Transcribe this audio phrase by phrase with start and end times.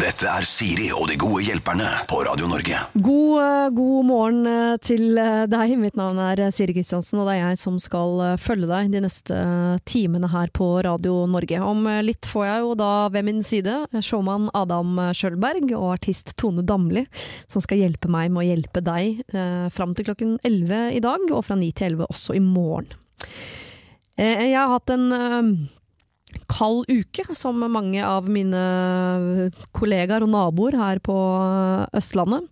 [0.00, 2.78] Dette er Siri og de gode hjelperne på Radio Norge.
[2.94, 5.74] God, eh, god morgen eh, til eh, deg.
[5.76, 9.36] Mitt navn er Siri Kristiansen, og det er jeg som skal følge deg de neste
[9.84, 11.58] timene her på Radio Norge.
[11.60, 16.64] Om litt får jeg jo da ved min side showman Adam Schjølberg og artist Tone
[16.64, 17.02] Damli,
[17.52, 19.20] som skal hjelpe meg med å hjelpe deg
[19.74, 22.96] fram til klokken 11 i dag, og fra 9 til 11 også i morgen.
[24.16, 25.68] Jeg har hatt en
[26.50, 31.16] kald uke, som mange av mine kollegaer og naboer her på
[31.96, 32.48] Østlandet.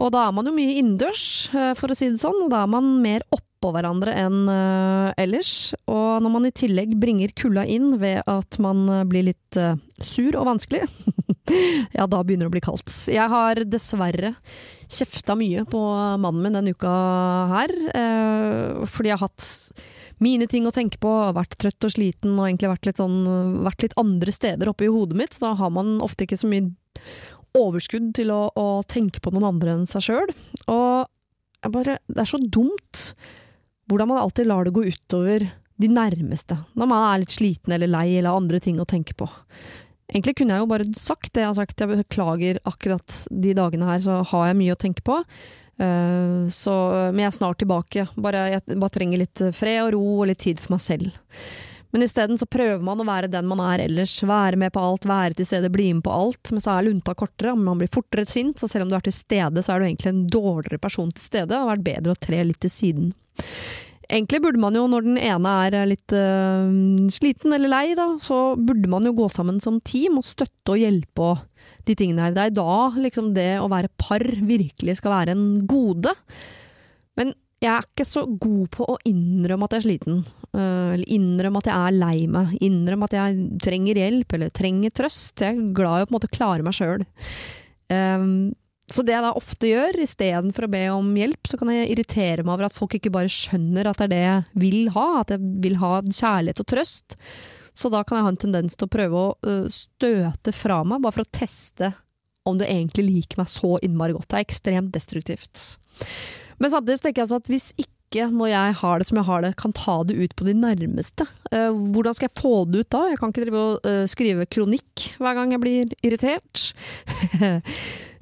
[0.00, 2.62] Og da er man jo mye innendørs, eh, for å si det sånn, og da
[2.64, 5.72] er man mer oppå hverandre enn eh, ellers.
[5.86, 10.34] Og når man i tillegg bringer kulda inn ved at man blir litt eh, sur
[10.40, 10.86] og vanskelig,
[11.98, 12.92] ja, da begynner det å bli kaldt.
[13.12, 14.34] Jeg har dessverre
[14.92, 15.80] kjefta mye på
[16.20, 16.92] mannen min denne uka
[17.48, 17.72] her,
[18.92, 19.46] fordi jeg har hatt
[20.22, 23.20] mine ting å tenke på, vært trøtt og sliten og egentlig vært litt, sånn,
[23.64, 25.38] vært litt andre steder oppe i hodet mitt.
[25.40, 26.72] Da har man ofte ikke så mye
[27.58, 30.34] overskudd til å, å tenke på noen andre enn seg sjøl.
[30.72, 33.12] Og bare, det er så dumt
[33.90, 35.44] hvordan man alltid lar det gå utover
[35.82, 39.26] de nærmeste, når man er litt sliten eller lei eller andre ting å tenke på.
[40.12, 43.88] Egentlig kunne jeg jo bare sagt det jeg har sagt, jeg beklager akkurat de dagene
[43.88, 45.18] her, så har jeg mye å tenke på.
[45.80, 46.72] Uh, så,
[47.10, 48.06] men jeg er snart tilbake.
[48.20, 51.12] Bare, jeg bare trenger litt fred og ro og litt tid for meg selv.
[51.92, 54.14] Men isteden så prøver man å være den man er ellers.
[54.24, 56.52] Være med på alt, være til stede, bli med på alt.
[56.54, 58.56] Men så er lunta kortere, man blir fortere sint.
[58.60, 61.26] Så selv om du er til stede, så er du egentlig en dårligere person til
[61.26, 61.50] stede.
[61.52, 63.12] Det har vært bedre å tre litt til siden.
[64.08, 66.72] Egentlig burde man jo, når den ene er litt øh,
[67.12, 70.80] sliten eller lei, da, så burde man jo gå sammen som team og støtte og
[70.80, 71.44] hjelpe og
[71.88, 72.34] de tingene her.
[72.36, 76.14] Det er da liksom det å være par virkelig skal være en gode.
[77.18, 80.22] Men jeg er ikke så god på å innrømme at jeg er sliten.
[80.52, 82.56] Uh, eller innrømme at jeg er lei meg.
[82.64, 85.44] Innrømme at jeg trenger hjelp, eller trenger trøst.
[85.44, 87.06] Jeg er glad i å på en måte klare meg sjøl.
[87.92, 88.34] Ehm,
[88.92, 92.44] så det jeg da ofte gjør, istedenfor å be om hjelp, så kan jeg irritere
[92.44, 95.34] meg over at folk ikke bare skjønner at det er det jeg vil ha, at
[95.34, 97.16] jeg vil ha kjærlighet og trøst.
[97.74, 101.16] Så da kan jeg ha en tendens til å prøve å støte fra meg, bare
[101.18, 101.92] for å teste
[102.48, 104.28] om du egentlig liker meg så innmari godt.
[104.30, 105.66] Det er ekstremt destruktivt.
[106.58, 109.44] Men samtidig tenker jeg altså at hvis ikke, når jeg har det som jeg har
[109.44, 113.06] det, kan ta det ut på de nærmeste, hvordan skal jeg få det ut da?
[113.08, 116.66] Jeg kan ikke drive og skrive kronikk hver gang jeg blir irritert.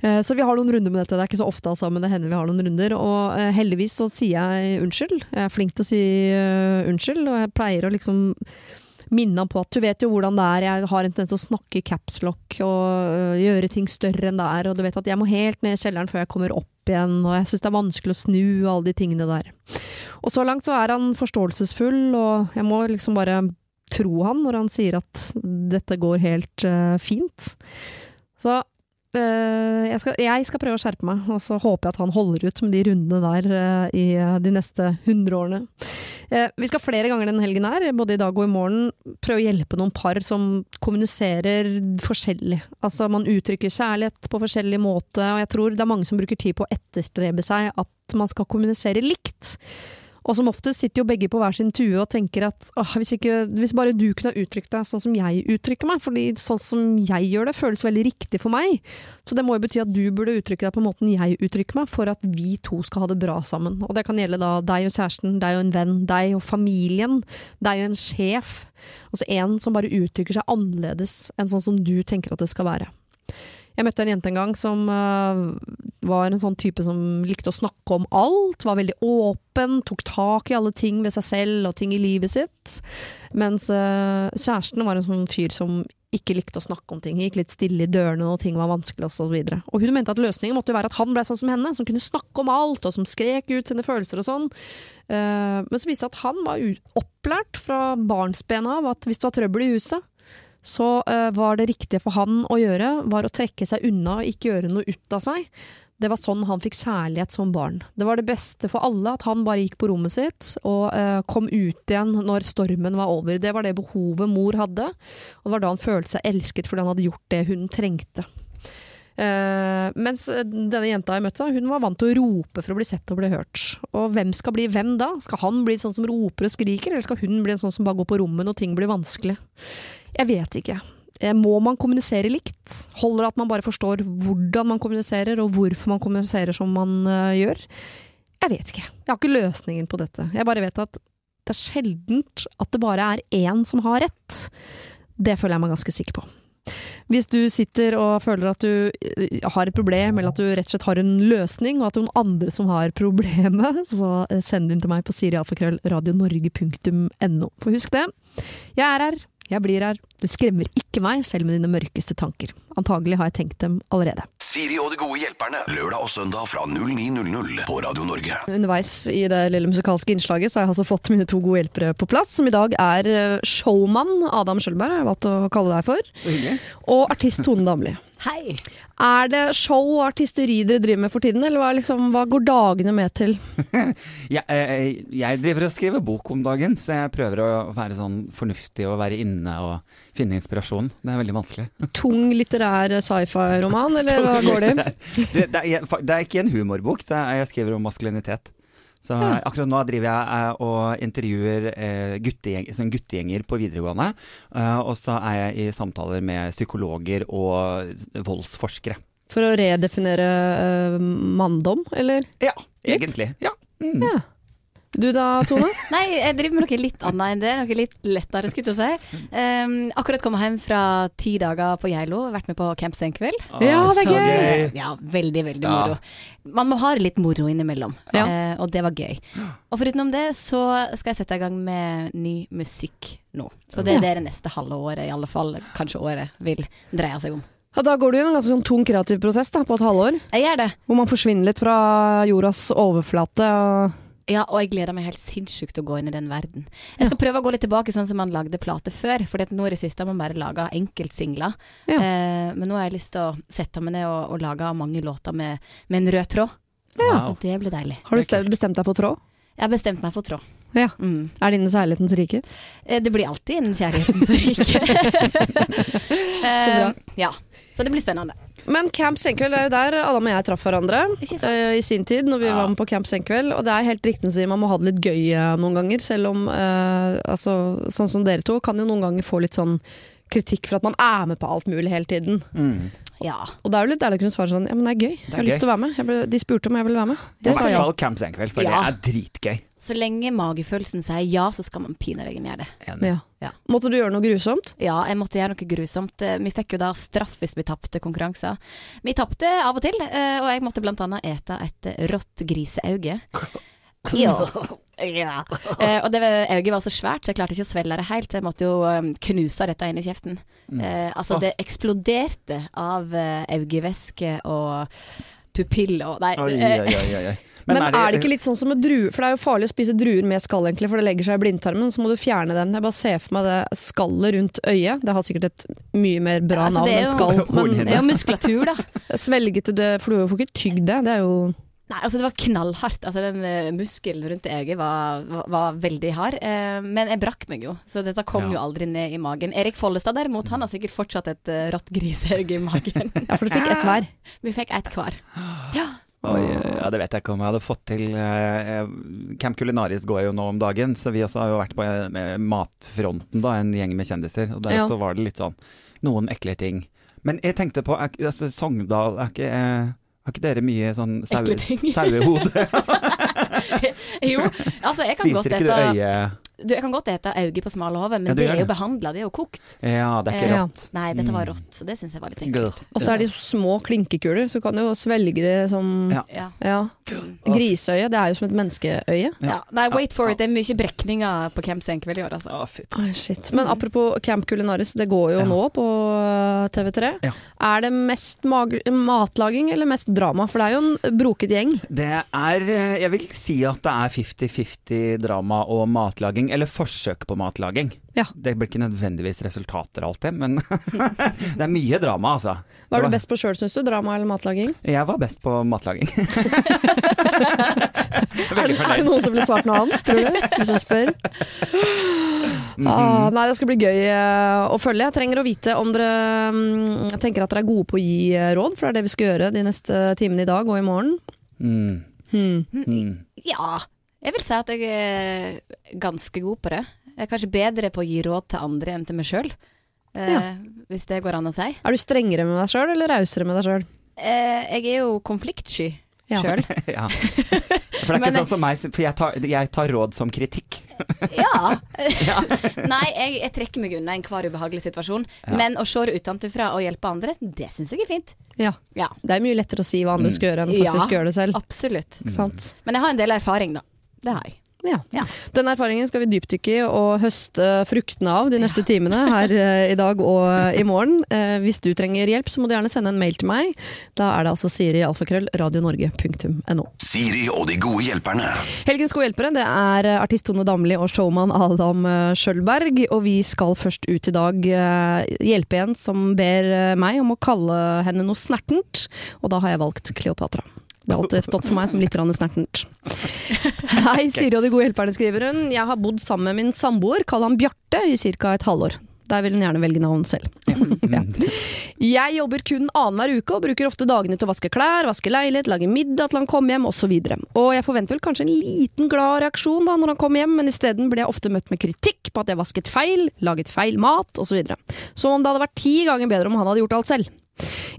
[0.00, 1.12] Så vi har noen runder med dette.
[1.12, 2.94] Det er ikke så ofte, altså, men det hender vi har noen runder.
[2.96, 5.26] Og heldigvis så sier jeg unnskyld.
[5.26, 6.00] Jeg er flink til å si
[6.88, 8.22] unnskyld, og jeg pleier å liksom
[9.14, 11.38] minne ham på at du vet jo hvordan det er, jeg har en tendens til
[11.38, 14.98] å snakke i capslock og uh, gjøre ting større enn det er, og du vet
[15.00, 17.64] at jeg må helt ned i kjelleren før jeg kommer opp igjen, og jeg syns
[17.64, 19.52] det er vanskelig å snu alle de tingene der.
[20.20, 23.42] Og så langt så er han forståelsesfull, og jeg må liksom bare
[23.90, 25.30] tro han når han sier at
[25.70, 27.54] dette går helt uh, fint.
[28.40, 28.62] Så
[29.10, 32.12] Uh, jeg, skal, jeg, skal, prøve å skjerpe meg, og så håper jeg at han
[32.14, 34.04] holder ut med de rundene der uh, i
[34.38, 35.58] de neste hundre årene.
[36.30, 38.90] Vi skal flere ganger denne helgen her, både i dag og i morgen,
[39.24, 41.68] prøve å hjelpe noen par som kommuniserer
[42.04, 42.60] forskjellig.
[42.86, 46.38] Altså man uttrykker kjærlighet på forskjellig måte, og jeg tror det er mange som bruker
[46.38, 49.56] tid på å etterstrebe seg at man skal kommunisere likt.
[50.28, 53.14] Og som oftest sitter jo begge på hver sin tue og tenker at åh, hvis,
[53.16, 56.60] ikke, hvis, bare du kunne ha uttrykt deg sånn som jeg uttrykker meg, fordi sånn
[56.60, 58.80] som jeg gjør det, føles veldig riktig for meg.
[59.28, 61.90] Så det må jo bety at du burde uttrykke deg på måten jeg uttrykker meg,
[61.92, 63.80] for at vi to skal ha det bra sammen.
[63.88, 67.20] Og det kan gjelde da deg og kjæresten, deg og en venn, deg og familien,
[67.64, 68.64] deg og en sjef.
[69.10, 72.68] Altså en som bare uttrykker seg annerledes enn sånn som du tenker at det skal
[72.68, 72.90] være.
[73.80, 75.38] Jeg møtte en jente en gang som uh,
[76.04, 80.50] var en sånn type som likte å snakke om alt, var veldig åpen, tok tak
[80.52, 82.74] i alle ting ved seg selv og ting i livet sitt.
[83.32, 85.80] Mens uh, kjæresten var en sånn fyr som
[86.12, 89.08] ikke likte å snakke om ting, gikk litt stille i dørene når ting var vanskelig
[89.08, 89.30] osv.
[89.30, 91.54] Og, så og hun mente at løsningen måtte jo være at han ble sånn som
[91.54, 94.48] henne, som kunne snakke om alt, og som skrek ut sine følelser og sånn.
[95.08, 96.68] Uh, men så viste det seg at han var
[97.00, 100.09] opplært fra barnsben av at hvis det var trøbbel i huset,
[100.62, 104.32] så uh, var det riktige for han å gjøre, var å trekke seg unna og
[104.32, 105.46] ikke gjøre noe ut av seg.
[106.00, 107.82] Det var sånn han fikk kjærlighet som barn.
[107.92, 111.20] Det var det beste for alle at han bare gikk på rommet sitt og uh,
[111.28, 113.40] kom ut igjen når stormen var over.
[113.40, 116.86] Det var det behovet mor hadde, og det var da han følte seg elsket fordi
[116.86, 118.24] han hadde gjort det hun trengte.
[119.20, 122.86] Uh, mens denne jenta jeg møtte, hun var vant til å rope for å bli
[122.88, 123.64] sett og bli hørt.
[123.92, 125.10] Og hvem skal bli hvem da?
[125.20, 127.84] Skal han bli sånn som roper og skriker, eller skal hun bli en sånn som
[127.84, 129.36] bare går på rommet når ting blir vanskelig?
[130.16, 130.78] Jeg vet ikke.
[131.20, 132.78] Eh, må man kommunisere likt?
[133.02, 137.02] Holder det at man bare forstår hvordan man kommuniserer, og hvorfor man kommuniserer som man
[137.04, 137.60] uh, gjør?
[138.40, 138.86] Jeg vet ikke.
[138.88, 140.30] Jeg har ikke løsningen på dette.
[140.32, 144.44] Jeg bare vet at det er sjeldent at det bare er én som har rett.
[145.20, 146.24] Det føler jeg meg ganske sikker på.
[147.10, 150.68] Hvis du sitter og føler at du eh, har et problem, eller at du rett
[150.68, 154.10] og slett har en løsning, og at det er noen andre som har problemet, så
[154.30, 157.48] eh, send det inn til meg på sirialfakrøllradionorge.no.
[157.62, 158.06] For husk det,
[158.78, 159.16] jeg er her,
[159.50, 159.98] jeg blir her.
[160.20, 162.52] Du skremmer ikke meg, selv med dine mørkeste tanker.
[162.78, 164.24] Antagelig har jeg tenkt dem allerede.
[164.42, 165.62] Siri og de gode hjelperne.
[165.70, 168.38] Lørdag og søndag fra 09.00 på Radio Norge.
[168.50, 171.94] Underveis i det lille musikalske innslaget så har jeg altså fått mine to gode hjelpere
[171.98, 175.78] på plass, som i dag er eh, showmann Adam Skjølberg, har jeg valgt å kalle
[175.78, 176.14] deg for,
[176.94, 177.96] og artist Tone Damli.
[178.26, 178.56] Hei!
[179.00, 182.44] Er det show og artisteri dere driver med for tiden, eller hva, liksom, hva går
[182.44, 183.32] dagene med til?
[184.30, 188.18] Jeg, eh, jeg driver og skriver bok om dagen, så jeg prøver å være sånn
[188.34, 190.92] fornuftig og være inne og finne inspirasjon.
[191.02, 191.66] Det er veldig vanskelig.
[191.98, 194.78] Tung litterær sci-fi-roman, eller hva går det i?
[194.84, 198.52] Det, det, er, det er ikke en humorbok, det er, jeg skriver om maskulinitet.
[199.00, 204.10] Så akkurat nå driver jeg eh, og intervjuer eh, guttegjeng, sånn guttegjenger på videregående.
[204.52, 207.94] Eh, og så er jeg i samtaler med psykologer og
[208.28, 208.98] voldsforskere.
[209.30, 212.26] For å redefinere manndom, eller?
[212.42, 212.52] Ja,
[212.84, 213.30] egentlig.
[213.40, 213.54] Ja.
[213.80, 214.02] Mm.
[214.04, 214.18] Ja.
[214.92, 215.68] Du da, Tone?
[215.94, 217.50] Nei, jeg driver med noe litt annet enn det.
[217.60, 219.20] Noe litt lettere, skulle jeg si.
[219.30, 220.80] Um, akkurat kommet hjem fra
[221.20, 222.24] ti dager på Geilo.
[222.34, 223.38] Vært med på Camp Senkveld.
[223.62, 224.32] Ja, det er gøy!
[224.40, 224.64] gøy.
[224.80, 225.76] Ja, veldig, veldig Ja.
[225.76, 226.00] moro.
[226.58, 228.24] Man må ha litt moro innimellom, Ja.
[228.26, 229.14] uh, og det var gøy.
[229.70, 230.64] Og forutenom det så
[230.98, 233.46] skal jeg sette i gang med ny musikk nå.
[233.70, 237.20] Så det er det det neste halve året, i alle fall kanskje året, vil dreie
[237.22, 237.44] seg om.
[237.78, 240.18] Ja, da går du i en ganske sånn tung kreativ prosess da, på et halvår,
[240.34, 240.70] Jeg gjør det.
[240.90, 243.46] hvor man forsvinner litt fra jordas overflate.
[243.46, 243.92] Og
[244.30, 246.66] Ja, og jeg gleder meg helt sinnssykt til å gå inn i den verden.
[247.00, 249.66] Jeg skal prøve å gå litt tilbake sånn som man lagde plate før, for nå
[249.66, 251.56] i det siste har man bare laga enkeltsingler.
[251.90, 251.98] Ja.
[251.98, 255.02] Eh, men nå har jeg lyst til å sette meg ned og, og lage mange
[255.02, 256.56] låter med, med en rød tråd.
[257.00, 257.36] Wow.
[257.42, 257.98] Det blir deilig.
[258.04, 259.20] har du bestemt deg for tråd?
[259.56, 260.46] Jeg har bestemt meg for tråd.
[260.72, 260.86] Ja.
[261.02, 261.30] Mm.
[261.42, 262.40] Er det innen kjærlighetens rike?
[262.86, 264.80] Eh, Det blir alltid innen kjærlighetens rike.
[266.64, 266.88] Så bra.
[266.88, 267.32] Eh, Ja.
[267.76, 268.34] Så det blir spennende.
[268.66, 272.28] Men Camp Senkveld er jo der Adam og jeg traff hverandre uh, i sin tid,
[272.28, 272.56] når vi Ja.
[272.56, 273.52] var med på Camp Senkveld.
[273.56, 275.74] Og det er helt riktig å si, man må ha det litt gøy uh, noen
[275.80, 277.54] ganger, selv om uh, altså,
[277.88, 279.78] sånn som dere to kan jo noen ganger få litt sånn
[280.30, 282.42] kritikk for at man er med på alt mulig hele tiden.
[282.54, 282.90] Mm.
[283.20, 283.36] Ja.
[283.62, 285.16] Og det er jo litt ærlig å kunne svare sånn, ja men det er gøy,
[285.20, 285.46] jeg har gøy.
[285.50, 285.96] lyst til å være med.
[285.98, 287.18] Jeg ble, de spurte om jeg ville være med.
[287.20, 288.70] I Jeg hvert fall Camp Senkveld, for Ja.
[288.70, 289.58] det er dritgøy.
[289.80, 292.68] Så lenge magefølelsen sier ja, så skal man pinadø gjøre det.
[292.88, 293.18] Ja.
[293.40, 293.50] Ja.
[293.68, 294.72] Måtte du gjøre noe grusomt?
[294.80, 296.22] Ja, jeg måtte gjøre noe grusomt.
[296.22, 298.56] Eh, Vi fikk jo da straff hvis vi tapte konkurranser.
[299.04, 303.20] Vi tapte av og til, eh, og jeg måtte blant annet ete et rått griseauge.
[304.16, 304.36] Ja.
[305.04, 305.44] ja.
[305.80, 308.34] Eh, og det øyet var så svært, så jeg klarte ikke å svelge det helt.
[308.36, 310.40] Jeg måtte jo eh, knuse dette inn i kjeften.
[310.76, 314.90] Eh, altså, det eksploderte av eh, øyevæske og
[315.56, 316.34] pupill og Nei.
[316.38, 317.38] Oi, oi, oi, oi.
[317.68, 319.12] Men, er, det, ikke litt sånn som med druer?
[319.14, 321.38] For det er jo farlig å spise druer med skall, egentlig, for det legger seg
[321.38, 321.92] i blindtarmen.
[321.94, 322.74] Så må du fjerne den.
[322.74, 325.04] Jeg bare ser for meg det skallet rundt øyet.
[325.06, 327.42] Det har sikkert et mye mer bra Altså, navn er enn skall.
[327.56, 329.16] Men Det er jo muskulatur, da.
[329.20, 329.90] svelget du det?
[330.02, 331.02] For du får ikke tygd det.
[331.06, 331.34] Det er jo
[331.90, 333.06] Nei, altså det var knallhardt.
[333.08, 336.36] Altså den uh, muskelen rundt øyet var, var, var veldig hard.
[336.38, 338.52] Uh, men jeg brakk meg jo, så dette kom Ja.
[338.54, 339.50] jo aldri ned i magen.
[339.58, 343.10] Erik Follestad derimot, han har sikkert fortsatt et uh, rått griseøye i magen.
[343.26, 344.06] Ja, for du fikk ett hver.
[344.46, 345.18] Vi fikk ett hver.
[345.74, 345.88] Ja.
[346.30, 348.02] Oi, ja, det vet jeg ikke om jeg hadde fått til.
[349.40, 351.86] Camp Kulinaris går jo nå om dagen, så vi også har jo vært på
[352.44, 354.52] matfronten, da, en gjeng med kjendiser.
[354.56, 354.86] Og der Ja.
[354.88, 355.56] så var det litt sånn
[356.04, 356.82] noen ekle ting.
[357.24, 359.88] Men jeg tenkte på altså, Sogndal, er ikke, eh,
[360.30, 362.66] har ikke dere mye sånn sauehode?
[364.32, 364.40] Jo,
[364.82, 367.70] altså jeg kan godt Spiser ikke du øye du, Jeg kan godt ete auge på
[367.72, 368.68] smale hode, men Ja, det er jo det.
[368.68, 369.62] behandla, det er jo kokt.
[369.80, 370.82] Ja, det er ikke rått.
[370.84, 371.54] Eh, Nei, dette var Mm.
[371.54, 372.82] rått, så det syns jeg var litt ekkelt.
[372.94, 376.50] Og så er det små klinkekuler, så du kan jo svelge det som Ja.
[376.60, 376.82] Ja.
[377.48, 379.30] Griseøye, det er jo som et menneskeøye.
[379.40, 379.60] Ja.
[379.72, 380.36] Nei, wait for it.
[380.36, 382.68] Det er mye brekninger på Camp Senkveld i år, altså.
[383.00, 383.52] Ai, shit.
[383.56, 385.46] Men apropos Camp Culinaris, det går jo Ja.
[385.48, 385.86] nå på
[386.76, 387.14] TV3.
[387.24, 387.32] Ja.
[387.60, 390.46] Er det mest mag matlaging eller mest drama?
[390.46, 391.80] For det er jo en broket gjeng.
[391.88, 397.26] Det er eh, Jeg vil si at det er 50-50 drama og matlaging, eller forsøk
[397.28, 397.92] på matlaging.
[398.16, 398.24] Ja.
[398.34, 400.58] Det blir ikke nødvendigvis resultater alltid, men
[401.58, 402.56] det er mye drama, altså.
[402.88, 403.82] Hva er du best på sjøl, syns du?
[403.86, 404.74] Drama eller matlaging?
[404.82, 406.10] Jeg var best på matlaging.
[408.50, 410.38] Er det, er det noen som ville svart noe annet, tror du?
[410.56, 411.10] Hvis jeg spør.
[412.80, 415.06] Ah, nei, det skal bli gøy eh, å følge.
[415.06, 416.10] Jeg trenger å vite om dere
[416.54, 419.06] mm, tenker at dere er gode på å gi eh, råd, for det er det
[419.06, 421.14] vi skal gjøre de neste timene i dag og i morgen.
[421.60, 422.00] Mm.
[422.30, 422.64] Hmm.
[422.72, 423.12] Mm.
[423.44, 423.80] Ja,
[424.22, 425.60] jeg vil si at jeg er
[425.98, 426.82] ganske god på det.
[427.16, 429.50] Jeg er kanskje bedre på å gi råd til andre enn til meg sjøl.
[430.14, 430.40] Eh, Ja.
[430.90, 431.68] Hvis det går an å si.
[431.84, 433.84] Er du strengere med deg sjøl eller rausere med deg sjøl?
[434.18, 435.92] Eh, jeg er jo konfliktsky.
[436.30, 436.40] Ja.
[436.44, 436.62] sjøl.
[436.96, 437.08] ja.
[437.10, 440.80] For det er ikke sånn som meg, for jeg tar, jeg tar råd som kritikk.
[441.32, 441.78] Ja.
[442.90, 445.24] Nei, jeg, jeg trekker meg unna enhver ubehagelig situasjon.
[445.46, 445.54] Ja.
[445.56, 448.34] Men å se det utenfra og hjelpe andre, det syns jeg er fint.
[448.60, 448.74] Ja.
[448.98, 450.92] Ja, Det er mye lettere å si hva andre skal gjøre, enn Ja.
[450.92, 451.56] faktisk gjøre det selv.
[451.56, 452.20] absolutt.
[452.26, 452.52] Mm.
[452.84, 453.82] Men jeg har en del erfaring, da.
[454.20, 454.58] Det har jeg.
[454.86, 455.00] Ja.
[455.12, 455.24] Ja.
[455.56, 459.92] Den erfaringen skal vi dypdykke i og høste fruktene av de neste timene her eh,
[459.92, 461.20] i dag og eh, i morgen.
[461.32, 463.74] Eh, hvis du trenger hjelp, så må du gjerne sende en mail til meg.
[464.18, 466.86] Da er det altså Siri alfakrøll radionorge.no.
[467.02, 468.48] Siri og de gode hjelperne.
[468.88, 472.06] Helgens gode hjelpere det er artist Tone Damli og showman Adam
[472.38, 473.04] Skjølberg.
[473.10, 474.70] Og vi skal først ut i dag
[475.40, 479.06] hjelpe en som ber meg om å kalle henne noe snertent.
[479.44, 480.64] Og da har jeg valgt Kleopatra.
[481.10, 482.84] Det har alltid stått for meg som litt snertent.
[484.06, 485.64] Hei, Siri og de gode hjelperne, skriver hun.
[485.74, 488.52] Jeg har bodd sammen med min samboer, kall han Bjarte, i ca.
[488.54, 488.94] et halvår.
[489.26, 490.46] Der vil hun gjerne velge navn selv.
[491.10, 491.24] Ja.
[491.98, 495.66] Jeg jobber kun annenhver uke og bruker ofte dagene til å vaske klær, vaske leilighet,
[495.66, 497.10] lage middag til han kommer hjem osv.
[497.18, 500.54] Og, og jeg forventer vel kanskje en liten glad reaksjon da når han kommer hjem,
[500.60, 503.98] men isteden blir jeg ofte møtt med kritikk på at jeg vasket feil, laget feil
[503.98, 504.62] mat osv.
[505.18, 507.39] Som om det hadde vært ti ganger bedre om han hadde gjort alt selv.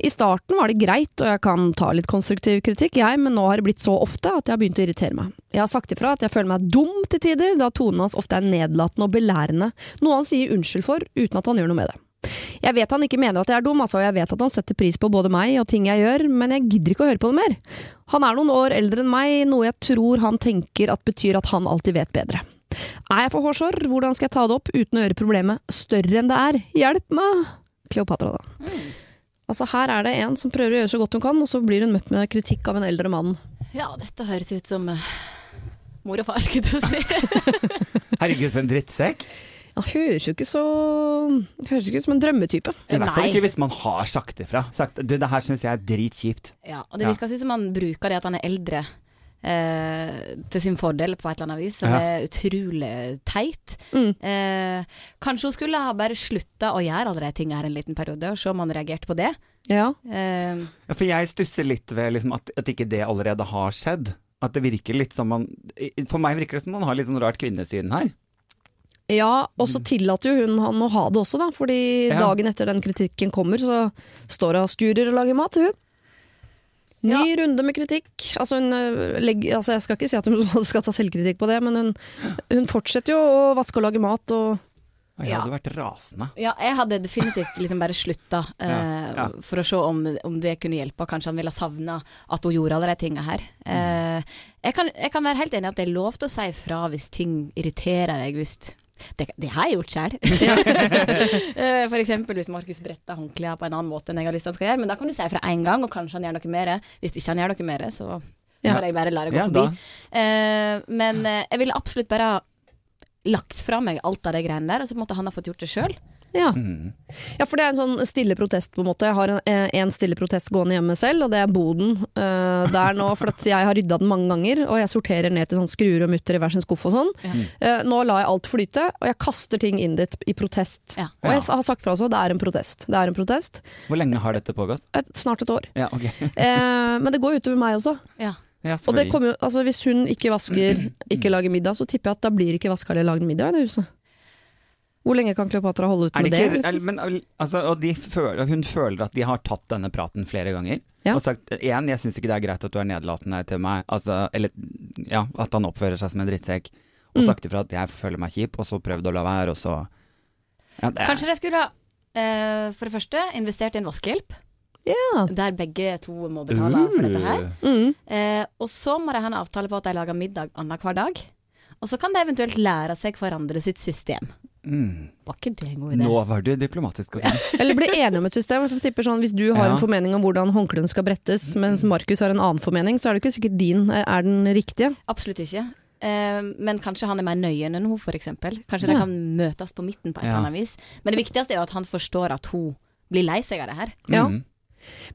[0.01, 3.43] I starten var det greit, og jeg kan ta litt konstruktiv kritikk, jeg, men nå
[3.45, 5.33] har det blitt så ofte at jeg har begynt å irritere meg.
[5.53, 8.39] Jeg har sagt ifra at jeg føler meg dum til tider, da tonen hans ofte
[8.39, 9.69] er nedlatende og belærende,
[10.01, 11.99] noe han sier unnskyld for uten at han gjør noe med det.
[12.61, 14.53] Jeg vet han ikke mener at jeg er dum, altså, og jeg vet at han
[14.53, 17.21] setter pris på både meg og ting jeg gjør, men jeg gidder ikke å høre
[17.21, 17.55] på det mer.
[18.13, 21.49] Han er noen år eldre enn meg, noe jeg tror han tenker at betyr at
[21.53, 22.43] han alltid vet bedre.
[23.11, 23.81] Er jeg for hårsår?
[23.91, 26.61] Hvordan skal jeg ta det opp uten å gjøre problemet større enn det er?
[26.77, 27.47] Hjelp meg!
[27.91, 28.69] Kleopatra, da.
[29.51, 31.59] Altså Her er det en som prøver å gjøre så godt hun kan, og så
[31.65, 33.33] blir hun møtt med kritikk av en eldre mann.
[33.75, 35.07] Ja, dette høres ut som uh,
[36.07, 37.01] mor og far, skulle jeg si.
[38.21, 39.25] Herregud, for en drittsekk.
[39.71, 40.61] Ja, høres jo ikke så
[41.69, 42.73] Høres ikke ut som en drømmetype.
[42.91, 44.65] I hvert fall ikke hvis man har sagt ifra.
[44.75, 46.51] Sagt du, det her syns jeg er dritkjipt.
[46.67, 47.13] Ja, og det Ja.
[47.13, 48.83] virker som han bruker det at han er eldre.
[49.43, 51.97] Eh, til sin fordel på et eller annet vis, som Ja.
[51.99, 53.75] er utrolig teit.
[53.91, 54.11] Mm.
[54.21, 54.85] Eh,
[55.19, 58.29] kanskje hun skulle ha bare slutta å gjøre alle de tingene her en liten periode,
[58.29, 59.31] og se om han reagerte på det.
[59.67, 59.93] Ja.
[60.05, 60.57] Eh,
[60.87, 64.13] Ja, for jeg stusser litt ved liksom, at, at ikke det allerede har skjedd.
[64.43, 65.47] At det virker litt som man
[66.07, 68.11] For meg virker det som man har litt sånn rart kvinnesyn her.
[69.11, 71.49] ja, og så tillater jo hun han å ha det også, da.
[71.51, 72.19] Fordi Ja.
[72.19, 73.91] dagen etter den kritikken kommer, så
[74.27, 75.71] står hun og skurer og lager mat, hun.
[77.03, 78.11] Ny runde med kritikk.
[78.37, 78.69] Altså hun
[79.23, 81.93] legger, altså Jeg skal ikke si at hun skal ta selvkritikk på det, men hun,
[82.51, 84.59] hun fortsetter jo å vaske og lage mat og
[85.21, 85.39] jeg jeg Ja.
[85.43, 86.27] hadde vært rasende.
[86.39, 89.25] ja, jeg hadde definitivt liksom bare slutta eh, Ja, ja.
[89.45, 91.05] for å se om, om det kunne hjelpe.
[91.05, 91.99] Kanskje han ville savna
[92.31, 93.43] at hun gjorde alle de tinga her.
[93.65, 94.23] Eh,
[94.65, 96.47] jeg, kan, jeg kan være helt enig i at det er lov til å si
[96.57, 98.39] fra hvis ting irriterer deg.
[98.39, 98.55] Hvis
[99.19, 100.15] det, det har jeg gjort sjøl.
[100.21, 101.87] F.eks.
[101.91, 104.53] For eksempel hvis Markus bretter håndklærne på en annen måte enn jeg har lyst til
[104.53, 104.81] han skal gjøre.
[104.83, 106.71] Men da kan du si fra én gang, og kanskje han gjør noe mer.
[107.01, 108.07] Hvis ikke han gjør noe mer, så
[108.61, 108.75] Ja.
[108.77, 109.77] får jeg bare la det gå Ja, forbi.
[110.13, 112.41] Eh, men uh, jeg ville absolutt bare
[113.25, 115.61] lagt fra meg alt av de greiene der, og så måtte han ha fått gjort
[115.61, 115.95] det sjøl.
[116.33, 116.49] Ja.
[116.55, 116.91] Mm.
[117.39, 119.07] ja, for det er en sånn stille protest, på en måte.
[119.09, 121.95] Jeg har en, eh, en stille protest gående hjemme selv, og det er boden.
[122.15, 125.49] Uh, der nå, for at jeg har rydda den mange ganger, og jeg sorterer ned
[125.49, 127.11] til sånn skruer og mutter i hver sin skuff og sånn.
[127.61, 130.97] Eh, nå lar jeg alt flyte, og jeg kaster ting inn dit i protest.
[130.99, 131.09] Ja.
[131.23, 132.87] Og jeg har sagt fra også, det er en protest.
[132.87, 133.61] Det er en protest.
[133.89, 134.85] Hvor lenge har dette pågått?
[134.97, 135.67] Et, snart et år.
[135.77, 136.13] Ja, okay.
[136.31, 137.97] uh, men det går utover meg også.
[138.21, 138.37] Ja.
[138.61, 142.19] Ja, Og det jo, altså Hvis hun ikke vasker, ikke lager middag, så tipper jeg
[142.19, 143.89] at da blir ikke vaska eller lagd middag i det huset.
[145.03, 146.59] Hvor lenge kan Kleopatra holde ut med det det?
[146.61, 146.83] liksom?
[146.85, 146.99] men,
[147.41, 150.79] altså, og de føler, hun føler at de har tatt denne praten flere ganger.
[151.03, 151.15] Ja.
[151.17, 153.81] Og sagt én, jeg syns ikke det er greit at du er nedlatende til meg.
[153.89, 154.51] Altså, eller
[155.09, 156.69] ja, at han oppfører seg som en drittsekk.
[157.15, 157.25] Og Mm.
[157.27, 159.73] sagt ifra at jeg føler meg kjip, og så prøvd å la være, og så
[160.81, 164.37] ja, det, Kanskje dere skulle ha uh, for det første investert i en vaskehjelp,
[164.87, 165.25] Ja.
[165.29, 167.43] der begge to må betale for dette her.
[167.61, 167.95] Uh, Mm.
[168.07, 171.19] Eh, og så må de ha en avtale på at de lager middag annenhver dag.
[171.81, 174.21] Og så kan de eventuelt lære seg hverandre sitt system.
[174.63, 175.09] Mm.
[175.25, 176.03] Var ikke det en god idé?
[176.05, 177.15] Nå var du diplomatisk.
[177.59, 178.67] Eller bli enige om et system.
[178.69, 179.71] For tipper sånn, Hvis du har Ja.
[179.73, 183.13] en formening om hvordan håndklærne skal brettes, mens Markus har en annen formening, så er
[183.17, 184.95] det ikke sikkert din eh, er den riktige.
[185.09, 185.65] Absolutt ikke.
[186.01, 188.61] Eh, men kanskje han er mer nøye enn hun, for eksempel.
[188.69, 188.93] Kanskje Ja.
[188.93, 190.37] de kan møtes på midten på et Ja.
[190.37, 190.77] eller annet vis.
[191.03, 192.75] Men det viktigste er jo at han forstår at hun
[193.11, 193.93] blir lei seg av det her.
[194.09, 194.27] Ja.
[194.29, 194.43] Mm.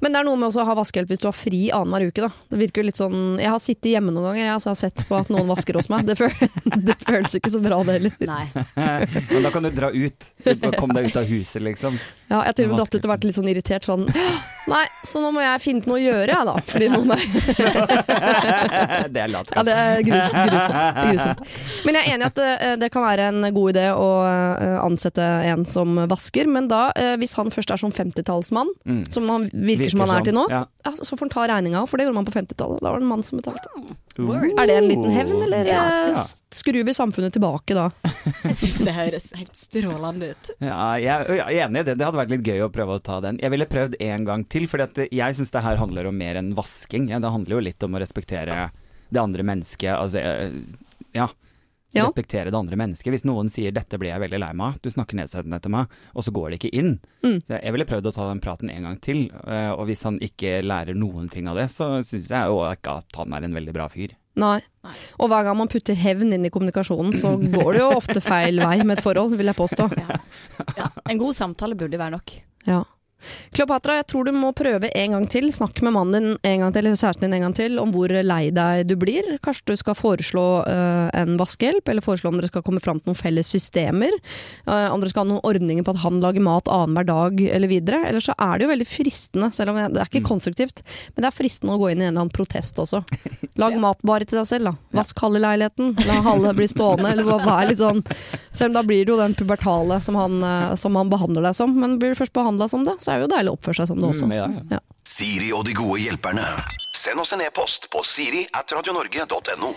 [0.01, 2.27] Men det er noe med også å ha vaskehjelp hvis du har fri annenhver uke.
[2.27, 2.31] da.
[2.53, 4.81] Det virker jo litt sånn, Jeg har sittet hjemme noen ganger jeg, så jeg har
[4.83, 6.07] sett på at noen vasker hos meg.
[6.07, 6.33] Det, føl
[6.91, 8.13] det føles ikke så bra, det heller.
[8.27, 8.45] Nei.
[9.33, 10.29] Men da kan du dra ut.
[10.79, 11.97] Kom deg ut av huset, liksom.
[12.27, 14.09] Ja, jeg har til og med dratt ut og vært litt sånn irritert sånn
[14.67, 16.55] Nei, så nå må jeg finne noe å gjøre, jeg da.
[16.67, 17.21] Fordi noen er
[19.15, 19.53] det er lat.
[19.55, 20.51] Ja, det er grusomt.
[20.51, 20.99] grusomt.
[21.07, 21.55] grusomt.
[21.87, 22.51] Men jeg er enig i at det,
[22.83, 27.15] det kan være en god idé å eh, ansette en som vasker, men da, eh,
[27.21, 29.01] hvis han først er sånn 50-tallsmann, Mm.
[29.11, 30.63] som han virker, som han er til nå, Ja.
[30.85, 32.83] ja, så får han ta regninga, for det gjorde man på 50-tallet.
[32.83, 33.71] Da var det en mann som betalte.
[34.19, 34.45] Uh.
[34.57, 36.21] Er det en liten hevn, eller Ja, eh,
[36.55, 37.91] skrur vi samfunnet tilbake da?
[38.45, 40.51] Jeg syns det høres helt strålende ut.
[40.61, 41.97] Ja, jeg, jeg er enig i det.
[41.99, 43.41] Det hadde vært litt gøy å prøve å ta den.
[43.43, 46.55] Jeg ville prøvd en gang til, for jeg syns det her handler om mer enn
[46.57, 47.11] vasking.
[47.13, 48.71] Ja, det handler jo litt om å respektere
[49.09, 49.93] det andre mennesket.
[49.95, 50.23] Altså,
[51.17, 51.29] ja.
[51.95, 52.09] Ja.
[52.09, 53.13] Respektere det andre mennesket.
[53.15, 55.93] Hvis noen sier 'dette blir jeg veldig lei meg av', du snakker nedsettende til meg,
[56.15, 56.99] og så går det ikke inn.
[57.23, 57.39] Mm.
[57.47, 60.19] Så jeg ville prøvd å ta den praten en gang til, eh, og hvis han
[60.19, 63.55] ikke lærer noen ting av det, så syns jeg jo ikke at han er en
[63.55, 64.17] veldig bra fyr.
[64.37, 64.61] Nei.
[65.17, 68.61] Og hver gang man putter hevn inn i kommunikasjonen, så går det jo ofte feil
[68.61, 69.89] vei med et forhold, vil jeg påstå.
[69.97, 70.21] Ja.
[70.77, 72.33] Ja, en god samtale burde være nok.
[72.67, 72.83] Ja.
[73.57, 75.49] Kleopatra, jeg tror du må prøve en gang til.
[75.55, 78.13] Snakk med mannen din en gang til, eller kjæresten din en gang til, om hvor
[78.13, 79.37] lei deg du blir.
[79.45, 83.13] Kanskje du skal foreslå uh, en vaskehjelp, eller foreslå om dere skal komme fram til
[83.13, 84.15] noen felles systemer.
[84.69, 87.73] Uh, om dere skal ha noen ordninger på at han lager mat annenhver dag, eller
[87.73, 88.03] videre.
[88.11, 91.31] Eller så er det jo veldig fristende, selv om det er ikke konstruktivt, men det
[91.31, 93.03] er fristende å gå inn i en eller annen protest også.
[93.61, 95.01] Lag mat bare til deg selv, da.
[95.01, 95.95] Vask halve leiligheten.
[96.07, 98.03] La halve bli stående, eller vær litt sånn
[98.57, 101.57] Selv om da blir det jo den pubertale som han, eh, som han behandler deg
[101.57, 103.81] som, men blir du først behandla som det, så er det jo deilig å oppføre
[103.81, 104.29] seg som det også.
[104.31, 104.83] Mm, ja, ja.
[105.07, 106.45] Siri og de gode hjelperne.
[106.97, 109.73] Send oss en e-post på siri at radionorge.no.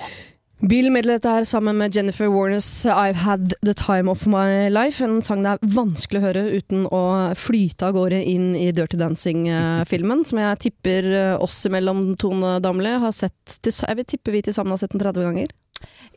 [0.59, 4.99] Bill medlet her sammen med Jennifer Warners I've Had The Time Of My Life.
[4.99, 7.03] En sang det er vanskelig å høre uten å
[7.39, 12.91] flyte av gårde inn i Dirty Dancing-filmen, som jeg tipper eh, oss imellom, Tone Damli,
[12.99, 15.55] har sett Jeg vil tippe vi til sammen har sett den 30 ganger.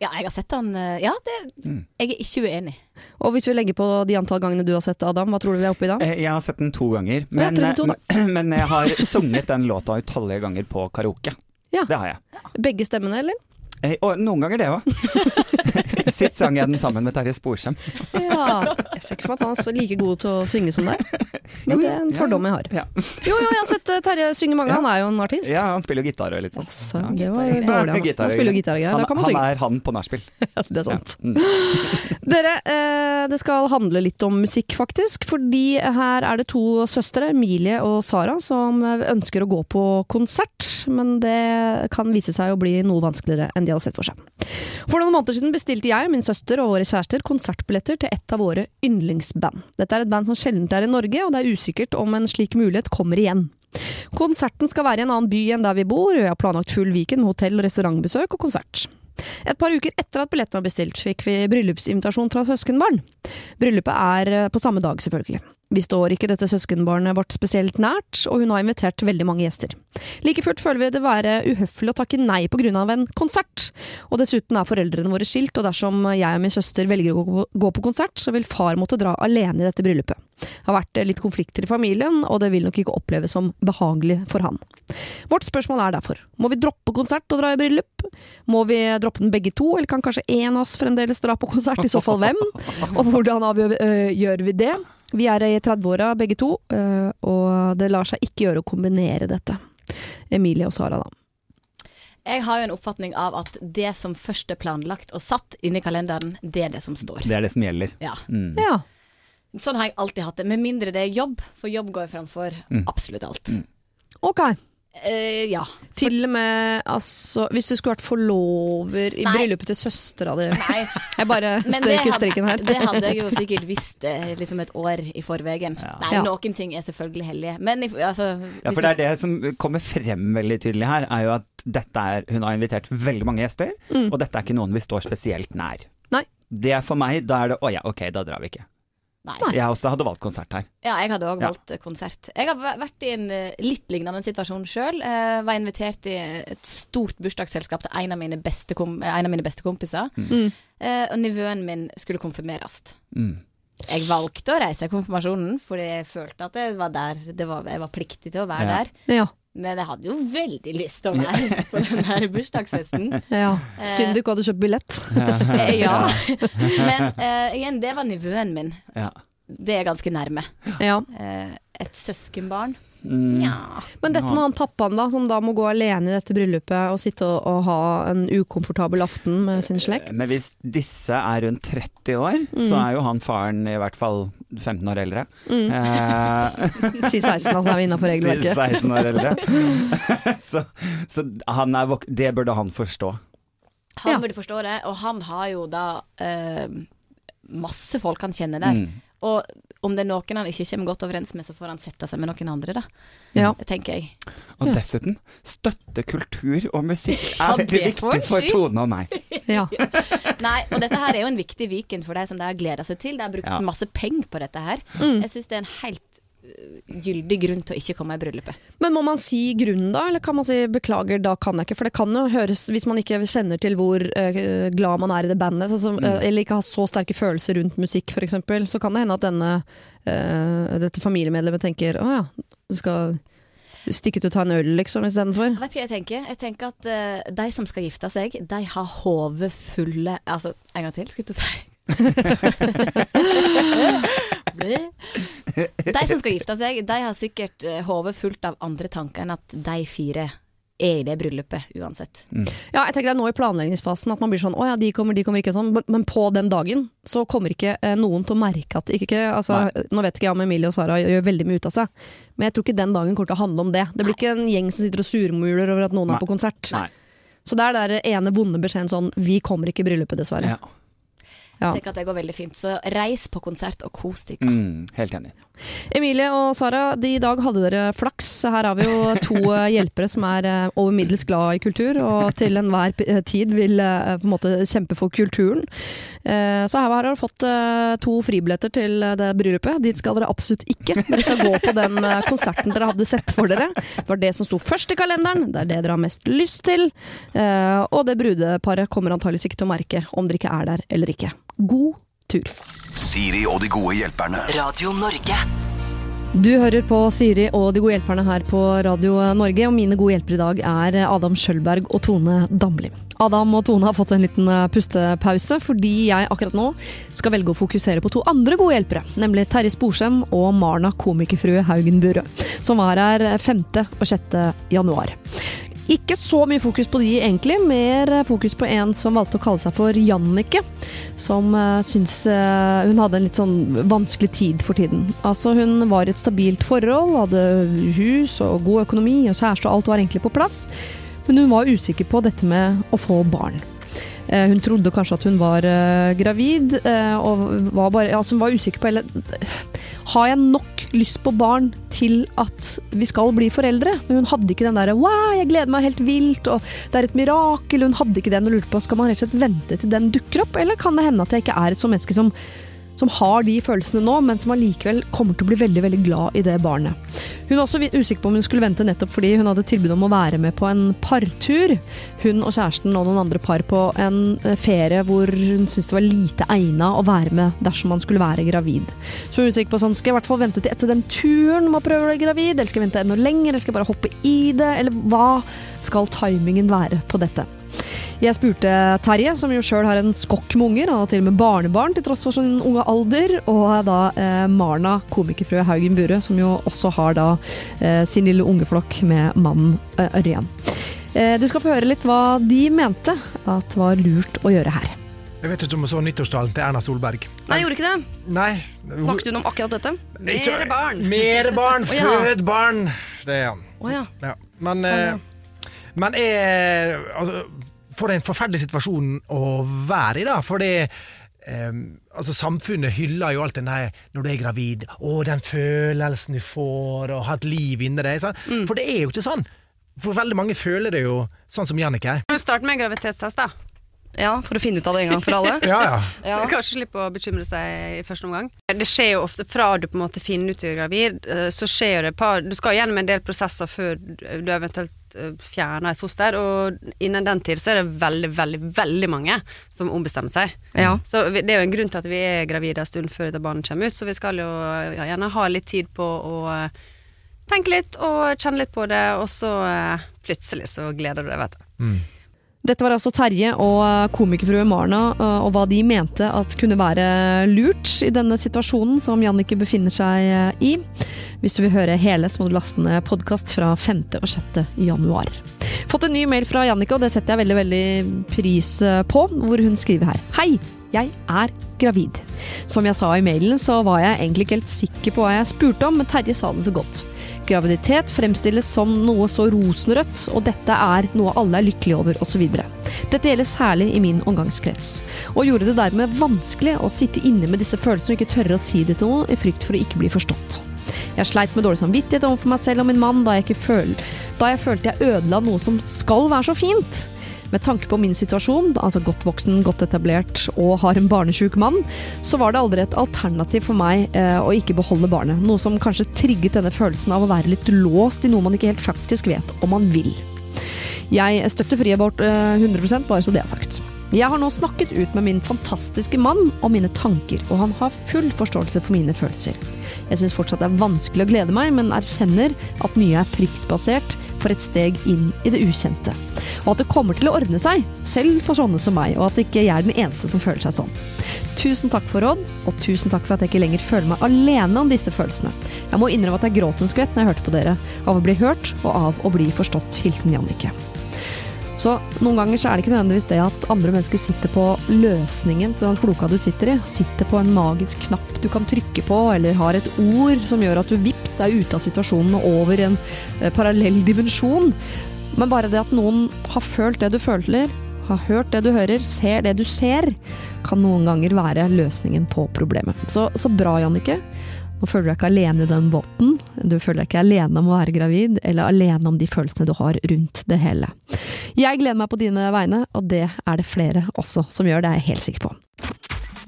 [0.02, 1.84] Ja, jeg har sett den eh, Ja, det, Mm.
[2.00, 2.74] jeg er ikke uenig.
[3.22, 5.60] Og hvis vi legger på de antall gangene du har sett Adam, hva tror du
[5.62, 5.98] vi er oppe i da?
[6.02, 7.96] Eh, Jeg har sett den to ganger, men, 32 da.
[8.10, 11.36] eh, men jeg har sunget den låta utallige ganger på karaoke.
[11.72, 11.84] Ja.
[11.88, 12.42] Det har jeg.
[12.60, 13.38] Begge stemmene, eller?
[13.82, 14.82] Eh, Og noen ganger det òg.
[16.18, 17.76] Sist sang jeg den sammen med Terje Sporsem.
[18.16, 18.74] Ja.
[18.96, 20.88] Jeg ser ikke for meg at han er så like god til å synge som
[20.90, 21.02] deg.
[21.68, 22.68] Men det er en fordom jeg har.
[22.80, 22.84] Ja.
[23.26, 24.74] Jo, jo, jeg har sett eh, Terje synge mange.
[24.74, 25.50] Han er jo en artist.
[25.52, 26.68] ja, han spiller jo gitar og litt sånn.
[26.68, 27.66] Altså, det var dårlig.
[27.68, 27.92] Han,
[28.22, 29.02] han spiller jo gitar og greier.
[29.02, 29.42] Da kan man synge.
[29.42, 30.24] han er han på nachspiel.
[30.46, 31.16] Ja, det er sant.
[31.22, 31.38] Mm.
[32.32, 35.26] Dere, eh, det skal handle litt om musikk, faktisk.
[35.28, 39.84] Fordi her er det to søstre, Emilie og Sara, som eh, ønsker å gå på
[40.12, 40.68] konsert.
[40.90, 44.18] Men det kan vise seg å bli noe vanskeligere enn de hadde sett for seg.
[44.88, 48.40] For noen måneder siden bestilte jeg, min søster og våre kjærester konsertbilletter til et av
[48.42, 49.62] våre yndlingsband.
[49.80, 52.28] Dette er et band som sjelden er i Norge, og det er usikkert om en
[52.30, 53.46] slik mulighet kommer igjen.
[54.18, 56.74] Konserten skal være i en annen by enn der vi bor, og vi har planlagt
[56.74, 58.86] full weekend med hotell- restaurantbesøk og konsert.
[59.46, 63.00] Et par uker etter at billetten var bestilt, fikk vi bryllupsinvitasjon fra søskenbarn.
[63.60, 65.42] Bryllupet er eh, på samme dag, selvfølgelig.
[65.72, 69.72] Vi står ikke dette søskenbarnet vårt spesielt nært, og hun har invitert veldig mange gjester.
[70.24, 73.70] Like fullt føler vi det være uhøflig å takke nei på grunn av en konsert.
[74.12, 77.72] Og dessuten er foreldrene våre skilt, og dersom jeg og min søster velger å gå
[77.72, 80.20] på- konsert, så vil far måtte dra alene i dette bryllupet.
[80.42, 84.22] Det har vært litt konflikter i familien, og det vil nok ikke oppleves som behagelig
[84.28, 84.58] for han.
[85.30, 88.04] Vårt spørsmål er derfor, må vi droppe konsert og dra i bryllup?
[88.50, 91.48] Må vi droppe den begge to, eller kan kanskje én av oss fremdeles dra på
[91.48, 92.40] konsert, i så fall hvem?
[92.96, 94.74] Og hvordan avgjør, øh, gjør vi det?
[95.12, 99.28] Vi er i 30-åra begge to, øh, og det lar seg ikke gjøre å kombinere
[99.30, 99.58] dette.
[100.32, 101.10] Emilie og Sara, da.
[102.24, 105.74] Jeg har jo en oppfatning av at det som først er planlagt og satt inn
[105.76, 107.24] i kalenderen, det er det som står.
[107.26, 107.94] Det er det som gjelder.
[108.00, 108.14] Ja.
[108.30, 108.52] Mm.
[108.62, 108.76] Ja.
[109.58, 110.46] Sånn har jeg alltid hatt det.
[110.48, 112.84] Med mindre det er jobb, for jobb går framfor Mm.
[112.88, 113.50] absolutt alt.
[114.22, 114.40] Ok.
[114.92, 115.62] Eh, ja.
[115.96, 119.32] Til og med altså Hvis du skulle vært forlover i Nei.
[119.38, 120.82] bryllupet til søstera di Nei.
[121.16, 122.60] Jeg bare streker strikken her.
[122.60, 125.78] det hadde jeg jo sikkert visst eh, liksom et år i forveien.
[125.80, 125.94] Ja.
[126.02, 126.22] Nei, Ja.
[126.26, 127.56] noen ting er selvfølgelig hellige.
[127.60, 131.24] Men i, altså Ja, for det er det som kommer frem veldig tydelig her, er
[131.24, 134.12] jo at dette er Hun har invitert veldig mange gjester, Mm.
[134.12, 135.86] og dette er ikke noen vi står spesielt nær.
[136.12, 136.24] Nei.
[136.52, 138.66] Det er for meg, da er det å ja, ok, da drar vi ikke.
[139.24, 139.36] Nei.
[139.54, 140.64] Jeg også hadde valgt konsert her.
[140.82, 141.52] Ja, jeg hadde òg Ja.
[141.52, 142.30] valgt eh, konsert.
[142.34, 144.98] Jeg har vært i en eh, litt lignende situasjon sjøl.
[145.46, 146.16] var invitert i
[146.50, 150.10] et stort bursdagsselskap til en av mine beste, kom en av mine beste kompiser.
[150.16, 150.50] Mm.
[150.80, 152.82] Eh, og nivøen min skulle konfirmeres.
[153.14, 153.38] Mm.
[153.88, 157.62] Jeg valgte å reise i konfirmasjonen fordi jeg følte at jeg var der det var,
[157.66, 158.82] jeg var pliktig til å være Ja.
[158.82, 158.90] der.
[159.22, 159.26] Ja.
[159.52, 163.10] Men jeg hadde jo veldig lyst til å være på den der bursdagsfesten.
[163.28, 163.50] ja.
[163.76, 163.90] Eh.
[163.90, 165.00] Synd du ikke hadde kjøpt billett.
[165.18, 165.98] Eh, ja.
[166.88, 168.72] Men eh, igjen, det var nevøen min.
[168.96, 169.10] Ja.
[169.52, 170.46] Det er ganske nærme.
[170.80, 171.02] Ja.
[171.20, 171.52] Eh,
[171.84, 172.78] et søskenbarn.
[173.02, 173.40] Mm.
[173.42, 173.54] Ja.
[174.02, 177.00] Men dette med han pappaen da, som da må gå alene i dette bryllupet og
[177.02, 177.78] sitte og, og ha
[178.12, 180.12] en ukomfortabel aften med sin slekt.
[180.14, 182.38] Men hvis disse er rundt 30 år,
[182.68, 185.26] så er jo han faren i hvert fall 15 år eldre.
[185.50, 186.62] Eh,
[187.10, 188.54] Si 16, altså er vi innafor regelverket.
[188.54, 189.34] 16 år eldre.
[190.50, 190.64] så
[191.10, 193.12] så han er vok det burde han forstå.
[194.04, 194.18] Han Ja.
[194.22, 195.84] burde forstå det, og han har jo da
[196.22, 196.68] eh,
[197.52, 198.78] masse folk han kjenner der.
[198.78, 199.00] Mm.
[199.22, 199.42] Og
[199.82, 202.20] om det er noen han ikke kommer godt overens med, så får han sette seg
[202.22, 202.82] med noen andre, da.
[203.34, 203.50] Ja.
[203.58, 204.12] Det tenker jeg.
[204.62, 205.16] Og dessuten,
[205.46, 208.46] støtte kultur og musikk er veldig det viktig for.
[208.52, 209.12] Tone og meg.
[209.52, 209.64] Ja.
[210.42, 212.84] Nei, og dette her er jo en viktig weekend for de som de har gleda
[212.86, 213.18] seg til.
[213.18, 213.58] De har brukt Ja.
[213.64, 214.82] masse penger på dette her.
[215.02, 215.18] Mm.
[215.24, 216.21] Jeg syns det er en helt
[217.02, 218.68] gyldig grunn til å ikke komme i bryllupet.
[218.82, 221.78] Men må man si grunnen da, eller kan man si beklager, da kan jeg ikke?
[221.78, 225.26] For det kan jo høres, hvis man ikke kjenner til hvor uh, glad man er
[225.26, 228.38] i det bandet, så, uh, eller ikke har så sterke følelser rundt musikk f.eks.,
[228.70, 229.52] så kan det hende at denne,
[230.06, 232.24] uh, dette familiemedlemmet tenker å ja,
[232.68, 233.16] du skal
[233.90, 235.56] stikke ut og ta en øl liksom istedenfor.
[235.58, 236.20] Vet du hva jeg tenker?
[236.30, 240.86] Jeg tenker at uh, de som skal gifte seg, de har hodet fulle Altså, en
[240.86, 241.46] gang til, skulle jeg si.
[244.62, 249.34] de som skal gifte seg, de har sikkert øh, hodet fullt av andre tanker enn
[249.34, 250.30] at de fire
[250.82, 252.24] er i det bryllupet uansett.
[252.30, 254.88] Ja, jeg tenker det er nå i planleggingsfasen at man blir sånn å ja, de
[254.96, 255.70] kommer, de kommer ikke sånn.
[255.86, 259.22] Men, på den dagen så kommer ikke eh, noen til å merke at ikke, ikke
[259.36, 262.08] altså, Nå vet ikke jeg om Emilie og Sara gjør veldig mye ut av seg,
[262.36, 263.86] men jeg tror ikke den dagen kommer til å handle om det.
[263.94, 266.18] Det blir ikke en gjeng som sitter og surmuler over at noen Nei.
[266.18, 266.72] er på konsert.
[266.74, 266.88] Nei.
[267.46, 270.54] Så det er den ene vonde beskjeden sånn Vi kommer ikke i bryllupet, dessverre.
[270.54, 270.72] Ja.
[271.62, 271.72] Ja.
[271.76, 272.58] Tenker at det går veldig fint.
[272.58, 274.42] Så reis på konsert og kos dere.
[274.50, 275.32] Mm, helt enig.
[275.94, 278.28] Emilie og Sara, de, i dag hadde dere flaks.
[278.50, 282.00] Her har vi jo to eh, hjelpere som er eh, over middels glad i kultur,
[282.02, 282.94] og til enhver
[283.28, 285.62] tid vil eh, på en måte kjempe for kulturen.
[286.24, 289.78] Eh, Så her har dere fått eh, to fribilletter til eh, det bryllupet.
[289.84, 290.96] Dit skal dere absolutt ikke.
[291.04, 293.68] Dere skal gå på den eh, konserten dere hadde sett for dere.
[293.76, 295.50] Det var det som sto først i kalenderen.
[295.52, 296.88] Det er det dere har mest lyst til.
[297.36, 300.86] Eh, Og det brudeparet kommer antageligvis ikke til å merke om dere ikke er der
[300.88, 301.30] eller ikke.
[301.62, 301.94] God
[302.26, 302.48] tur.
[302.98, 304.40] Siri og de gode hjelperne.
[304.50, 305.36] Radio Norge.
[306.32, 310.16] Du hører på Siri og De gode hjelperne her på Radio Norge, og mine gode
[310.16, 312.90] hjelpere i dag er Adam Schjølberg og Tone Damli.
[313.22, 316.70] Adam og Tone har fått en liten eh, pustepause, fordi jeg akkurat nå
[317.14, 321.62] skal velge å fokusere på to andre gode hjelpere, nemlig Terje Sporsem og Marna komikerfrue
[321.68, 322.24] Haugen Burøe,
[322.64, 323.62] som var her 5.
[324.00, 324.40] og 6.
[324.74, 325.14] januar.
[325.90, 329.62] Ikke så mye fokus på de egentlig, mer fokus på en som valgte å kalle
[329.62, 330.62] seg for Jannicke.
[331.18, 333.56] Som uh, syns uh, hun hadde en litt sånn
[333.90, 335.08] vanskelig tid for tiden.
[335.26, 337.44] Altså Hun var i et stabilt forhold, hadde
[337.98, 340.64] hus og god økonomi og kjæreste og alt var egentlig på plass.
[341.26, 343.58] Men hun var usikker på dette med å få barn.
[344.32, 348.54] Eh, hun trodde kanskje at hun var eh, gravid, eh, og var bare, altså var
[348.54, 349.02] usikker på hele
[350.14, 353.98] Har jeg nok lyst på barn til at vi skal bli foreldre?
[354.08, 357.10] Men hun hadde ikke den derre wow, jeg gleder meg helt vilt, og det er
[357.10, 357.84] et mirakel.
[357.84, 360.08] Hun hadde ikke den og lurte på skal man rett og slett vente til den
[360.14, 362.32] dukker opp, eller kan det hende at jeg ikke er et sånt menneske som
[363.02, 366.38] som har de følelsene nå, men som allikevel kommer til å bli veldig veldig glad
[366.38, 366.94] i det barnet.
[367.48, 370.06] Hun er også usikker på om hun skulle vente nettopp fordi hun hadde tilbud om
[370.06, 371.74] å være med på en partur.
[372.22, 375.96] Hun og kjæresten og noen andre par på en eh, ferie hvor hun syntes det
[375.98, 378.86] var lite egna å være med dersom man skulle være gravid.
[379.32, 381.02] Så hun er usikker på sånn, skal jeg i hvert fall vente til etter den
[381.10, 383.80] turen man prøver å bli gravid, eller skal jeg vente enda lenger, eller skal jeg
[383.80, 385.26] bare hoppe i det, eller hva
[385.82, 387.48] skal timingen være på dette?
[388.22, 388.70] Jeg spurte
[389.02, 392.04] Terje, som jo sjøl har en skokk med unger, og til og med barnebarn til
[392.06, 396.92] tross for sin unge alder, og da eh, Marna, komikerfrue Haugen Burøe, som jo også
[396.94, 397.24] har da
[397.82, 400.46] eh, sin lille ungeflokk med mannen eh, Ørjan.
[401.18, 403.16] Eh, du skal få høre litt hva de mente
[403.50, 404.86] at var lurt å gjøre her.
[405.42, 407.26] Jeg vet ikke om jeg så nyttårstalen til Erna Solberg.
[407.48, 408.22] Nei, jeg gjorde ikke det.
[408.38, 408.52] Nei.
[409.02, 409.96] Snakket hun om akkurat dette?
[410.22, 411.02] Mer Mere barn.
[411.10, 412.14] Mere barn, ja.
[412.28, 412.80] fød barn.
[413.26, 413.66] Det er han.
[413.82, 414.06] Å ja.
[414.22, 414.38] Ja.
[414.62, 417.42] Men, eh, men er altså,
[417.98, 419.42] For en forferdelig situasjon å
[419.88, 420.40] være i, da.
[420.44, 420.72] Fordi
[421.42, 424.84] Um, altså, samfunnet hyller jo alt den der når du er gravid.
[425.02, 428.22] Å, den følelsen du får, og ha et liv inni deg.
[428.46, 428.62] Mm.
[428.68, 429.42] For det er jo ikke sånn.
[429.98, 432.24] For veldig mange føler det jo sånn som Jannicke er.
[432.30, 433.50] Vi starter med en graviditetstest, da.
[434.12, 435.54] Ja, for å finne ut av det en gang for alle.
[435.72, 435.80] Ja,
[436.20, 436.36] ja.
[436.36, 438.50] Så kanskje slippe å bekymre seg i første omgang.
[438.68, 441.48] Det skjer jo ofte fra du på en måte finner ut du er gravid, eh,
[441.54, 444.92] så skjer jo det et par Du skal gjennom en del prosesser før du eventuelt
[445.18, 449.38] eh, fjerner et foster, og innen den tid så er det veldig, veldig, veldig mange
[449.72, 450.54] som ombestemmer seg.
[450.78, 450.96] Ja.
[451.06, 453.42] Så det er jo en grunn til at vi er gravide en stund før dette
[453.42, 454.48] barnet kommer ut, så vi skal jo
[454.96, 456.82] ja, gjerne ha litt tid på å eh,
[457.52, 461.40] tenke litt og kjenne litt på det, og så eh, plutselig så gleder du deg,
[461.42, 461.68] vet du.
[462.62, 466.78] Dette var altså Terje og eh, komikerfrue Marna, eh, og hva de mente at kunne
[466.78, 467.04] være
[467.50, 470.76] lurt i denne situasjonen som Jannicke befinner seg eh, i.
[471.42, 474.04] Hvis du vil høre hele, så må du laste ned podkast fra 5.
[474.20, 474.60] og 6.
[474.78, 475.32] januar.
[475.90, 478.70] Fått en ny mail fra Jannicke, og det setter jeg veldig, veldig pris
[479.10, 480.22] på, hvor hun skriver her.
[480.38, 480.71] Hei!
[480.92, 482.18] Jeg er gravid.
[482.70, 485.50] Som jeg sa i mailen, så var jeg egentlig ikke helt sikker på hva jeg
[485.50, 487.02] spurte om, men Terje sa det så godt.
[487.48, 492.44] Graviditet fremstilles som noe så rosenrødt, og dette er noe alle er lykkelige over, osv.
[493.12, 494.98] Dette gjelder særlig i min omgangskrets,
[495.34, 498.62] og gjorde det dermed vanskelig å sitte inne med disse følelsene og ikke tørre å
[498.62, 500.60] si det til noen i frykt for å ikke bli forstått.
[501.16, 503.92] Jeg sleit med dårlig samvittighet overfor meg selv og min mann da jeg, føl
[504.40, 507.04] da jeg følte jeg ødela noe som skal være så fint.
[507.52, 511.82] Med tanke på min situasjon, altså godt voksen, godt etablert og har en barnesjuk mann,
[512.24, 515.42] så var det aldri et alternativ for meg eh, å ikke beholde barnet.
[515.44, 518.72] Noe som kanskje trigget denne følelsen av å være litt låst i noe man ikke
[518.72, 520.14] helt faktisk vet om man vil.
[521.12, 523.82] Jeg støtter fri abort eh, 100% bare så det er sagt.
[524.12, 527.94] Jeg har nå snakket ut med min fantastiske mann om mine tanker, og han har
[528.10, 529.56] full forståelse for mine følelser.
[530.10, 532.52] Jeg syns fortsatt det er vanskelig å glede meg, men erkjenner
[532.84, 536.12] at mye er fryktbasert for et steg inn i det ukjente.
[536.66, 539.40] Og at det kommer til å ordne seg, selv for sånne som meg, og at
[539.46, 540.92] ikke jeg er den eneste som føler seg sånn.
[541.56, 544.84] Tusen takk for råd, og tusen takk for at jeg ikke lenger føler meg alene
[544.84, 545.56] om disse følelsene.
[545.88, 548.24] Jeg må innrømme at jeg gråt en skvett når jeg hørte på dere, av å
[548.28, 550.04] bli hørt og av å bli forstått.
[550.04, 550.76] Hilsen Jannicke.
[551.82, 555.72] Så noen ganger så er det ikke nødvendigvis det at andre mennesker sitter på løsningen
[555.74, 556.76] til den floka du sitter i.
[556.86, 560.82] Sitter på en magisk knapp du kan trykke på, eller har et ord som gjør
[560.84, 562.94] at du vips er ute av situasjonen og over en
[563.40, 564.70] eh, parallell dimensjon.
[565.34, 567.72] Men bare det at noen har følt det du føler,
[568.06, 570.12] har hørt det du hører, ser det du ser,
[570.66, 572.98] kan noen ganger være løsningen på problemet.
[573.10, 574.20] Så, så bra, Jannicke.
[574.82, 576.32] Nå føler du deg ikke alene i den båten.
[576.58, 579.76] Du føler deg ikke alene om å være gravid, eller alene om de følelsene du
[579.78, 580.90] har rundt det hele.
[581.54, 584.90] Jeg gleder meg på dine vegne, og det er det flere også som gjør, det
[584.90, 585.52] er jeg helt sikker på.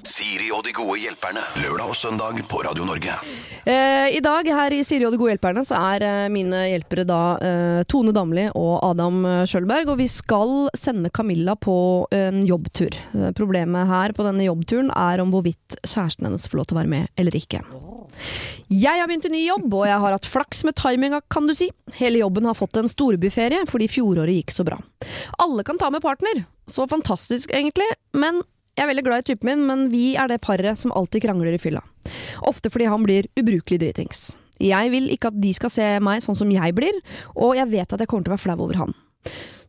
[0.04, 1.40] Siri og de gode hjelperne.
[1.62, 3.14] Lørdag og søndag på Radio Norge.
[3.64, 7.06] Eh, I dag her i Siri og de gode hjelperne så er eh, mine hjelpere
[7.08, 11.76] da eh, Tone Damli og Adam eh, Schjølberg, og vi skal sende Camilla på
[12.14, 12.94] en jobbtur.
[13.14, 16.82] Eh, problemet her på denne jobbturen er om hvorvidt kjæresten hennes får lov til å
[16.82, 17.64] være med eller ikke.
[18.72, 21.55] Jeg har begynt i ny jobb, og jeg har hatt flaks med timinga, kan du
[21.57, 21.68] si.
[21.98, 24.81] Hele jobben har fått en storbyferie fordi fjoråret gikk så bra.
[25.42, 26.44] Alle kan ta med partner.
[26.70, 27.88] Så fantastisk, egentlig.
[28.16, 28.40] Men
[28.74, 31.55] jeg er veldig glad i typen min, men vi er det paret som alltid krangler
[31.55, 31.85] i fylla.
[32.48, 34.33] Ofte fordi han blir ubrukelig dritings.
[34.62, 36.96] Jeg vil ikke at de skal se meg sånn som jeg blir,
[37.35, 38.96] og jeg vet at jeg kommer til å være flau over han.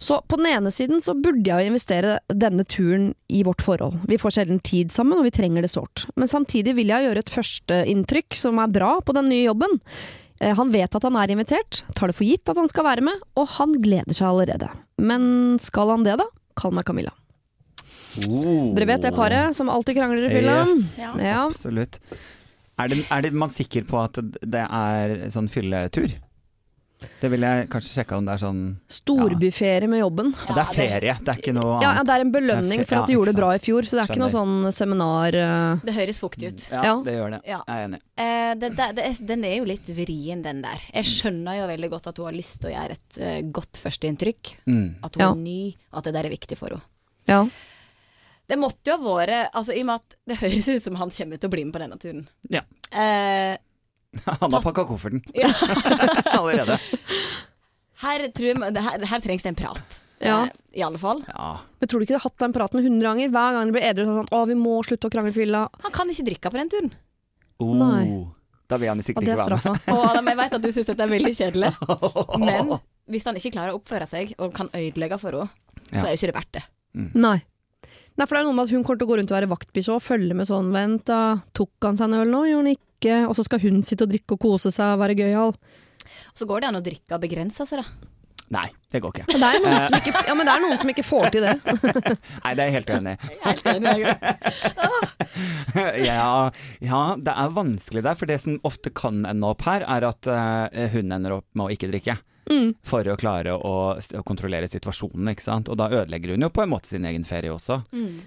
[0.01, 4.01] Så på den ene siden så burde jeg jo investere denne turen i vårt forhold.
[4.09, 6.05] Vi får sjelden tid sammen, og vi trenger det sårt.
[6.19, 9.79] Men samtidig vil jeg gjøre et førsteinntrykk som er bra på den nye jobben.
[10.41, 13.05] Eh, Han vet at han er invitert, tar det for gitt at han skal være
[13.07, 14.69] med, og han gleder seg allerede.
[14.99, 16.27] Men skal han det, da?
[16.59, 17.13] Kall meg Camilla.
[18.15, 20.59] Dere vet det paret som alltid krangler i fylla?
[20.69, 20.91] Yes.
[20.99, 21.09] Ja.
[21.19, 21.39] Ja.
[21.49, 21.97] Absolutt.
[22.79, 26.13] Er, det, er det man sikker på at det er sånn fylletur?
[27.21, 30.29] Det vil jeg kanskje sjekke om det er sånn Storbyferie med jobben.
[30.47, 31.83] Det er ferie, det er ikke noe annet.
[31.85, 33.97] Ja, det er en belønning for at du ja, gjorde det bra i fjor, så
[33.97, 36.63] det er ikke noe sånn seminar eh, Det høres fuktig ut.
[36.71, 36.93] Ja, Ja.
[37.05, 37.41] det gjør det.
[37.51, 37.59] Ja.
[37.67, 37.99] Jeg er enig.
[38.15, 40.87] Eh, det, det, det er, den er jo litt vrien, den der.
[40.95, 43.81] Jeg skjønner jo veldig godt at hun har lyst til å gjøre et uh, godt
[43.83, 44.55] førsteinntrykk.
[44.71, 44.87] Mm.
[45.03, 45.29] At hun Ja.
[45.35, 45.59] er ny,
[45.91, 46.87] og at det der er viktig for henne.
[47.27, 47.43] Ja.
[48.45, 51.09] Det måtte jo ha vært altså, I og med at det høres ut som han
[51.11, 52.27] kommer til å bli med på denne turen.
[52.53, 52.61] Ja.
[52.93, 53.57] Eh,
[54.41, 55.49] Han har pakka kofferten Ja.
[56.39, 56.77] allerede.
[58.03, 60.01] her, tror jeg, her, her trengs det en prat.
[60.23, 60.37] Ja.
[60.45, 61.23] Eh, I alle fall.
[61.27, 61.49] Ja.
[61.79, 63.33] Men tror du ikke du har hatt den praten hundre ganger?
[63.35, 65.65] Hver gang det blir edru sånn Å, vi må slutte å krangle i fylla.
[65.83, 66.91] Han kan ikke drikke på den turen.
[67.63, 68.05] Oh, Nei.
[68.71, 69.89] Da vil han sikkert er ikke være med.
[69.93, 71.69] Og Adam, jeg vet at du syns dette er veldig kjedelig,
[72.41, 72.71] men
[73.13, 75.51] hvis han ikke klarer å oppføre seg og kan ødelegge for henne,
[75.91, 76.63] så er jo ikke det verdt det.
[77.13, 77.35] Nei.
[78.15, 79.49] Nei, for det er noe med at hun kommer til å gå rundt og være
[79.51, 81.19] vaktbikkje og følge med sånn Vent, da.
[81.57, 82.41] Tok han seg en øl nå?
[82.47, 83.15] Gjorde han ikke?
[83.27, 85.51] Og så skal hun sitte og drikke og kose seg og være gøyal.
[86.35, 87.87] Så går det an å drikke og begrense seg, da.
[88.53, 89.23] Nei, det går ikke.
[89.33, 91.41] Men det er noen som ikke, ja, men det er noen som ikke får til
[91.47, 91.53] det.
[92.45, 93.17] Nei, det er jeg helt uenig i.
[96.05, 98.15] Ja, ja, det er vanskelig der.
[98.15, 101.65] For det som ofte kan ende opp her, er at eh, hun ender opp med
[101.67, 102.15] å ikke drikke.
[102.51, 102.73] Mm.
[102.85, 105.69] For å klare å, å kontrollere situasjonen, ikke sant.
[105.73, 107.79] Og da ødelegger hun jo på en måte sin egen ferie også.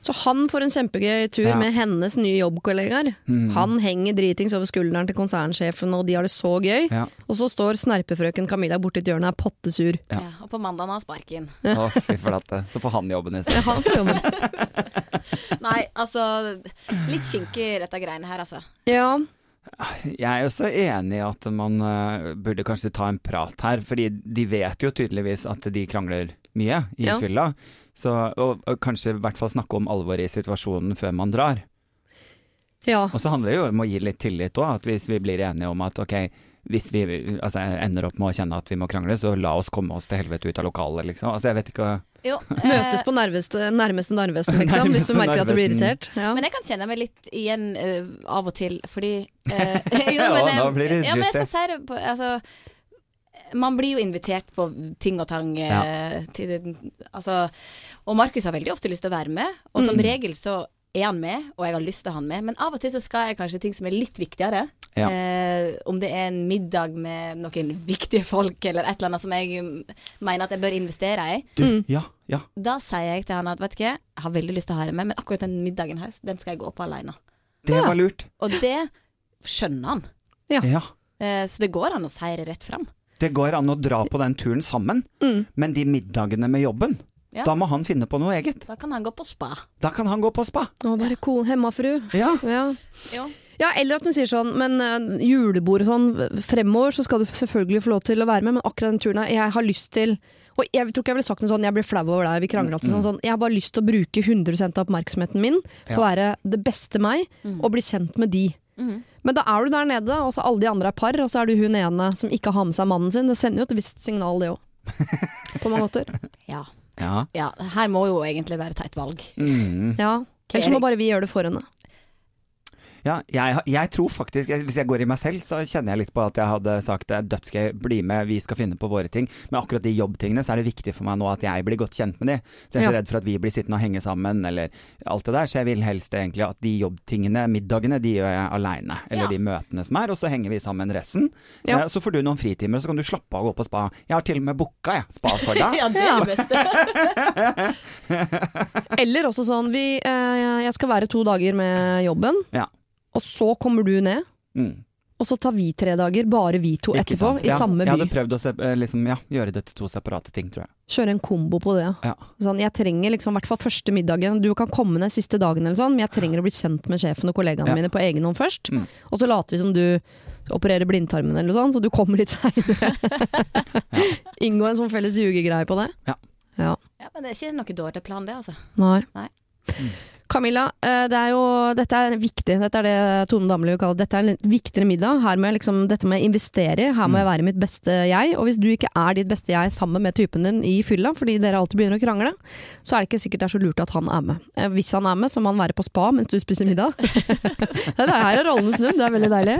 [0.02, 1.56] Så han får en kjempegøy tur Ja.
[1.60, 3.12] med hennes nye jobbkollegaer.
[3.28, 3.50] Mm.
[3.54, 6.88] Han henger dritings over skulderen til konsernsjefen, og de har det så gøy.
[6.90, 7.06] Ja.
[7.28, 9.98] Og så står snerpefrøken Camilla borti et hjørne og er pottesur.
[10.10, 10.18] Ja.
[10.18, 11.48] Ja, og på mandag har han sparken.
[11.62, 12.64] Å, fy flate.
[12.72, 13.64] Så får han jobben i stedet.
[13.68, 14.16] Han får jobben.
[15.64, 16.22] Nei, altså
[17.10, 18.60] Litt kinkig dette greiene her, altså.
[18.88, 19.18] Ja,
[20.04, 24.08] Jeg er også enig i at man uh, burde kanskje ta en prat her, fordi
[24.10, 27.18] de vet jo tydeligvis at de krangler mye i Ja.
[27.22, 27.52] fylla.
[27.98, 31.64] Så, og, og kanskje i hvert fall snakke om alvoret i situasjonen før man drar.
[32.86, 33.08] Ja.
[33.12, 35.42] Og så handler det jo om å gi litt tillit òg, at hvis vi blir
[35.42, 36.14] enige om at ok,
[36.68, 37.02] hvis vi
[37.40, 40.08] altså, ender opp med å kjenne at vi må krangle, så la oss komme oss
[40.10, 41.30] til helvete ut av lokalet, liksom.
[41.32, 41.90] Altså jeg vet ikke
[42.26, 45.70] Jo, Møtes eh, på nærmeste, nærmeste narvesten, liksom, hvis du Nærmeste merker at du blir
[45.70, 46.10] irritert.
[46.18, 46.34] Ja.
[46.36, 49.76] Men jeg kan kjenne meg litt igjen uh, av og til, fordi uh,
[50.16, 52.34] Jo, Ja, men, nå blir det ja, men jeg skal si det på Altså,
[53.56, 54.66] man blir jo invitert på
[55.00, 55.54] ting og tang.
[55.56, 55.80] Ja.
[56.36, 56.74] til,
[57.16, 57.46] altså,
[58.04, 60.04] og Markus har veldig ofte lyst til å være med, og som Mm.
[60.04, 62.58] regel så er han med, og jeg har lyst til å ha han med, men
[62.60, 64.66] av og til så skal jeg kanskje ting som er litt viktigere.
[64.96, 65.08] Ja.
[65.10, 69.30] Eh, om det er en middag med noen viktige folk, eller et eller annet som
[69.32, 69.84] jeg
[70.20, 71.44] mener at jeg bør investere i.
[71.54, 71.84] Du, Mm.
[71.88, 72.40] ja, ja.
[72.56, 74.78] Da sier jeg til han at vet du hva, jeg har veldig lyst til å
[74.80, 77.14] ha deg med, men akkurat den middagen her, den skal jeg gå på alene.
[77.64, 77.86] Det Ja.
[77.86, 78.24] var lurt.
[78.40, 78.88] Og det
[79.44, 80.02] skjønner han.
[80.50, 80.60] Ja.
[80.62, 80.80] Ja.
[81.20, 82.86] Eh, så det går an å si det rett fram.
[83.18, 85.46] Det går an å dra på den turen sammen, Mm.
[85.56, 86.98] men de middagene med jobben,
[87.32, 87.44] Ja.
[87.44, 88.66] da må han finne på noe eget.
[88.66, 89.54] Da kan han gå på spa.
[89.80, 90.68] Da kan han gå på spa.
[90.84, 92.00] Å være ko hemmafru.
[92.14, 92.36] Ja.
[92.42, 92.74] Ja.
[93.14, 93.28] Jo.
[93.58, 96.08] Ja, eller at hun sier sånn, men uh, julebord og sånn,
[96.46, 99.22] fremover så skal du selvfølgelig få lov til å være med, men akkurat den turen
[99.22, 100.18] her, jeg har lyst til
[100.58, 102.48] og jeg tror ikke jeg ville sagt noe sånn, jeg blir flau over deg, vi
[102.50, 103.18] krangler alltid sånn, sånn.
[103.22, 106.58] Jeg har bare lyst til å bruke 100 av oppmerksomheten min på å være det
[106.66, 107.28] beste meg,
[107.60, 108.48] og bli kjent med de.
[108.80, 108.96] Mhm.
[109.26, 111.42] Men da er du der nede, og så alle de andre er par, og så
[111.42, 113.28] er du hun ene som ikke har med seg mannen sin.
[113.28, 114.60] Det sender jo et visst signal, det òg.
[115.62, 116.10] På mange måter.
[116.48, 116.62] Ja.
[116.98, 117.26] Ja.
[117.36, 117.50] ja.
[117.74, 119.22] Her må jo egentlig være ta et valg.
[119.36, 119.98] Mm.
[119.98, 120.22] Ja.
[120.48, 121.60] Ellers må bare vi gjøre det for henne.
[123.08, 125.98] Ja, jeg, jeg tror faktisk, jeg- hvis jeg går i meg selv, så kjenner jeg
[126.04, 129.08] litt på at jeg hadde sagt er dødsgøy, bli med, vi skal finne på våre
[129.08, 129.28] ting.
[129.50, 131.96] Men akkurat de jobbtingene, så er det viktig for meg nå at jeg blir godt
[131.96, 132.36] kjent med de.
[132.68, 132.96] Så jeg er så Ja.
[132.98, 134.68] redd for at vi blir sittende og henge sammen, eller
[135.06, 135.46] alt det der.
[135.46, 138.98] Så jeg vil helst egentlig at de jobbtingene, middagene, de gjør jeg aleine.
[139.10, 139.28] Eller Ja.
[139.28, 141.30] de møtene som er, og så henger vi sammen resten.
[141.64, 141.78] Ja.
[141.80, 143.64] Eh, Så får du noen fritimer, og så kan du slappe av og gå på
[143.66, 143.90] spa.
[144.08, 145.74] Jeg har til og med booka, jeg, spa for deg.
[145.78, 146.56] Ja, det er det beste.
[148.98, 152.66] Eller også sånn vi, eh, Jeg skal være to dager med jobben, Ja.
[153.14, 154.24] Og så kommer du ned.
[154.58, 154.84] Mm.
[155.18, 157.42] Og så tar vi tre dager, bare vi to Ikke etterpå, sant?
[157.42, 159.88] i Ja, samme Jeg hadde prøvd å se, eh, liksom, ja, gjøre det til to
[159.90, 160.70] separate ting, tror jeg.
[160.94, 161.88] Kjøre en kombo på det.
[162.06, 162.12] Ja.
[162.38, 165.66] Sånn, jeg trenger liksom, i hvert fall første middagen Du kan komme ned siste dagen,
[165.66, 167.74] eller sånn, men jeg trenger å bli kjent med sjefen og kollegaene Ja.
[167.74, 168.70] mine på egen hånd først.
[168.70, 168.86] Mm.
[169.10, 170.00] Og så later vi som du
[170.54, 172.94] opererer blindtarmen eller noe sånt, så du kommer litt seinere.
[174.46, 175.88] Inngå en sånn felles jugegreie på det.
[176.06, 176.14] Ja.
[176.62, 176.76] ja.
[177.02, 178.54] Ja, men det er ikke noe dårlig plan, det, altså.
[178.78, 179.02] Nei.
[179.18, 179.28] Nei.
[180.28, 181.42] Camilla, eh, det er jo,
[181.78, 182.58] dette er viktig.
[182.60, 183.96] Dette er det Tone Damli vil kalle.
[183.96, 185.22] Dette er en viktigere middag.
[185.24, 186.90] Her må jeg liksom, dette må jeg investere i.
[186.92, 188.34] Her må jeg være mitt beste jeg.
[188.36, 191.38] Og hvis du ikke er ditt beste jeg sammen med typen din i fylla, fordi
[191.40, 192.32] dere alltid begynner å krangle,
[192.84, 194.44] så er det ikke sikkert det er så lurt at han er med.
[194.58, 196.92] Eh, Hvis han er med, så må han være på spa mens du spiser middag.
[197.96, 199.56] det er her er rollene snudd, det er veldig deilig.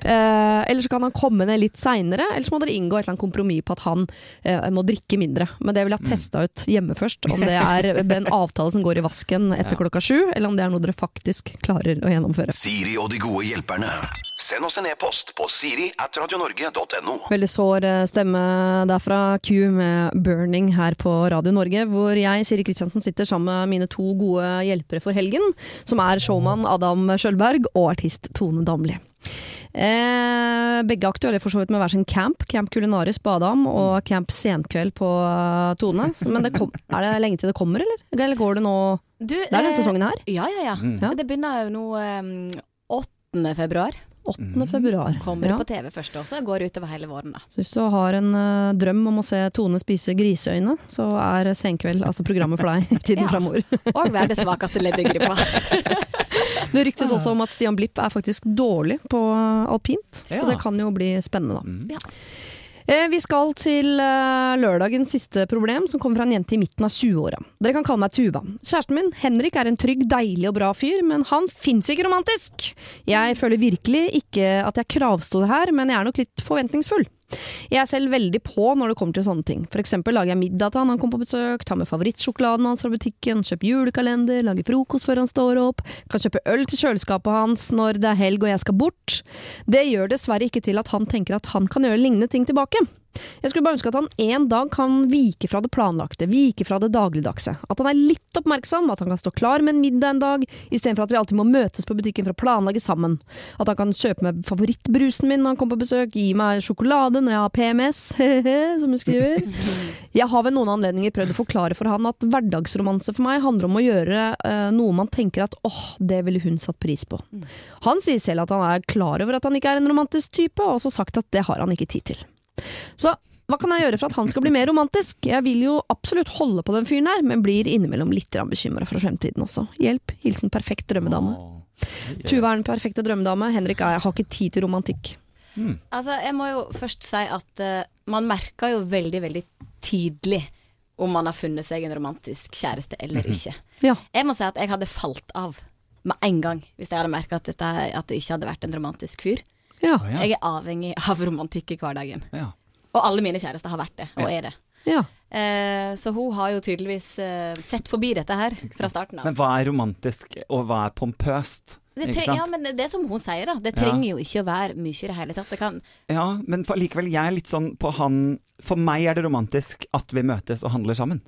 [0.00, 3.04] Eh, eller så kan han komme ned litt seinere, eller så må dere inngå et
[3.04, 4.08] eller annet kompromiss på at han
[4.48, 5.50] eh, må drikke mindre.
[5.60, 9.02] Men det vil jeg testa ut hjemme først, om det er en avtale som går
[9.02, 12.54] i vasken etter klokka sju, eller om det er noe dere faktisk klarer å gjennomføre.
[12.54, 13.90] Siri og de gode hjelperne.
[14.38, 17.16] Send oss en e-post på siri at radionorge.no.
[17.32, 18.42] Veldig sår eh, stemme
[18.90, 23.74] derfra, Q med 'Burning' her på Radio Norge, hvor jeg, Siri Kristiansen, sitter sammen med
[23.74, 29.00] mine to gode hjelpere for helgen, som er showman Adam Sjølberg og artist Tone Damli.
[29.76, 32.46] Eh, begge aktuelle for så vidt med hver sin camp.
[32.48, 36.08] Camp Culinaris på Adam og Camp Senkveld på eh, Tone.
[36.16, 38.00] Så, men det kom, er det lenge til det kommer, eller?
[38.16, 38.76] Eller går det nå
[39.20, 40.18] Du, Det er denne sesongen her.
[40.32, 40.76] Ja, ja, ja.
[40.80, 40.96] Mm.
[41.04, 41.12] Ja.
[41.18, 42.34] Det begynner jo nå um,
[42.88, 43.54] 8.
[43.58, 43.96] februar.
[44.26, 44.64] 8.
[44.66, 45.20] februar.
[45.22, 45.56] Kommer Ja.
[45.60, 47.44] på TV først også, går utover hele våren, da.
[47.46, 51.52] Så hvis du har en uh, drøm om å se Tone spise griseøyne, så er
[51.54, 53.30] Senkveld altså programmet for deg i tiden Ja.
[53.30, 53.62] framover.
[53.92, 55.36] Og være det svakeste leddet i gruppa.
[56.72, 59.20] Det ryktes også om at Stian Blipp er faktisk dårlig på
[59.70, 60.40] alpint, Ja.
[60.40, 61.64] så det kan jo bli spennende da.
[61.66, 61.90] Mm.
[61.90, 61.98] Ja.
[62.88, 66.84] Eh, Vi skal til eh, lørdagens siste problem, som kommer fra en jente i midten
[66.86, 67.40] av 20-åra.
[67.58, 68.42] Dere kan kalle meg Tuva.
[68.62, 72.68] Kjæresten min, Henrik, er en trygg, deilig og bra fyr, men han fins ikke romantisk!
[73.10, 77.06] Jeg føler virkelig ikke at jeg kravstår her, men jeg er nok litt forventningsfull.
[77.72, 79.64] Jeg er selv veldig på når det kommer til sånne ting.
[79.72, 82.84] For eksempel lager jeg middag til han han kommer på besøk, tar med favorittsjokoladen hans
[82.84, 87.38] fra butikken, kjøper julekalender, lager frokost før han står opp, kan kjøpe øl til kjøleskapet
[87.38, 89.18] hans når det er helg og jeg skal bort.
[89.66, 92.84] Det gjør dessverre ikke til at han tenker at han kan gjøre lignende ting tilbake.
[93.42, 96.78] Jeg skulle bare ønske at han en dag kan vike fra det planlagte, vike fra
[96.82, 97.56] det dagligdagse.
[97.68, 100.46] At han er litt oppmerksom, at han kan stå klar med en middag en dag,
[100.70, 103.18] istedenfor at vi alltid må møtes på butikken for å planlegge sammen.
[103.60, 107.22] At han kan kjøpe meg favorittbrusen min når han kommer på besøk, gi meg sjokolade
[107.22, 108.02] når jeg har PMS,
[108.82, 109.42] som hun skriver.
[110.16, 113.68] Jeg har ved noen anledninger prøvd å forklare for han at hverdagsromanse for meg handler
[113.68, 117.20] om å gjøre uh, noe man tenker at åh, det ville hun satt pris på.
[117.84, 120.62] Han sier selv at han er klar over at han ikke er en romantisk type,
[120.62, 122.24] og også sagt at det har han ikke tid til.
[122.96, 123.14] Så
[123.46, 125.20] hva kan jeg gjøre for at han skal bli mer romantisk?
[125.28, 128.98] Jeg vil jo absolutt holde på den fyren her, men blir innimellom litt bekymra for
[129.02, 129.68] fremtiden også.
[129.78, 130.16] Hjelp.
[130.24, 131.36] Hilsen perfekt drømmedame.
[131.36, 131.52] Åh.
[132.26, 133.52] Tuva er den perfekte drømmedame.
[133.54, 135.14] Henrik er, har ikke tid til romantikk.
[135.94, 139.42] Altså, jeg må jo først si at uh, man merker jo veldig, veldig
[139.84, 140.42] tidlig
[141.00, 143.52] om man har funnet seg en romantisk kjæreste eller ikke.
[143.84, 143.96] Ja.
[144.16, 145.58] Jeg må si at jeg hadde falt av
[146.06, 149.26] med en gang hvis jeg hadde merka at, at det ikke hadde vært en romantisk
[149.26, 149.42] fyr.
[149.84, 149.98] Ja.
[150.22, 152.22] Jeg er avhengig av romantikk i hverdagen.
[152.32, 152.52] Ja.
[152.96, 154.54] Og alle mine kjærester har vært det, og er det.
[154.88, 155.04] ja.
[155.26, 159.26] Eh, så hun har jo tydeligvis eh, sett forbi dette her fra starten av.
[159.26, 161.80] Men hva er romantisk, og hva er pompøst?
[161.96, 163.56] Det, ja, men det, er som hun sier, da.
[163.58, 163.80] Det Ja.
[163.82, 165.48] trenger jo ikke å være mye i det hele tatt.
[165.50, 165.80] Det kan
[166.12, 169.84] Ja, men for, likevel, jeg er litt sånn på han For meg er det romantisk
[169.96, 171.20] at vi møtes og handler sammen.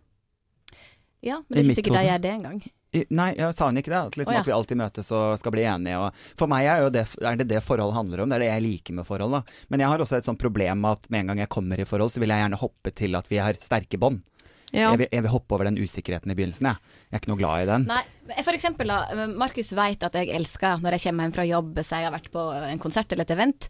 [1.24, 2.61] Ja, men det er ikke sikkert de gjør det engang.
[2.89, 3.99] Nei, jeg sa han ikke det?
[4.01, 4.41] At, liksom, oh, ja.
[4.41, 5.99] at vi alltid møtes og skal bli enige.
[6.01, 8.30] Og, for meg er, jo det, er det det forhold handler om.
[8.30, 9.36] Det er det jeg liker med forhold.
[9.36, 9.61] Da.
[9.68, 11.86] Men jeg har også et sånt problem med at med en gang jeg kommer i
[11.89, 14.24] forhold, så vil jeg gjerne hoppe til at vi har sterke bånd.
[14.72, 14.89] ja.
[14.89, 16.70] Jeg, vil, jeg vil hoppe over den usikkerheten i begynnelsen.
[16.72, 17.86] Jeg, jeg er ikke noe glad i den.
[17.93, 18.03] Nei,
[18.41, 22.01] for eksempel da, Markus vet at jeg elsker når jeg kommer hjem fra jobb, så
[22.01, 23.68] jeg har vært på en konsert eller et event.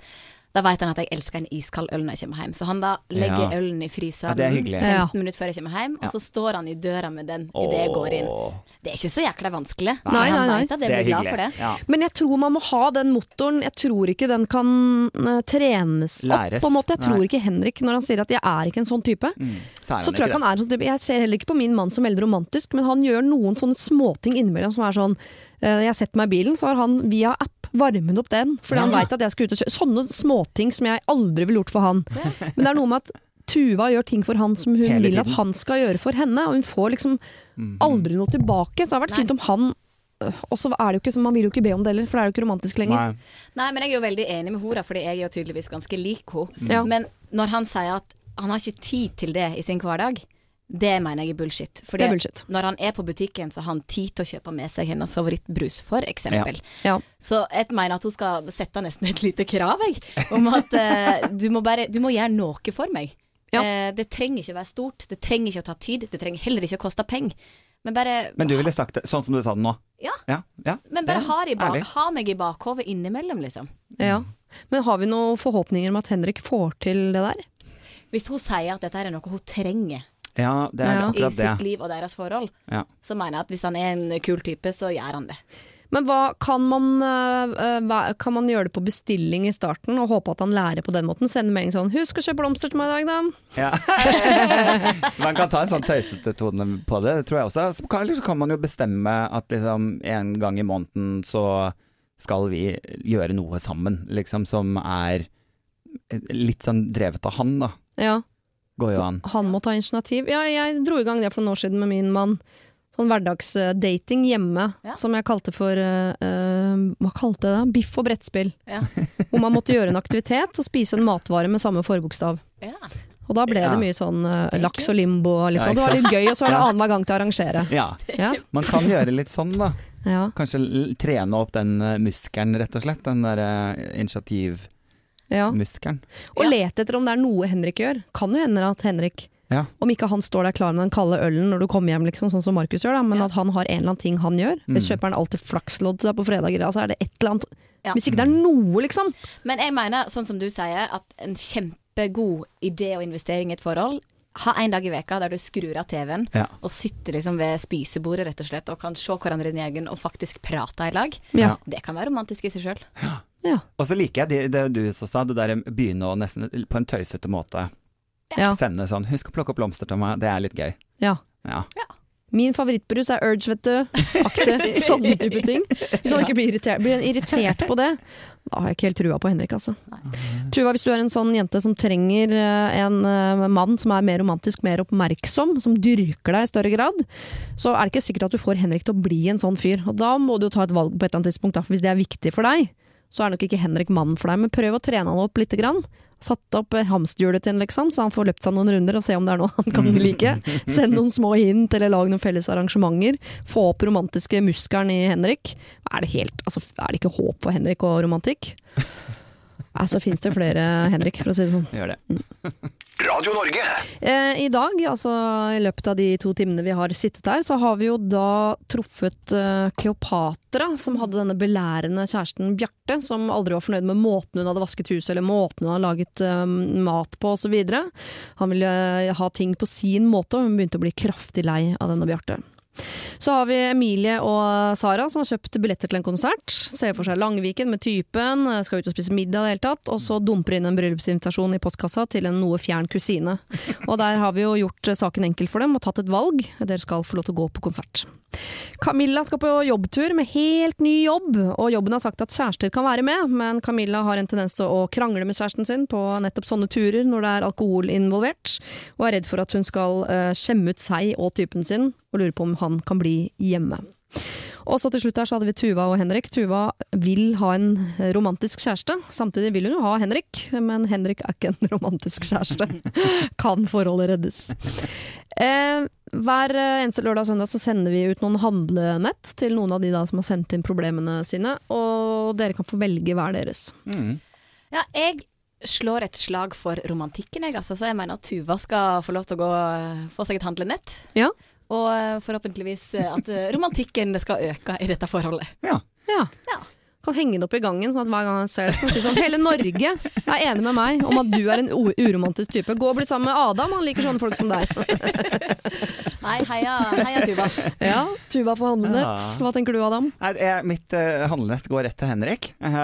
[0.56, 2.54] Da vet han at jeg elsker en iskald øl når jeg kommer hjem.
[2.56, 3.58] Så han da legger Ja.
[3.58, 6.08] ølen i fryseren er 15 minutter før jeg kommer hjem, Ja.
[6.08, 8.28] og så står han i døra med den idet jeg går inn.
[8.82, 9.94] Det er ikke så jækla vanskelig.
[10.10, 10.60] Nei, nei, nei.
[10.66, 11.58] Det, Det er hyggelig.
[11.60, 11.76] Ja.
[11.86, 13.60] Men jeg tror man må ha den motoren.
[13.62, 16.60] Jeg tror ikke den kan eh, trenes opp, Læres.
[16.62, 16.96] på en måte.
[16.96, 17.26] Jeg tror Nei.
[17.28, 20.10] ikke Henrik, når han sier at jeg er ikke en sånn type, Mm, så så
[20.12, 20.84] tror jeg ikke han er en sånn type.
[20.84, 23.76] Jeg ser heller ikke på min mann som veldig romantisk, men han gjør noen sånne
[23.76, 25.16] småting innimellom som er sånn
[25.60, 28.92] Jeg setter meg i bilen, så har han via app varmet opp den, fordi han
[28.94, 29.72] veit at jeg skal ut og kjøre.
[29.74, 32.04] Sånne småting som jeg aldri ville gjort for han.
[32.54, 33.16] Men det er noe med at
[33.48, 36.58] Tuva gjør ting for han som hun vil at han skal gjøre for henne, og
[36.58, 37.18] hun får liksom
[37.84, 38.84] aldri noe tilbake.
[38.84, 39.22] Så det har vært Nei.
[39.22, 39.70] fint om han
[40.24, 41.94] øh, Og så er det jo ikke som man vil jo ikke be om det
[41.94, 43.14] heller, for det er jo ikke romantisk lenger.
[43.14, 43.36] Nei.
[43.60, 46.00] Nei, men jeg er jo veldig enig med henne, fordi jeg er jo tydeligvis ganske
[46.00, 46.68] lik henne.
[46.74, 46.82] Ja.
[46.88, 50.20] Men når han sier at han har ikke tid til det i sin hverdag,
[50.68, 51.80] det mener jeg er bullshit.
[51.88, 52.42] Fordi er bullshit.
[52.52, 55.14] når han er på butikken, så har han tid til å kjøpe med seg hennes
[55.16, 56.60] favorittbrus, for eksempel.
[56.84, 56.98] Ja.
[57.16, 60.02] Så jeg mener at hun skal sette nesten et lite krav, jeg,
[60.36, 63.16] om at uh, du, må bare, du må gjøre noe for meg.
[63.54, 63.62] Ja.
[63.64, 66.44] Uh, det trenger ikke å være stort, det trenger ikke å ta tid, det trenger
[66.44, 67.32] heller ikke å koste penger.
[67.86, 69.72] Men bare, Men du ville sagt det sånn som du sa det nå?
[70.02, 70.12] Ja.
[70.28, 70.76] Ja, ja.
[70.92, 73.70] men bare ha, i bak, ha meg i bakhovet innimellom, liksom.
[73.96, 74.20] Ja.
[74.68, 77.40] Men har vi noen forhåpninger om at Henrik får til det der?
[78.12, 80.04] Hvis hun sier at dette er noe hun trenger
[80.38, 81.00] Ja, det er Ja.
[81.00, 81.48] i akkurat det.
[81.58, 82.84] sitt liv og deres forhold, Ja.
[83.02, 85.36] så mener jeg at hvis han er en kul type, så gjør han det.
[85.90, 87.00] Men hva, kan, man,
[87.88, 90.92] hva- kan man gjøre det på bestilling i starten og håpe at han lærer på
[90.92, 91.30] den måten?
[91.32, 93.32] Sende melding sånn 'Husk å kjøpe blomster til meg i dag, da'.
[93.56, 93.70] Ja.
[95.18, 97.66] man kan ta en sånn tøysete tone på det, det tror jeg også.
[97.80, 101.72] Så kan, liksom, kan man jo bestemme at liksom en gang i måneden så
[102.20, 102.76] skal vi
[103.06, 105.26] gjøre noe sammen, liksom, som er
[106.34, 107.70] litt sånn drevet av han, da.
[107.96, 108.20] Ja,
[108.78, 109.20] Går jo an.
[109.24, 110.28] han må ta initiativ.
[110.30, 112.38] Ja, jeg dro i gang det for noen år siden med min mann.
[112.98, 114.94] Sånn hverdagsdating hjemme, Ja.
[114.98, 117.72] som jeg kalte for øh, Hva kalte jeg det?
[117.76, 118.52] Biff og brettspill.
[118.66, 118.80] Ja.
[119.30, 122.40] Hvor man måtte gjøre en aktivitet og spise en matvare med samme forbokstav.
[122.62, 122.74] Ja.
[123.28, 123.70] Og da ble Ja.
[123.74, 125.76] det mye sånn uh, laks og limbo og litt Ja, sånn.
[125.76, 126.64] Det var litt gøy, og så er det Ja.
[126.70, 127.66] annenhver gang til å arrangere.
[127.70, 127.86] Ja.
[128.18, 128.32] Ja.
[128.56, 129.72] Man kan gjøre litt sånn, da.
[130.06, 130.30] Ja.
[130.34, 133.02] Kanskje l- trene opp den muskelen, rett og slett.
[133.04, 134.74] Den derre initiativmuskelen.
[135.30, 135.48] Ja.
[135.50, 136.48] Og Ja.
[136.50, 138.02] lete etter om det er noe Henrik gjør.
[138.14, 139.64] Kan jo hende at Henrik Ja.
[139.80, 142.28] Om ikke han står der klar med den kalde ølen når du kommer hjem, liksom,
[142.28, 143.24] sånn som Markus gjør, da, men Ja.
[143.24, 144.60] at han har en eller annen ting han gjør.
[144.68, 144.74] Mm.
[144.76, 147.44] Hvis kjøper han alltid flakslodd på fredager, så er det et eller annet
[147.84, 147.92] Ja.
[147.94, 149.14] Hvis ikke det er noe, liksom.
[149.44, 153.60] Men jeg mener, sånn som du sier, at en kjempegod idé og investering i et
[153.62, 154.02] forhold
[154.44, 156.46] ha en dag i veka der du skrur av TV-en Ja.
[156.62, 159.98] og sitter liksom ved spisebordet rett og slett og kan se hverandre i øynene og
[159.98, 161.16] faktisk prate i lag.
[161.32, 161.56] Ja.
[161.66, 162.78] Det kan være romantisk i seg sjøl.
[163.02, 163.20] Ja.
[163.78, 166.86] Og så liker jeg det, det du sa, det der begynne å nesten på en
[166.88, 167.68] tøysete måte
[168.36, 168.52] Ja.
[168.54, 170.74] sende sånn 'Husk å plukke opp blomster til meg', det er litt gøy.
[171.00, 171.16] ja.
[171.46, 171.62] Ja.
[172.30, 173.86] Min favorittbrus er Urge, vet du.
[174.20, 174.74] Akte.
[174.84, 175.62] Sånne type ting.
[175.64, 177.86] Hvis han ikke blir irritert, blir han irritert på det,
[178.52, 179.72] da har jeg ikke helt trua på Henrik, altså.
[180.52, 184.04] Tuva, hvis du er en sånn jente som trenger eh, en eh, mann som er
[184.04, 187.00] mer romantisk, mer oppmerksom, som dyrker deg i større grad,
[187.56, 189.80] så er det ikke sikkert at du får Henrik til å bli en sånn fyr.
[189.88, 191.64] Og da må du jo ta et valg på et eller annet tidspunkt, da.
[191.64, 192.68] Hvis det er viktig for deg,
[193.10, 194.42] så er nok ikke Henrik mannen for deg.
[194.44, 195.80] Men prøv å trene han opp lite grann.
[196.20, 199.04] Satt opp eh, hamsterhjulet til han, liksom, så han får løpt seg noen runder og
[199.06, 200.34] se om det er noe han kan like.
[200.66, 203.20] Send noen små hint, eller lag noen felles arrangementer.
[203.48, 205.54] Få opp romantiske muskelen i Henrik.
[205.92, 208.56] Er det, helt, altså, er det ikke håp for Henrik og romantikk?
[209.78, 211.66] Nei, så fins det flere Henrik, for å si det sånn.
[211.74, 211.98] Gjør det.
[213.06, 213.64] Radio Norge.
[214.00, 215.12] Eh, I dag, altså
[215.54, 218.56] i løpet av de to timene vi har sittet her, så har vi jo da
[218.70, 224.42] truffet eh, Kleopatra, som hadde denne belærende kjæresten Bjarte, som aldri var fornøyd med måten
[224.42, 226.44] hun hadde vasket huset eller måten hun hadde laget eh,
[226.88, 227.56] mat på osv.
[228.42, 228.74] Han ville
[229.06, 232.08] eh, ha ting på sin måte, og hun begynte å bli kraftig lei av denne
[232.08, 232.40] Bjarte.
[233.18, 236.52] Så har vi Emilie og Sara som har kjøpt billetter til en konsert.
[236.52, 239.90] Ser for seg Langviken med typen, skal ut og spise middag i det hele tatt,
[239.92, 243.38] og så dumper inn en bryllupsinvitasjon i postkassa til en noe fjern kusine.
[243.88, 246.44] Og der har vi jo gjort saken enkel for dem og tatt et valg.
[246.62, 248.06] Dere skal få lov til å gå på konsert.
[248.84, 252.86] Camilla skal på jobbtur med helt ny jobb, og jobben har sagt at kjærester kan
[252.86, 256.46] være med, men Camilla har en tendens til å krangle med kjæresten sin på nettopp
[256.46, 258.58] sånne turer når det er alkohol involvert,
[258.98, 262.20] og er redd for at hun skal uh, skjemme ut seg og typen sin, og
[262.20, 263.80] lurer på om han kan bli hjemme.
[264.68, 266.28] Og så til slutt her så hadde vi Tuva og Henrik.
[266.32, 266.66] Tuva
[267.00, 267.70] vil ha en
[268.12, 268.98] romantisk kjæreste.
[269.12, 272.68] Samtidig vil hun jo ha Henrik, men Henrik er ikke en romantisk kjæreste.
[273.40, 274.42] kan forholdet reddes?
[275.40, 279.84] Eh, hver eneste lørdag og søndag så sender vi ut noen handlenett til noen av
[279.84, 283.70] de da som har sendt inn problemene sine, og dere kan få velge hver deres.
[283.88, 284.18] Mm.
[284.74, 285.24] Ja, jeg
[285.64, 287.74] slår et slag for romantikken, jeg, altså.
[287.74, 289.52] Så jeg mener at Tuva skal få lov til å gå
[290.14, 290.98] få seg et handlenett.
[291.18, 291.32] Ja.
[291.68, 295.50] Og forhåpentligvis at eh, romantikken skal øke i dette forholdet.
[295.64, 295.76] Ja.
[296.08, 296.24] Ja.
[296.48, 296.58] Ja.
[297.04, 299.00] Kan henge det opp i gangen, sånn at hver gang han ser det, kan si
[299.04, 299.92] sånn Hele Norge
[300.28, 302.74] er enig med meg om at du er en uromantisk type.
[302.74, 304.66] Gå og bli sammen med Adam, han liker sånne folk som deg.
[306.28, 307.46] Nei, heia, heia Tuva.
[307.80, 309.28] Ja, Tuva for handlenett.
[309.40, 310.10] Hva tenker du, Adam?
[310.20, 312.50] Nei, jeg, mitt uh, handlenett går rett til Henrik.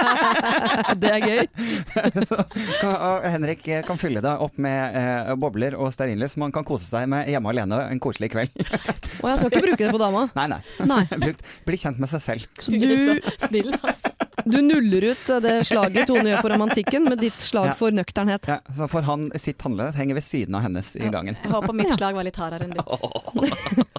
[0.00, 1.40] Eh, Det er gøy.
[2.28, 2.36] så,
[2.80, 6.52] kan- og Henrik eh, kan fylle det opp med uh, bobler og stearinlys, så man
[6.54, 8.52] kan kose seg med hjemme alene en koselig kveld.
[9.20, 10.26] Og jeg skal ikke bruke det på dama.
[10.36, 10.60] nei, nei.
[10.90, 11.32] Nei.
[11.68, 12.46] Bli kjent med seg selv.
[12.60, 14.19] Så Du snill, altså.
[14.44, 17.74] Du nuller ut det slaget Tone gjør for romantikken, med ditt slag Ja.
[17.78, 18.46] for nøkternhet.
[18.48, 21.36] Ja, så får han sitt handlenett henger ved siden av hennes i gangen.
[21.42, 23.86] Jeg håper mitt slag var litt hardere enn ditt.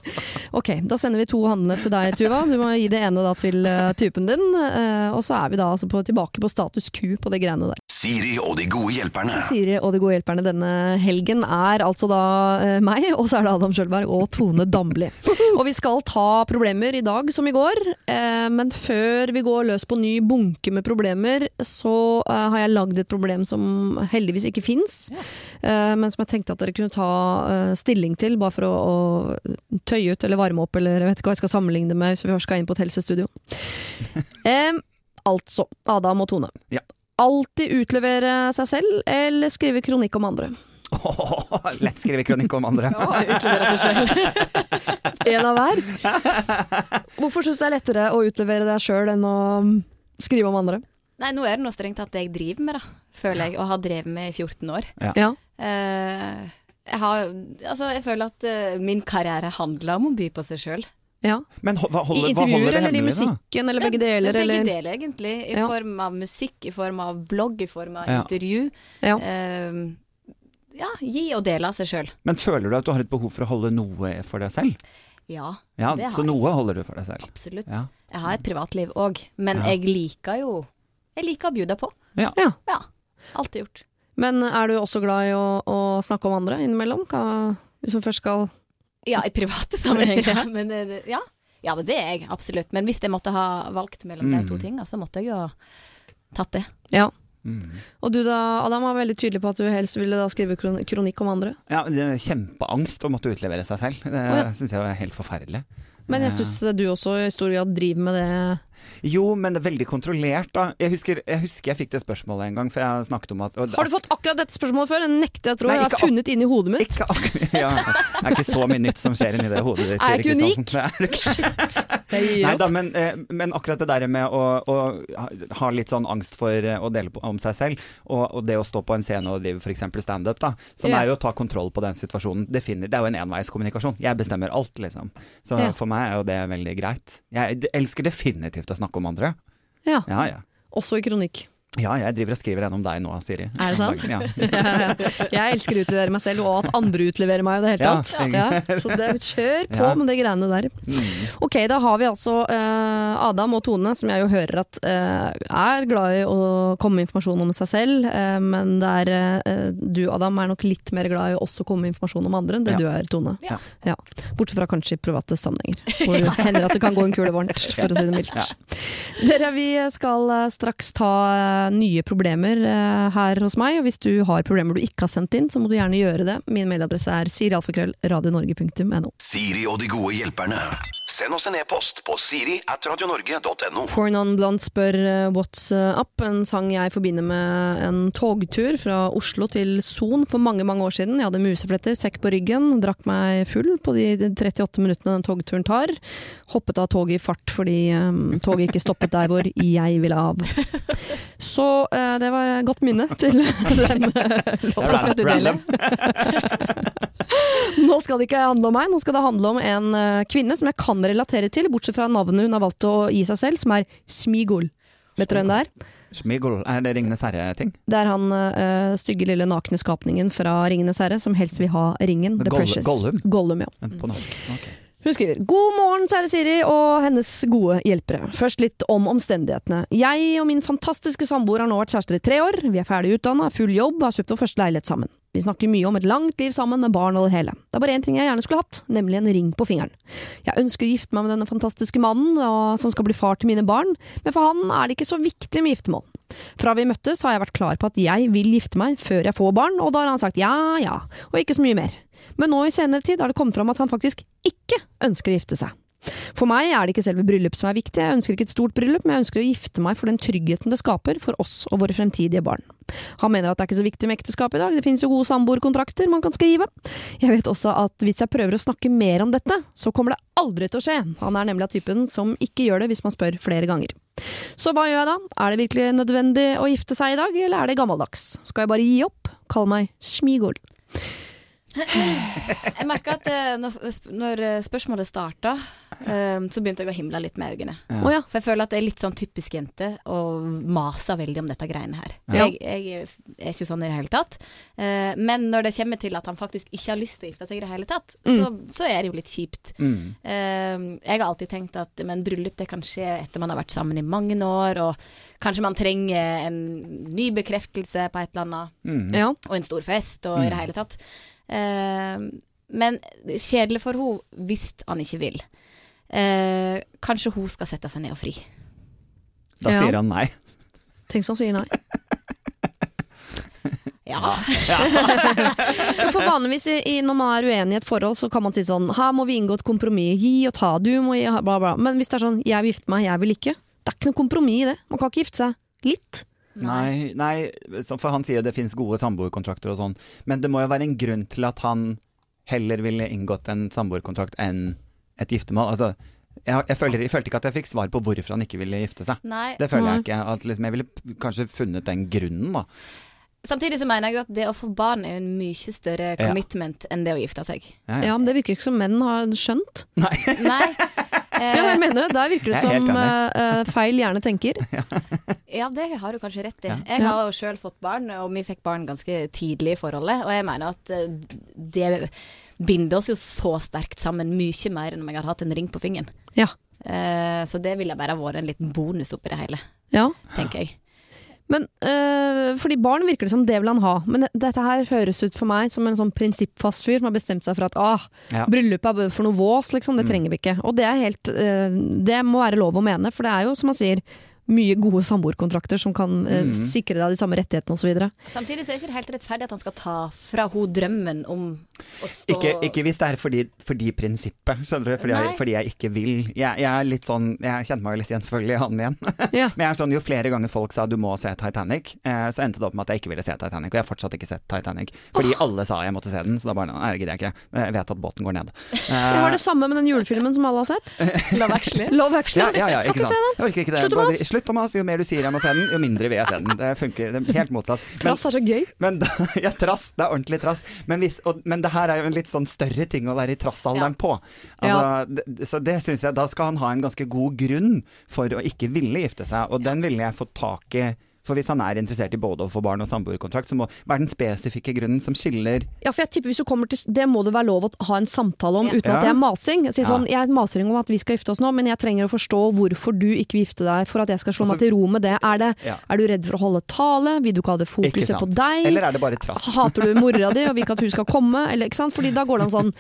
[0.52, 2.42] Ok, da sender vi to handlenett til deg, Tuva.
[2.50, 4.42] Du må gi det ene da til uh, typen din.
[4.52, 7.70] Uh, og så er vi da altså på, tilbake på status Q på det greiene
[7.70, 7.80] der.
[8.02, 9.38] Siri og de gode hjelperne.
[9.48, 12.22] Siri og de gode hjelperne denne helgen er altså da
[12.66, 15.12] eh, meg, og så er det Adam Sjølberg og Tone Damli.
[15.52, 19.68] Og vi skal ta problemer i dag som i går, eh, men før vi går
[19.68, 20.41] løs på ny bunke
[20.72, 21.94] med problemer, så
[22.28, 24.96] uh, har jeg lagd et problem som heldigvis ikke fins,
[25.62, 27.10] eh, men som jeg tenkte at dere kunne ta
[27.50, 31.22] eh, stilling til, bare for å, å tøye ut eller varme opp, eller jeg vet
[31.22, 33.30] ikke hva jeg skal sammenligne det med hvis vi først skal inn på et helsestudio.
[34.72, 34.82] um,
[35.32, 36.52] altså, Adam og Tone.
[36.74, 36.84] Ja.
[37.22, 40.52] Alltid utlevere seg selv, eller skrive kronikk om andre?
[41.80, 42.92] Lett skrive kronikk om andre.
[43.36, 44.10] Utlevere seg selv.
[45.32, 45.80] En av hver?
[47.20, 49.38] Hvorfor syns du det er lettere å utlevere deg sjøl enn å
[50.22, 50.82] skrive om andre?
[51.22, 52.82] Nei, nå er det noe strengt tatt det jeg driver med, da.
[53.22, 54.88] Føler jeg, og har drevet med i 14 år.
[55.18, 55.28] Ja.
[55.62, 56.50] Uh,
[56.92, 57.20] jeg har
[57.70, 60.86] Altså, jeg føler at uh, min karriere handler om å by på seg sjøl.
[61.22, 61.36] ja.
[61.62, 65.36] Men ho- hva I intervjuer eller i musikken, eller begge deler, Begge eller deler, egentlig.
[65.52, 65.68] I Ja.
[65.70, 68.24] form av musikk, i form av blogg, i form av Ja.
[68.24, 68.72] intervju.
[69.06, 69.16] Ja.
[69.22, 69.94] Uh,
[70.74, 72.10] ja, gi og dele av seg sjøl.
[72.26, 74.76] Men føler du at du har et behov for å holde noe for deg selv?
[75.30, 77.24] Ja, Ja, Det har Så noe holder du for deg selv?
[77.30, 77.68] absolutt.
[77.68, 77.86] Ja.
[78.12, 79.72] Jeg har et privatliv òg, men Ja.
[79.72, 80.66] jeg liker jo
[81.18, 81.90] Jeg liker å bjuda på.
[82.18, 82.32] Ja.
[82.38, 82.78] Ja.
[83.36, 83.84] Alltid gjort.
[84.18, 87.06] Men er du også glad i å, å snakke om andre innimellom?
[87.08, 88.50] Hva, hvis vi først skal
[89.08, 90.24] Ja, i private sammenhenger.
[90.36, 90.44] Ja.
[90.46, 91.20] Men det- ja.
[91.64, 92.72] ja, men det er jeg absolutt.
[92.72, 94.62] Men hvis jeg måtte ha valgt mellom de to Mm.
[94.62, 95.50] tingene, så måtte jeg jo
[96.36, 96.66] tatt det.
[96.92, 97.10] Ja.
[97.44, 97.72] Mm.
[98.04, 100.56] Og du da, Adam, var veldig tydelig på at du helst ville da skrive
[100.86, 101.56] kronikk om andre.
[101.70, 104.04] Ja, det er Kjempeangst å måtte utlevere seg selv.
[104.04, 104.52] Det oh, ja.
[104.54, 105.64] syns jeg var helt forferdelig.
[106.12, 108.28] Men jeg syns du også i stor grad driver med det.
[109.04, 110.66] Jo, men det er veldig kontrollert, da.
[110.82, 113.58] Jeg husker jeg, husker jeg fikk det spørsmålet en gang, for jeg snakket om at
[113.58, 115.06] og, Har du fått akkurat dette spørsmålet før?
[115.06, 115.72] Det nekter jeg å tro.
[115.74, 116.92] Jeg har funnet inni hodet mitt.
[116.96, 120.02] Ikke akkurat ja, Det er ikke så mye nytt som skjer inni det hodet ditt.
[120.02, 120.76] Er jeg ikke unik?
[122.12, 122.42] Er det.
[122.44, 124.76] Nei da, men, eh, men akkurat det der med å, å
[125.60, 128.58] ha- litt sånn angst for eh, å dele på, om seg selv, og, og det
[128.60, 129.86] å stå på en scene og drive f.eks.
[130.04, 131.02] standup, da, som Ja.
[131.02, 132.48] er jo å ta kontroll på den situasjonen.
[132.52, 133.96] Det, finner, det er jo en enveiskommunikasjon.
[134.04, 135.12] Jeg bestemmer alt, liksom.
[135.48, 135.72] Så Ja.
[135.78, 137.18] for meg er jo det veldig greit.
[137.32, 139.34] Jeg elsker definitivt å snakke om andre.
[139.88, 140.42] Ja, Ja, ja.
[140.72, 141.48] Også i kronikk.
[141.80, 143.46] Ja, jeg driver og skriver en om deg nå, Siri.
[143.56, 144.02] Er det sant?
[144.12, 144.18] Ja.
[144.44, 145.20] Ja, ja.
[145.32, 148.02] Jeg elsker å utlevere meg selv, og at andre utleverer meg i det hele Ja,
[148.04, 148.34] tatt.
[148.36, 149.92] Ja, så det, kjør på Ja.
[149.96, 150.68] med de greiene der.
[150.84, 151.06] Mm.
[151.48, 155.32] Ok, da har vi altså uh, Adam og Tone, som jeg jo hører at uh,
[155.48, 156.36] er glad i å
[156.82, 158.10] komme med informasjon om seg selv.
[158.12, 159.14] Uh, men der,
[159.72, 162.60] du, Adam, er nok litt mer glad i å også komme med informasjon om andre
[162.60, 162.82] enn det Ja.
[162.84, 163.38] du er, Tone.
[163.48, 163.96] Ja.
[164.36, 167.32] Bortsett fra kanskje i private sammenhenger, hvor det hender at det kan gå en kule
[167.32, 168.54] varmt, for å si det mildt.
[169.24, 171.14] Dere, vi skal straks ta
[171.74, 173.80] nye problemer eh, her hos meg.
[173.80, 176.28] Og hvis du har problemer du ikke har sendt inn, så må du gjerne gjøre
[176.28, 176.38] det.
[176.52, 179.14] Min mailadresse er sirialfakrøll.radionorge.no.
[179.22, 180.60] Siri og de gode hjelperne.
[181.12, 183.86] Send oss en e-post på siri at radionorge.no.
[183.92, 189.50] For Non-Blond spør eh, What's Up, en sang jeg forbinder med en togtur fra Oslo
[189.52, 191.20] til Son for mange mange år siden.
[191.20, 195.66] Jeg hadde musefletter, sekk på ryggen, drakk meg full på de 38 minuttene den togturen
[195.68, 195.92] tar.
[196.56, 200.42] Hoppet av toget i fart fordi um, toget ikke stoppet der hvor jeg ville av.
[201.52, 203.42] Så eh, det var et godt minne til
[203.82, 205.56] den eh, låta fra Tudele.
[207.82, 210.56] Nå skal det ikke handle om meg, nå skal det handle om en eh, kvinne
[210.60, 213.62] som jeg kan relatere til, bortsett fra navnet hun har valgt å gi seg selv,
[213.62, 214.68] som er Smigol.
[215.20, 215.72] Vet dere hvem det er?
[216.12, 217.72] Smigol, er det Ringenes herre-ting?
[217.88, 221.86] Det er han eh, stygge lille nakne skapningen fra Ringenes herre, som helst vil ha
[222.04, 222.36] ringen.
[222.42, 222.86] The Goll- Precious.
[222.88, 223.22] Gollum?
[223.32, 223.72] Gollum, ja.
[224.02, 224.28] På navn.
[224.56, 224.68] Ok.
[225.02, 228.28] Hun skriver God morgen, kjære Siri og hennes gode hjelpere.
[228.38, 229.88] Først litt om omstendighetene.
[229.98, 232.60] Jeg og min fantastiske samboer har nå vært kjærester i tre år.
[232.68, 235.10] Vi er ferdig utdanna, full jobb, har kjøpt vår første leilighet sammen.
[235.34, 237.56] Vi snakker mye om et langt liv sammen med barn og det hele.
[237.72, 239.94] Det er bare én ting jeg gjerne skulle hatt, nemlig en ring på fingeren.
[240.46, 242.38] Jeg ønsker å gifte meg med denne fantastiske mannen
[242.82, 243.96] som skal bli far til mine barn,
[244.26, 246.04] men for han er det ikke så viktig med giftermål.
[246.60, 249.40] Fra vi møttes har jeg vært klar på at jeg vil gifte meg før jeg
[249.40, 251.00] får barn, og da har han sagt ja ja,
[251.32, 251.96] og ikke så mye mer.
[252.42, 255.40] Men nå i senere tid har det kommet fram at han faktisk ikke ønsker å
[255.40, 255.78] gifte seg.
[256.34, 258.74] For meg er det ikke selve bryllup som er viktig, jeg ønsker ikke et stort
[258.78, 261.84] bryllup, men jeg ønsker å gifte meg for den tryggheten det skaper for oss og
[261.84, 262.64] våre fremtidige barn.
[263.22, 265.12] Han mener at det er ikke så viktig med ekteskap i dag, det finnes jo
[265.12, 266.68] gode samboerkontrakter man kan skrive.
[267.22, 270.22] Jeg vet også at hvis jeg prøver å snakke mer om dette, så kommer det
[270.42, 271.00] aldri til å skje.
[271.22, 273.94] Han er nemlig av typen som ikke gjør det hvis man spør flere ganger.
[274.60, 275.18] Så hva gjør jeg da?
[275.46, 278.32] Er det virkelig nødvendig å gifte seg i dag, eller er det gammeldags?
[278.50, 279.30] Skal jeg bare gi opp?
[279.52, 280.58] Kall meg Smigol.
[281.72, 285.56] Jeg merka at eh, når, eh, spørsmålet starta,
[286.06, 287.76] eh, så begynte jeg å himle litt med øynene.
[287.90, 288.22] Ja.
[288.30, 291.68] For jeg føler at det er litt sånn typisk jente å mase veldig om dette
[291.70, 292.16] greiene her.
[292.34, 292.48] Ja.
[292.48, 294.38] Jeg, jeg er ikke sånn i det hele tatt.
[294.78, 297.48] Eh, men når det kommer til at han faktisk ikke har lyst til å gifte
[297.50, 299.74] seg i det hele tatt, så, så er det jo litt kjipt.
[299.80, 299.98] Mm.
[300.24, 303.74] Eh, jeg har alltid tenkt at men bryllup det kan skje etter man har vært
[303.76, 305.10] sammen i mange år, og
[305.42, 306.60] kanskje man trenger en
[307.16, 309.14] ny bekreftelse på et eller annet, Mm.
[309.14, 309.28] ja.
[309.50, 310.96] og en stor fest, og i det hele tatt.
[312.72, 315.42] Men kjedelig for henne hvis han ikke vil.
[316.12, 318.34] Eh, kanskje hun skal sette seg ned og fri.
[319.62, 319.82] Da Ja.
[319.86, 320.26] sier han nei.
[321.12, 321.66] Tenk så han sier nei.
[324.12, 324.34] Ja.
[324.68, 324.78] ja.
[326.12, 328.90] For vanligvis i, når man er uenig i et forhold, så kan man si sånn
[328.98, 330.18] Her må vi inngå et kompromiss.
[330.20, 330.72] Gi og ta.
[330.84, 331.76] Du må gi bla, bla.
[331.80, 333.54] Men hvis det er sånn Jeg vil gifte meg, jeg vil ikke.
[333.56, 334.76] Det er ikke noe kompromiss i det.
[334.92, 336.24] Man kan ikke gifte seg litt.
[336.62, 337.36] Nei, nei,
[337.88, 339.96] for han sier det finnes gode samboerkontrakter og sånn.
[340.28, 341.94] Men det må jo være en grunn til at han
[342.52, 344.74] heller ville inngått en samboerkontrakt enn
[345.22, 345.72] et giftermål.
[345.76, 345.92] Altså,
[346.48, 348.82] jeg, jeg, føler, jeg følte ikke at jeg fikk svar på hvorfor han ikke ville
[348.84, 349.22] gifte seg.
[349.28, 349.54] Nei.
[349.60, 349.96] Det føler Nei.
[350.00, 350.20] jeg ikke.
[350.34, 352.66] At liksom, jeg ville kanskje funnet den grunnen, da.
[353.48, 356.28] Samtidig så mener jeg at det å få barn er en mye større Ja.
[356.28, 357.66] commitment enn det å gifte seg.
[357.90, 359.86] Ja, Ja, men Det virker ikke som menn har skjønt.
[359.98, 360.14] Nei.
[361.42, 362.14] Ja, jeg mener det.
[362.14, 364.60] Der virker det som eh, eh, feil hjerne tenker.
[365.60, 366.70] ja, det har du kanskje rett i.
[366.70, 366.76] Ja.
[366.86, 370.22] Jeg har jo sjøl fått barn, og vi fikk barn ganske tidlig i forholdet.
[370.28, 371.08] Og jeg mener at eh,
[371.56, 372.12] det
[372.68, 375.70] binder oss jo så sterkt sammen, mye mer enn om jeg hadde hatt en ring
[375.72, 376.12] på fingeren.
[376.38, 376.50] Ja.
[376.82, 379.60] Uh, så det ville bare vært en liten bonus oppi det hele,
[379.94, 380.08] ja.
[380.38, 380.78] tenker jeg.
[381.52, 383.98] Men øh, fordi barn virker det som det vil han ha.
[384.08, 387.48] Men dette her høres ut for meg som en sånn prinsippfast fyr som har bestemt
[387.48, 388.46] seg for at ah, Ja.
[388.52, 390.00] bryllupet er for noe vås, liksom.
[390.00, 390.58] Det trenger vi ikke.
[390.64, 391.76] Og det er helt øh,
[392.08, 394.04] Det må være lov å mene, for det er jo, som han sier,
[394.52, 396.52] mye gode samboerkontrakter som kan eh, Mm.
[396.52, 398.10] sikre deg de samme rettighetene osv.
[398.34, 401.44] Samtidig så er det ikke helt rettferdig at han skal ta fra henne drømmen om
[402.02, 404.98] å stå Ikke, ikke hvis det er fordi, fordi prinsippet, skjønner du.
[405.02, 405.36] Fordi jeg, Nei.
[405.38, 406.12] fordi jeg ikke vil.
[406.36, 408.98] Jeg, jeg er litt sånn Jeg kjenner meg jo litt igjen, selvfølgelig, i han igjen.
[409.42, 409.48] Ja.
[409.56, 412.44] Men jeg er sånn, jo flere ganger folk sa du må se Titanic, eh, så
[412.44, 413.72] endte det opp med at jeg ikke ville se Titanic.
[413.72, 414.92] Og jeg har fortsatt ikke sett Titanic.
[415.16, 417.48] Fordi alle sa jeg måtte se den, så da bare nei, det gidder jeg ikke.
[417.62, 418.52] Jeg vet at båten går ned.
[418.74, 420.94] Eh, Jeg har det samme med den julefilmen som alle har sett.
[421.40, 421.88] Love Actually.
[421.96, 422.60] Love Actually.
[422.60, 423.34] ja, ja, ja, Skal ikke ikke se den.
[423.38, 423.82] Jeg orker ikke det.
[423.86, 424.26] Slutt å mase.
[424.42, 424.76] Slutt Thomas.
[424.76, 426.58] Jo mer du sier jeg må se den, jo mindre vil jeg se den.
[426.58, 427.14] Det funker.
[427.16, 427.80] Det helt motsatt.
[427.94, 428.66] Men, Trass er så gøy.
[428.80, 429.10] men da,
[429.46, 429.92] ja, trass.
[429.96, 430.64] Det er ordentlig trass.
[430.88, 433.36] Men, hvis, og, men det her er jo en litt sånn større ting å være
[433.36, 434.16] i trassalderen på.
[434.62, 437.82] Altså, det, så det syns jeg Da skal han ha en ganske god grunn
[438.12, 440.92] for å ikke ville gifte seg, og den ville jeg fått tak i.
[441.24, 443.94] For hvis han er interessert i både å få barn og samboerkontrakt, så må hva
[443.96, 447.06] er den spesifikke grunnen som skiller Ja, for jeg tipper hvis du kommer til Det
[447.08, 448.74] må det være lov å ha en samtale om Ja.
[448.80, 449.66] uten at det er masing.
[449.70, 449.86] Jeg Ja.
[449.86, 452.10] sånn, jeg maser ikke om at vi skal gifte oss nå, men jeg trenger å
[452.10, 454.72] forstå hvorfor du ikke vil gifte deg, for at jeg skal slå Altså- meg til
[454.72, 455.18] ro med det.
[455.22, 455.56] Er, det.
[455.64, 455.76] Ja.
[455.90, 457.22] er du redd for å holde tale?
[457.22, 458.66] Vil du ikke ha det fokuset på deg?
[458.66, 459.46] Eller er det bare trass?
[459.54, 461.52] Hater du mora di og vil ikke at hun skal komme?
[461.52, 461.94] Eller, ikke sant?
[461.94, 462.74] Fordi da går det an sånn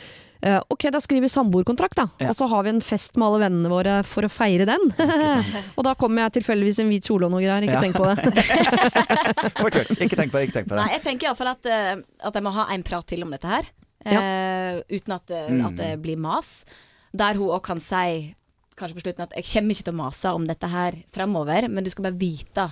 [0.73, 2.07] ok, da skriver vi samboerkontrakt, da.
[2.21, 2.29] Ja.
[2.31, 4.87] Og så har vi en fest med alle vennene våre for å feire den.
[5.77, 7.83] og da kommer jeg tilfeldigvis i en hvit kjole og noe greier, ikke Ja.
[7.85, 8.17] tenk på det.
[9.61, 9.91] Fort gjort.
[10.01, 10.43] Ikke tenk på det.
[10.47, 10.81] Ikke tenk på det.
[10.81, 13.47] Nei, jeg tenker iallfall at, eh, at jeg må ha en prat til om dette
[13.53, 13.69] her.
[14.05, 15.65] eh, uten at, det- Mm.
[15.67, 16.65] at det blir mas.
[17.13, 18.33] Der hun òg kan si,
[18.75, 21.83] kanskje på slutten, at jeg kommer ikke til å mase om dette her fremover, men
[21.83, 22.71] du skal bare vite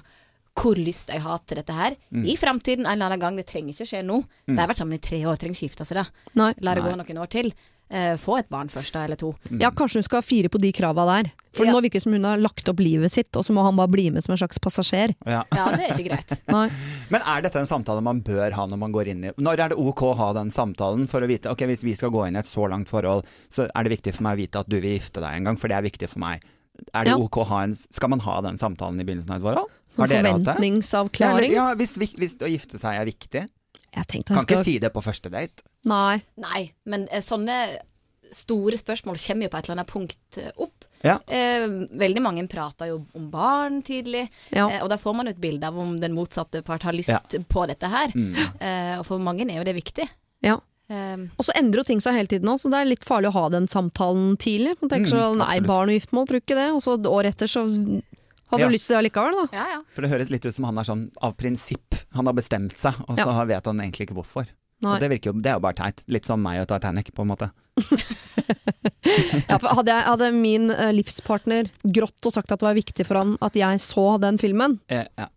[0.59, 1.95] hvor lyst jeg har til dette her.
[2.11, 2.25] Mm.
[2.27, 3.35] I framtiden en eller annen gang.
[3.39, 4.21] Det trenger ikke skje nå.
[4.49, 6.07] De har vært sammen i tre år, trenger ikke gifte seg da.
[6.39, 6.53] Nei.
[6.65, 7.53] La det gå noen år til.
[7.89, 9.31] Eh, få et barn først, da, eller to.
[9.57, 11.31] Ja, kanskje hun skal fire på de krava der.
[11.57, 11.71] For Ja.
[11.73, 13.89] nå virker det som hun har lagt opp livet sitt, og så må han bare
[13.89, 15.15] bli med som en slags passasjer.
[15.25, 15.39] Ja.
[15.57, 16.35] Ja, det er ikke greit.
[16.53, 16.67] Nei.
[17.09, 19.69] Men er dette en samtale man bør ha når man går inn i Når er
[19.73, 22.35] det ok å ha den samtalen for å vite Ok, hvis vi skal gå inn
[22.37, 24.77] i et så langt forhold, så er det viktig for meg å vite at du
[24.79, 26.45] vil gifte deg en gang, for det er viktig for meg.
[26.93, 27.17] Er det Ja.
[27.17, 29.69] ok å ha en Skal man ha den samtalen i begynnelsen av et forhold?
[29.89, 30.53] Som Har dere hatt det?
[30.55, 31.53] Forventningsavklaring.
[31.53, 33.45] ja hvis, hvis å gifte seg er viktig.
[33.89, 34.43] Kan skal...
[34.45, 35.63] ikke si det på første date.
[35.89, 36.19] Nei.
[36.37, 37.55] Nei, men eh, sånne
[38.31, 40.85] store spørsmål kommer jo på et eller annet punkt eh, opp.
[41.01, 41.15] Ja.
[41.31, 41.65] Eh,
[41.97, 44.67] veldig mange prater jo om barn tidlig, Ja.
[44.69, 47.09] eh, og da får man jo et bilde av om den motsatte part har lyst
[47.09, 47.39] Ja.
[47.49, 48.11] på dette her.
[48.13, 48.35] Mm.
[48.59, 50.05] Eh, og for mange er jo det viktig.
[50.45, 50.59] Ja.
[50.91, 53.31] Eh, Og så endrer jo ting seg hele tiden òg, så det er litt farlig
[53.31, 54.75] å ha den samtalen tidlig.
[54.83, 55.67] Man tenker Mm, så nei, absolutt.
[55.67, 56.69] barn og giftermål, tror ikke det.
[56.75, 57.63] Og så året etter så
[58.51, 58.67] hadde Ja.
[58.67, 59.57] du lyst til det allikevel, da.
[59.57, 59.81] ja, ja.
[59.93, 61.95] For det høres litt ut som han er sånn av prinsipp.
[62.17, 63.43] Han har bestemt seg, og så Ja.
[63.45, 64.47] vet han egentlig ikke hvorfor.
[64.81, 64.93] Nei.
[64.95, 66.03] Og det virker jo, det er jo bare teit.
[66.07, 67.51] Litt som meg og Titanic, på en måte.
[69.49, 73.05] Ja, for hadde, jeg, hadde min eh, livspartner grått og sagt at det var viktig
[73.07, 75.27] for han at jeg så den filmen, Eh, ja.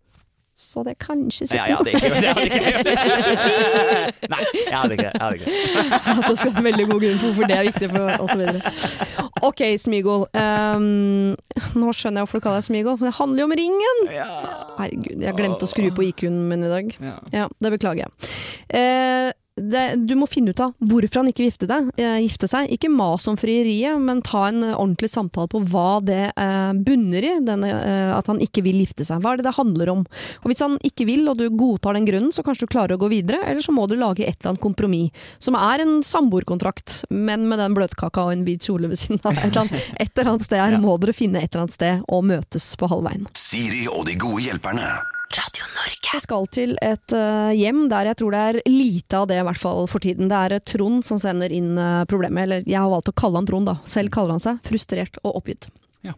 [0.63, 5.09] Så det er kanskje sett Ja, jeg hadde ikke hadde ikke Nei, jeg hadde ikke
[5.09, 5.29] det.
[5.35, 8.35] Ikke at det skal være veldig god grunn for hvorfor det er viktig, for, oss
[8.39, 8.73] videre.
[9.43, 10.25] Ok, Smigol.
[10.31, 10.87] Um,
[11.79, 14.03] nå skjønner jeg hvorfor du kaller deg Smigol, men det handler jo om ringen!
[14.79, 16.93] Herregud, jeg glemte å skru på IQ-en min i dag.
[17.03, 17.15] Ja.
[17.35, 18.33] Ja, det beklager jeg.
[18.79, 22.71] Eh, det, du må finne ut av hvorfor han ikke gifte, deg, eh, gifte seg.
[22.73, 27.27] Ikke mas om frieriet, men ta en eh, ordentlig samtale på hva det eh, bunner
[27.27, 29.21] i, denne, eh, at han ikke vil gifte seg.
[29.21, 30.03] Hva er det det handler om?
[30.41, 33.01] Og Hvis han ikke vil, og du godtar den grunnen, så kanskje du klarer å
[33.03, 37.03] gå videre, eller så må du lage et eller annet kompromiss, som er en samboerkontrakt,
[37.13, 39.37] men med den bløtkaka og en hvit kjole ved siden av.
[39.37, 42.05] Et eller annet, et eller annet sted her må dere finne et eller annet sted
[42.07, 43.27] og møtes på halvveien.
[43.37, 45.12] Siri og de gode hjelperne.
[45.33, 46.09] Radio Norge.
[46.13, 49.45] Vi skal til et eh, hjem der jeg tror det er lite av det, i
[49.47, 50.29] hvert fall for tiden.
[50.29, 53.41] Det er eh, Trond som sender inn eh, problemet, eller jeg har valgt å kalle
[53.41, 53.79] han Trond, da.
[53.89, 55.71] Selv kaller han seg frustrert og oppgitt.
[56.05, 56.13] Ja.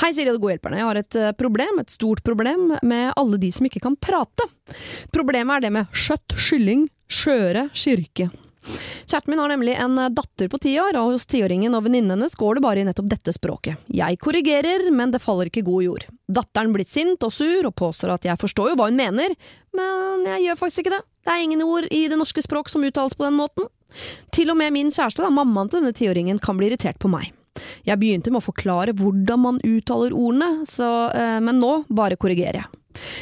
[0.00, 0.80] Hei, Siri og de gode hjelperne.
[0.80, 4.48] Jeg har et problem, et stort problem, med alle de som ikke kan prate.
[5.12, 8.30] Problemet er det med skjøtt, skylling, skjøre, kyrke.
[8.62, 12.14] Kjæresten min har nemlig en eh, datter på ti år, og hos tiåringen og venninnen
[12.14, 13.82] hennes går det bare i nettopp dette språket.
[13.92, 16.06] Jeg korrigerer, men det faller ikke god jord.
[16.32, 19.36] Datteren blir sint og sur, og påstår at jeg forstår jo hva hun mener,
[19.76, 21.04] men jeg gjør faktisk ikke det.
[21.22, 23.68] Det er ingen ord i det norske språk som uttales på den måten.
[24.32, 27.30] Til og med min kjæreste, da, mammaen til denne tiåringen, kan bli irritert på meg.
[27.84, 32.62] Jeg begynte med å forklare hvordan man uttaler ordene, så, eh, men nå bare korrigerer
[32.62, 32.78] jeg.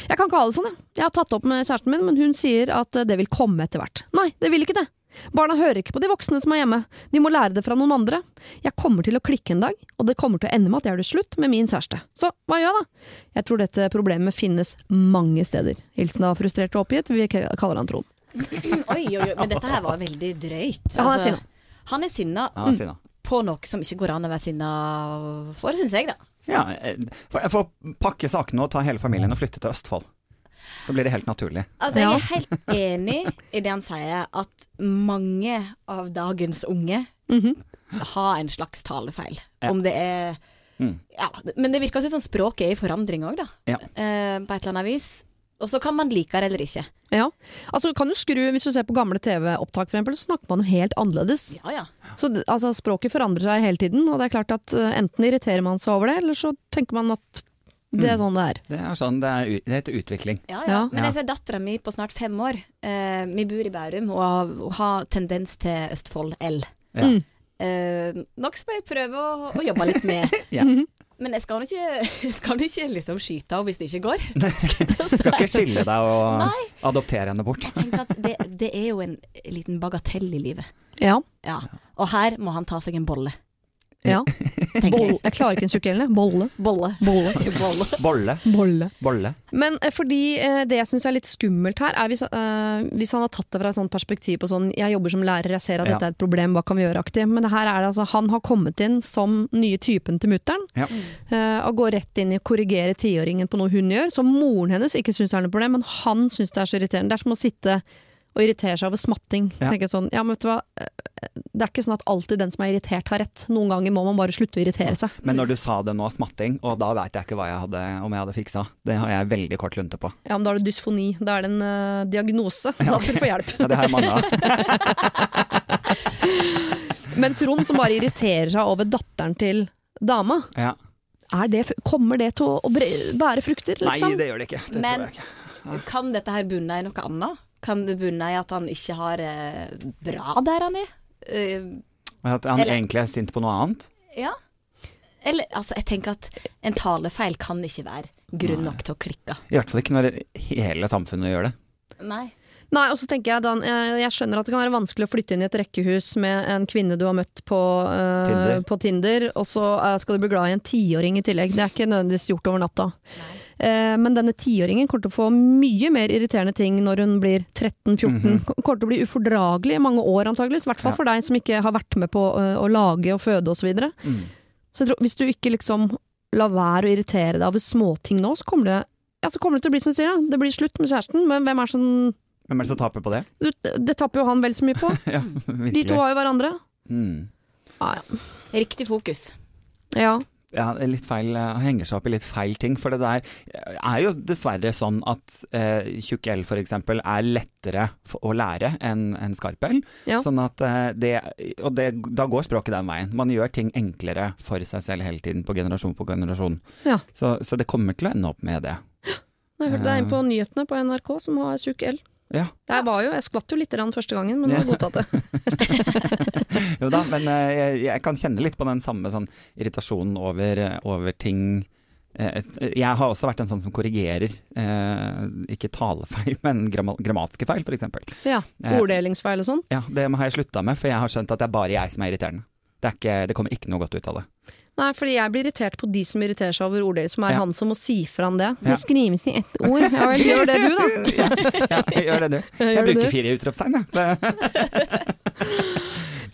[0.07, 0.79] Jeg kan ikke ha det sånn, jeg.
[0.99, 3.67] Jeg har tatt opp med kjæresten min, men hun sier at eh, det vil komme
[3.67, 4.03] etter hvert.
[4.17, 4.87] Nei, det vil ikke det.
[5.35, 6.81] Barna hører ikke på de voksne som er hjemme,
[7.11, 8.21] de må lære det fra noen andre.
[8.63, 10.87] Jeg kommer til å klikke en dag, og det kommer til å ende med at
[10.89, 12.01] jeg gjør det slutt med min kjæreste.
[12.17, 13.11] Så hva gjør jeg da?
[13.39, 15.75] Jeg tror dette problemet finnes mange steder.
[15.99, 18.07] Hilsen av frustrert og oppgitt, vi kaller han Trond.
[18.95, 20.85] Oi, oi, oi, men dette her var veldig drøyt.
[20.95, 21.39] Altså, Ja,
[21.91, 22.45] han er sinna.
[22.55, 23.09] Han er sinna da.
[23.27, 24.69] på noe som ikke går an å være sinna
[25.59, 26.15] for, syns jeg, da.
[26.49, 26.95] Ja, eh,
[27.29, 27.67] får- jeg får
[28.01, 30.07] pakke sakene og ta hele familien og flytte til Østfold.
[30.87, 31.65] Så blir det helt naturlig.
[31.79, 33.19] Altså, jeg er helt enig
[33.53, 37.55] i det han sier, at mange av dagens unge Mhm.
[38.15, 39.39] har en slags talefeil.
[39.61, 39.69] Ja.
[39.71, 40.37] Om det er
[40.81, 40.95] Mm.
[41.13, 43.45] Ja, men det virker som språket er i forandring òg, da.
[43.67, 43.75] Ja.
[43.93, 45.23] Eh, på et eller annet vis.
[45.61, 46.81] Og så kan man like det eller ikke.
[47.11, 47.27] Ja,
[47.71, 50.63] altså kan du skru, Hvis du ser på gamle TV-opptak, for eksempel, så snakker man
[50.65, 51.59] jo helt annerledes.
[51.63, 51.85] Ja ja.
[52.17, 55.61] Så altså, Språket forandrer seg hele tiden, og det er klart at eh, enten irriterer
[55.61, 57.43] man seg over det, eller så tenker man at
[57.91, 58.59] det er sånn det er.
[58.71, 60.39] Det er sånn, det, er, det heter utvikling.
[60.47, 60.71] Ja, ja.
[60.71, 60.81] Ja.
[60.93, 62.59] Men jeg ser dattera mi på snart fem år.
[62.87, 66.61] Eh, vi bor i Bærum og har, og har tendens til Østfold L.
[66.95, 67.09] Ja.
[67.09, 67.19] Mm.
[67.61, 70.39] Eh, nok som jeg prøver å, å jobbe litt med.
[70.57, 70.65] Ja.
[71.21, 71.83] Men jeg skal ikke,
[72.25, 74.23] jeg skal ikke liksom skyte henne hvis det ikke går.
[74.41, 74.47] Du
[75.19, 76.63] skal ikke skille deg og Nei.
[76.89, 77.67] adoptere henne bort.
[77.77, 79.13] Jeg at det, det er jo en
[79.53, 80.65] liten bagatell i livet.
[80.97, 81.19] Ja.
[81.45, 81.59] Ja.
[82.01, 83.35] Og her må han ta seg en bolle.
[84.07, 84.23] Ja.
[84.91, 85.17] Bolle.
[85.21, 85.33] jeg.
[85.35, 86.05] Klarer ikke en sukkerelle.
[86.15, 86.47] Bolle.
[86.57, 86.89] Bolle.
[87.05, 87.33] Bolle.
[87.61, 87.85] bolle.
[88.01, 88.35] Bolle.
[88.55, 88.87] Bolle.
[89.03, 89.31] Bolle.
[89.51, 93.13] Men eh, fordi eh, det jeg syns er litt skummelt her, er hvis, eh, hvis
[93.13, 95.65] han har tatt det fra et sånt perspektiv på sånn jeg jobber som lærer, jeg
[95.67, 95.95] ser at Ja.
[95.99, 97.27] dette er et problem, hva kan vi gjøre-aktig.
[97.29, 100.65] Men her er det altså, han har kommet inn som nye typen til mutter'n.
[100.79, 100.87] Ja.
[101.29, 104.71] eh, og går rett inn i å korrigere tiåringen på noe hun gjør, som moren
[104.77, 107.11] hennes ikke syns er noe problem, men han syns det er så irriterende.
[107.13, 107.81] Det er som å sitte
[108.31, 109.51] og irriterer seg over smatting.
[109.59, 109.71] Ja.
[109.91, 110.87] sånn, ja, men vet du hva, eh,
[111.51, 113.43] det er ikke sånn at alltid den som er irritert har rett.
[113.51, 115.09] Noen ganger må man bare slutte å irritere seg.
[115.27, 117.81] Men når du sa det nå, smatting, og da veit jeg ikke hva jeg hadde,
[118.07, 118.63] om jeg hadde fiksa.
[118.87, 120.11] Det har jeg veldig kort lunte på.
[120.29, 121.09] Ja, men da er det dysfoni.
[121.19, 122.71] Da er det en uh, diagnose.
[122.79, 123.49] Da skal du få hjelp.
[123.59, 124.21] Ja, det har jeg mange av.
[127.21, 129.65] Men Trond som bare irriterer seg over datteren til
[129.99, 130.73] dama, Ja.
[131.35, 134.17] er det, kommer det til å bære frukter, Nei, liksom?
[134.17, 134.61] det gjør det ikke.
[134.71, 135.85] Det Men- tror jeg ikke.
[135.85, 137.37] Kan dette her bunne i noe annet?
[137.61, 140.93] Kan det bunne i at han ikke har det bra der han er?
[141.27, 141.65] Eh,
[142.23, 143.87] At han Eller- egentlig er sint på noe annet.
[144.17, 144.33] ja.
[145.23, 146.29] Eller altså, jeg tenker at
[146.65, 148.09] en talefeil kan ikke være
[148.41, 149.35] grunn nok til å klikke.
[149.51, 150.07] I hvert fall ikke når
[150.41, 151.51] hele samfunnet gjør det.
[152.09, 152.23] Nei.
[152.71, 155.11] Nei, og så tenker jeg, Dan, jeg, jeg skjønner at det kan være vanskelig å
[155.11, 158.61] flytte inn i et rekkehus med en kvinne du har møtt på, uh, Tinder.
[158.65, 161.53] på Tinder, og så uh, skal du bli glad i en tiåring i tillegg.
[161.53, 162.87] Det er ikke nødvendigvis gjort over natta.
[163.11, 167.43] Eh, men denne tiåringen kommer til å få mye mer irriterende ting når hun blir
[167.53, 168.07] 13-14.
[168.09, 168.39] Mhm.
[168.63, 170.97] Kommer til å bli ufordragelig i mange år antageligvis, i hvert fall Ja.
[170.97, 173.61] for deg som ikke har vært med på eh, å lage og føde osv.
[173.61, 173.91] Så, videre.
[174.03, 174.23] Mm.
[174.73, 175.89] så jeg tror, hvis du ikke liksom
[176.33, 178.79] lar være å irritere deg over småting nå, så kommer det
[179.21, 180.17] ja, så kommer det til å bli som du sier, ja.
[180.31, 182.15] det blir slutt med kjæresten, men hvem er sånn som
[182.49, 183.19] Hvem er det som taper på det?
[183.39, 183.51] du,
[183.85, 184.89] Det tapper jo han vel så mye på.
[185.15, 185.21] Ja,
[185.77, 186.49] De to har jo hverandre.
[186.89, 187.29] Mm.
[187.79, 188.17] Ah, ja.
[188.57, 189.31] Riktig fokus.
[189.95, 190.17] ja.
[190.51, 192.75] Ja, litt feil, eh, henger seg opp i litt feil ting.
[192.79, 193.23] For det der
[193.79, 197.87] er jo dessverre sånn at eh, tjukk L eksempel er lettere
[198.19, 199.79] å lære enn en skarp L.
[200.09, 200.19] Ja.
[200.23, 201.13] Sånn at eh, det,
[201.63, 203.15] og det, da går språket den veien.
[203.15, 206.59] Man gjør ting enklere for seg selv hele tiden, på generasjon på generasjon.
[206.87, 206.99] Ja.
[207.15, 208.77] Så, så det kommer til å ende opp med det.
[209.61, 212.01] Jeg hørte det er en på nyhetene på NRK som har tjukk L.
[212.31, 215.01] Ja, Jeg, var jo, jeg skvatt jo litt første gangen, men nå har jeg godtatt
[215.01, 215.05] det.
[216.81, 219.27] jo da, men eh, jeg, jeg kan kjenne litt på den samme sånn
[219.59, 221.63] irritasjonen over, over ting
[222.13, 222.41] Eh,
[222.75, 225.21] Jeg har også vært en sånn som korrigerer, eh,
[225.55, 227.87] ikke talefeil, men gramma, grammatiske feil, f.eks.
[228.27, 228.77] Ja, Eh.
[228.81, 229.61] Orddelingsfeil og sånn.
[229.73, 231.93] Ja, det har jeg slutta med, for jeg har skjønt at det er bare jeg
[231.93, 232.43] som er irriterende.
[232.81, 234.25] Det, er ikke, det kommer ikke noe godt ut av det.
[234.79, 237.39] Nei, fordi jeg blir irritert på de som irriterer seg over ordet som er Ja.
[237.43, 238.47] han som må si fra om det.
[238.61, 238.69] Ja.
[238.71, 239.83] Det skrives i ett ord.
[239.83, 240.85] Ja vel, gjør det du, da.
[241.69, 242.37] Ja, gjør det du.
[242.63, 243.09] Jeg Gjør bruker du?
[243.11, 243.75] fire utropstegn,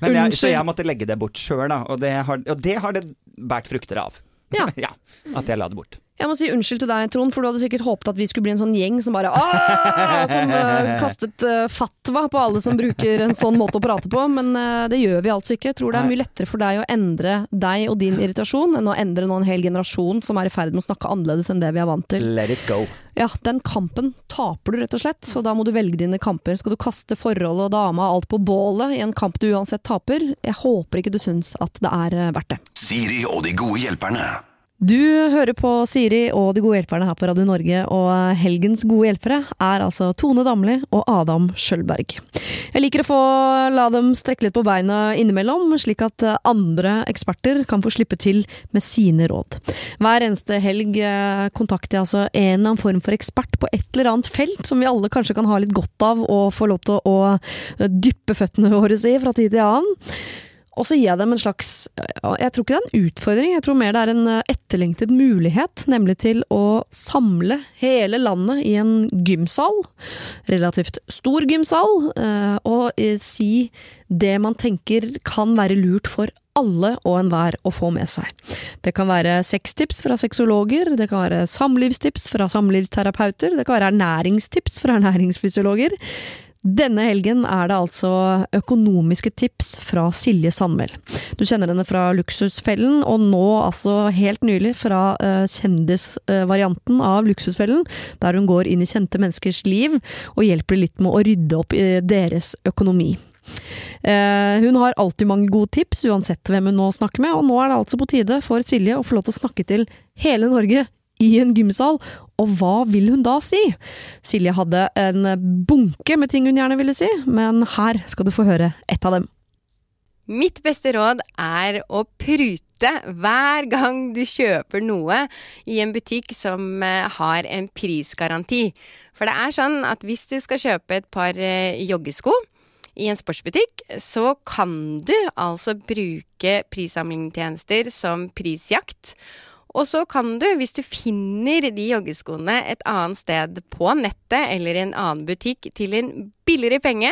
[0.08, 1.82] jeg, så jeg måtte legge det bort sjøl, da.
[1.90, 3.04] Og det, har, og det har det
[3.38, 4.20] båret frukter av.
[4.54, 4.68] Ja.
[5.38, 5.98] At jeg la det bort.
[6.18, 8.48] Jeg må si unnskyld til deg, Trond, for du hadde sikkert håpet at vi skulle
[8.48, 10.24] bli en sånn gjeng som bare Aah!
[10.32, 14.24] Som uh, kastet uh, fatwa på alle som bruker en sånn måte å prate på.
[14.34, 15.72] Men uh, det gjør vi altså ikke.
[15.72, 18.90] Jeg tror det er mye lettere for deg å endre deg og din irritasjon enn
[18.90, 21.62] å endre nå en hel generasjon som er i ferd med å snakke annerledes enn
[21.62, 22.26] det vi er vant til.
[22.38, 22.82] Let it go.
[23.18, 26.58] Ja, den kampen taper du rett og slett, så da må du velge dine kamper.
[26.58, 29.86] Skal du kaste forholdet og dama og alt på bålet i en kamp du uansett
[29.86, 30.32] taper?
[30.42, 32.62] Jeg håper ikke du syns at det er verdt det.
[32.78, 34.47] Siri og de gode hjelperne.
[34.78, 35.00] Du
[35.34, 39.40] hører på Siri og De gode hjelperne her på Radio Norge, og helgens gode hjelpere
[39.58, 42.14] er altså Tone Damli og Adam Skjølberg.
[42.76, 43.18] Jeg liker å få
[43.74, 48.44] la dem strekke litt på beina innimellom, slik at andre eksperter kan få slippe til
[48.70, 49.58] med sine råd.
[49.98, 53.88] Hver eneste helg eh, kontakter jeg altså en eller annen form for ekspert på et
[53.96, 56.86] eller annet felt som vi alle kanskje kan ha litt godt av å få lov
[56.86, 57.18] til å
[57.82, 60.46] dyppe føttene våre i fra tid til annen.
[60.78, 63.66] Og så gir jeg dem en slags Jeg tror ikke det er en utfordring, jeg
[63.66, 68.76] tror mer det er en eh, etterlengtet mulighet, nemlig til å samle hele landet i
[68.80, 68.96] en
[69.28, 69.82] gymsal.
[70.52, 73.70] Relativt stor gymsal, eh, og eh, si
[74.08, 78.30] det man tenker kan være lurt for alle og enhver å få med seg.
[78.86, 83.92] Det kan være sextips fra sexologer, det kan være samlivstips fra samlivsterapeuter, det kan være
[83.94, 85.98] ernæringstips fra ernæringsfysiologer.
[86.68, 88.10] Denne helgen er det altså
[88.58, 90.92] økonomiske tips fra Silje Sandmæl.
[91.40, 97.86] Du kjenner henne fra Luksusfellen, og nå altså helt nylig fra uh, kjendisvarianten av Luksusfellen,
[98.24, 99.96] der hun går inn i kjente menneskers liv
[100.36, 103.14] og hjelper litt med å rydde opp i deres økonomi.
[104.04, 107.62] Uh, hun har alltid mange gode tips, uansett hvem hun nå snakker med, og nå
[107.64, 109.88] er det altså på tide for Silje å få lov til å snakke til
[110.20, 110.84] hele Norge
[111.24, 111.98] i en gymsal,
[112.38, 113.62] og hva vil hun da si?
[114.26, 115.26] Silje hadde en
[115.70, 119.18] bunke med ting hun gjerne ville si, men her skal du få høre ett av
[119.18, 119.28] dem.
[120.28, 125.22] Mitt beste råd er å prute hver gang du kjøper noe
[125.64, 128.66] i en butikk som eh, har en prisgaranti.
[129.16, 132.36] For det er sånn at hvis du skal kjøpe et par eh, joggesko
[133.00, 139.16] i en sportsbutikk, så kan du altså bruke prissamlingstjenester som prisjakt.
[139.78, 144.78] Og så kan du, hvis du finner de joggeskoene et annet sted på nettet eller
[144.78, 146.10] i en annen butikk til en
[146.48, 147.12] billigere penge,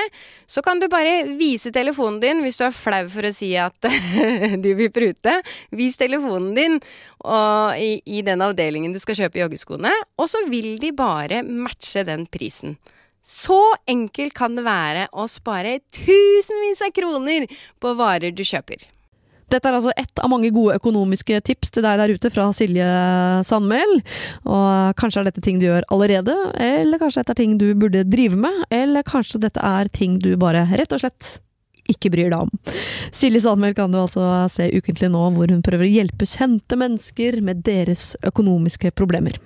[0.49, 3.89] så kan du bare vise telefonen din hvis du er flau for å si at
[4.65, 5.37] du vil prute.
[5.77, 6.79] Vis telefonen din
[7.21, 12.05] og i, i den avdelingen du skal kjøpe joggeskoene, og så vil de bare matche
[12.07, 12.79] den prisen.
[13.25, 13.57] Så
[13.89, 17.47] enkelt kan det være å spare tusenvis av kroner
[17.81, 18.94] på varer du kjøper.
[19.55, 22.89] Dette er altså ett av mange gode økonomiske tips til deg der ute fra Silje
[23.47, 23.95] Sandmæl.
[24.43, 28.03] Og kanskje er dette ting du gjør allerede, eller kanskje dette er ting du burde
[28.09, 31.37] drive med, eller kanskje dette er ting du bare rett og slett
[31.91, 32.53] ikke bryr deg om.
[33.15, 37.39] Silje Sandmæl kan du altså se ukentlig nå, hvor hun prøver å hjelpe kjente mennesker
[37.45, 39.37] med deres økonomiske problemer.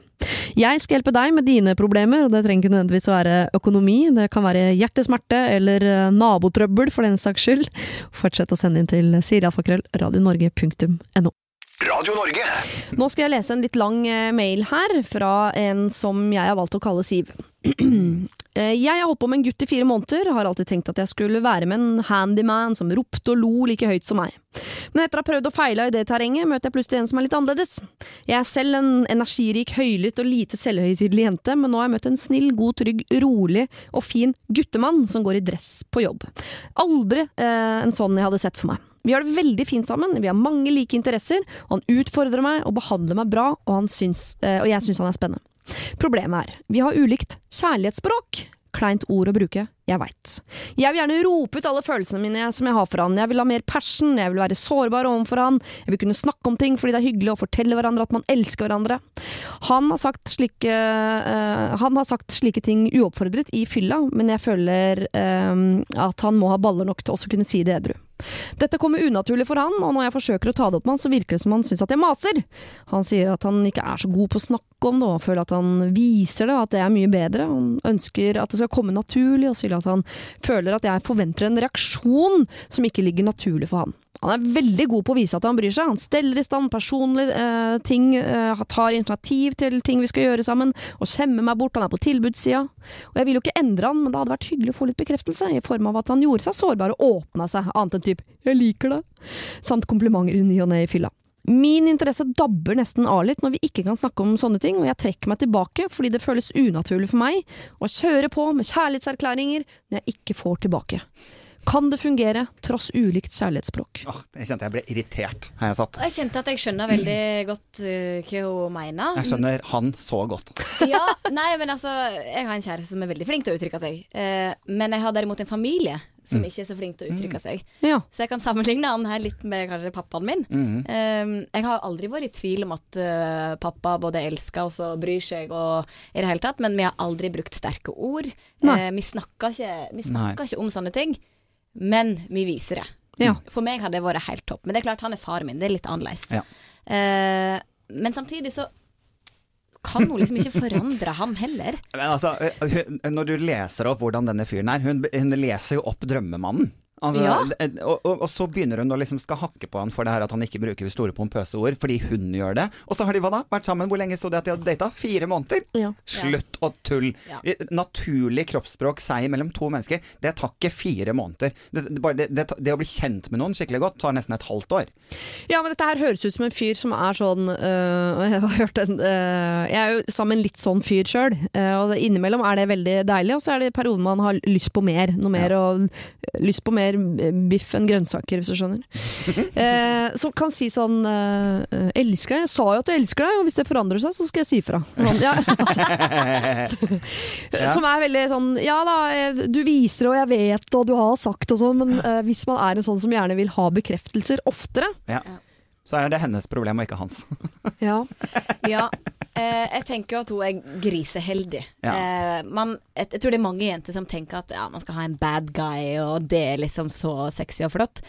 [0.59, 3.99] Jeg skal hjelpe deg med dine problemer, og det trenger ikke nødvendigvis å være økonomi.
[4.15, 7.69] Det kan være hjertesmerte eller eh, nabotrøbbel, for den saks skyld.
[8.15, 11.31] Fortsett å sende inn til sirialfakrøll.radionorge.no.
[11.87, 12.43] Radio Norge.
[12.99, 16.57] Nå skal jeg lese en litt lang eh, mail her, fra en som jeg har
[16.59, 17.31] valgt å kalle Siv.
[18.57, 20.97] Eh, jeg har holdt på med en gutt i fire måneder, har alltid tenkt at
[20.97, 24.33] jeg skulle være med en handyman som ropte og lo like høyt som meg.
[24.95, 27.21] Men etter å ha prøvd og feila i det terrenget, møter jeg plutselig en som
[27.21, 27.75] er litt annerledes.
[28.25, 32.09] Jeg er selv en energirik, høylytt og lite selvhøytidelig jente, men nå har jeg møtt
[32.09, 36.25] en snill, god, trygg, rolig og fin guttemann som går i dress på jobb.
[36.81, 38.85] Aldri eh, en sånn jeg hadde sett for meg.
[39.05, 42.75] Vi har det veldig fint sammen, vi har mange like interesser, han utfordrer meg og
[42.81, 45.45] behandler meg bra, og, syns, eh, og jeg syns han er spennende.
[46.01, 48.45] Problemet er, vi har ulikt kjærlighetsspråk.
[48.69, 50.33] Kleint ord å bruke, jeg veit.
[50.77, 53.15] Jeg vil gjerne rope ut alle følelsene mine som jeg har for han.
[53.17, 55.57] Jeg vil ha mer passion, jeg vil være sårbar overfor han.
[55.87, 58.27] Jeg vil kunne snakke om ting fordi det er hyggelig å fortelle hverandre at man
[58.29, 58.99] elsker hverandre.
[59.71, 65.07] Han har sagt slike, uh, har sagt slike ting uoppfordret i fylla, men jeg føler
[65.17, 65.65] uh,
[66.05, 67.97] at han må ha baller nok til også kunne si det edru.
[68.59, 71.01] Dette kommer unaturlig for han, og når jeg forsøker å ta det opp med han,
[71.01, 72.41] så virker det som han syns at jeg maser.
[72.93, 75.43] Han sier at han ikke er så god på å snakke om det, og føler
[75.43, 77.47] at han viser det, at det er mye bedre.
[77.49, 80.05] Han ønsker at det skal komme naturlig, og sier at han
[80.45, 83.97] føler at jeg forventer en reaksjon som ikke ligger naturlig for han.
[84.19, 85.93] Han er veldig god på å vise at han bryr seg.
[85.93, 90.43] Han steller i stand personlige eh, ting, eh, tar initiativ til ting vi skal gjøre
[90.43, 91.77] sammen, og skjemmer meg bort.
[91.79, 92.65] Han er på tilbudssida.
[93.13, 94.99] Og jeg vil jo ikke endre han, men det hadde vært hyggelig å få litt
[94.99, 98.25] bekreftelse, i form av at han gjorde seg sårbar og åpna seg, annet enn typ
[98.43, 99.03] 'jeg liker det',
[99.61, 101.11] samt komplimenter i ny og ne i fylla.
[101.49, 104.85] Min interesse dabber nesten av litt når vi ikke kan snakke om sånne ting, og
[104.85, 107.41] jeg trekker meg tilbake fordi det føles unaturlig for meg
[107.79, 110.99] å kjøre på med kjærlighetserklæringer når jeg ikke får tilbake.
[111.67, 114.03] Kan det fungere, tross ulikt kjærlighetsspråk?
[114.09, 115.99] Åh, jeg kjente jeg ble irritert, her jeg satt.
[116.05, 119.19] Jeg kjente at jeg skjønner veldig godt uh, hva hun mener.
[119.19, 120.53] Jeg skjønner han så godt.
[120.89, 123.81] Ja, nei, men altså Jeg har en kjæreste som er veldig flink til å uttrykke
[123.81, 123.99] seg.
[124.15, 125.99] Uh, men jeg har derimot en familie
[126.29, 127.63] som ikke er så flink til å uttrykke seg.
[127.85, 127.99] Ja.
[128.13, 130.43] Så jeg kan sammenligne han her litt med kanskje pappaen min.
[130.49, 130.83] Mm.
[130.83, 134.99] Eh, jeg har aldri vært i tvil om at uh, pappa både elsker oss og
[135.01, 138.29] bryr seg og i det hele tatt, men vi har aldri brukt sterke ord.
[138.29, 141.17] Eh, vi snakker ikke, vi snakker ikke om sånne ting,
[141.73, 142.87] men vi viser det.
[143.19, 143.35] Ja.
[143.51, 144.63] For meg hadde det vært helt topp.
[144.63, 145.59] Men det er klart, han er faren min.
[145.59, 146.29] Det er litt annerledes.
[146.31, 146.43] Ja.
[146.89, 147.57] Uh,
[147.89, 148.69] men samtidig så
[149.85, 151.77] kan hun liksom ikke forandre ham heller.
[151.95, 155.85] Men altså, hun, når du leser opp hvordan denne fyren er, hun, hun leser jo
[155.87, 156.71] opp drømmemannen.
[157.01, 157.35] Altså, Ja.
[157.85, 160.25] og, og, og så begynner hun å liksom skal hakke på han for det her
[160.25, 162.65] at han ikke bruker store pompøse ord, fordi hun gjør det.
[162.89, 163.41] Og så har de hva da?
[163.51, 164.89] Vært sammen, hvor lenge sto det at de hadde data?
[164.91, 165.63] Fire måneder?
[165.79, 165.93] Ja.
[166.09, 167.13] Slutt å tull.
[167.29, 167.39] Ja.
[167.71, 171.53] Naturlig kroppsspråk seg mellom to mennesker, det tar ikke fire måneder.
[171.71, 174.47] Det, det, bare, det, det, å bli kjent med noen skikkelig godt tar nesten et
[174.49, 174.91] halvt år.
[175.51, 178.55] Ja, men dette her høres ut som en fyr som er sånn øh, Jeg har
[178.59, 182.43] hørt en øh, Jeg er jo sammen med en litt sånn fyr sjøl, og innimellom
[182.45, 185.13] er det veldig deilig, og så er det perioden man har lyst på mer.
[185.17, 185.87] Noe mer og
[186.43, 186.88] lyst på mer
[187.49, 188.81] biff enn grønnsaker, hvis du skjønner.
[189.65, 192.45] eh, som kan si sånn eh, Elsker deg.
[192.47, 194.49] Jeg sa jo at jeg elsker deg, og hvis det forandrer seg, så skal jeg
[194.49, 194.81] si fra.
[194.95, 196.67] Sånn, ja, Ja.
[197.73, 201.15] Som er veldig sånn Ja da, eh, du viser og jeg vet og du har
[201.19, 204.43] sagt og sånn, men eh, hvis man er en sånn som gjerne vil ha bekreftelser
[204.49, 205.21] oftere Ja.
[205.89, 207.23] Så er det hennes problem og ikke hans.
[207.81, 208.01] Ja.
[208.67, 208.89] Ja.
[209.39, 211.61] Eh, jeg tenker jo at hun er griseheldig.
[211.85, 211.93] Ja.
[211.95, 214.97] Eh, man, jeg, jeg tror det er mange jenter som tenker at ja, man skal
[214.97, 218.01] ha en bad guy, og det er liksom så sexy og flott.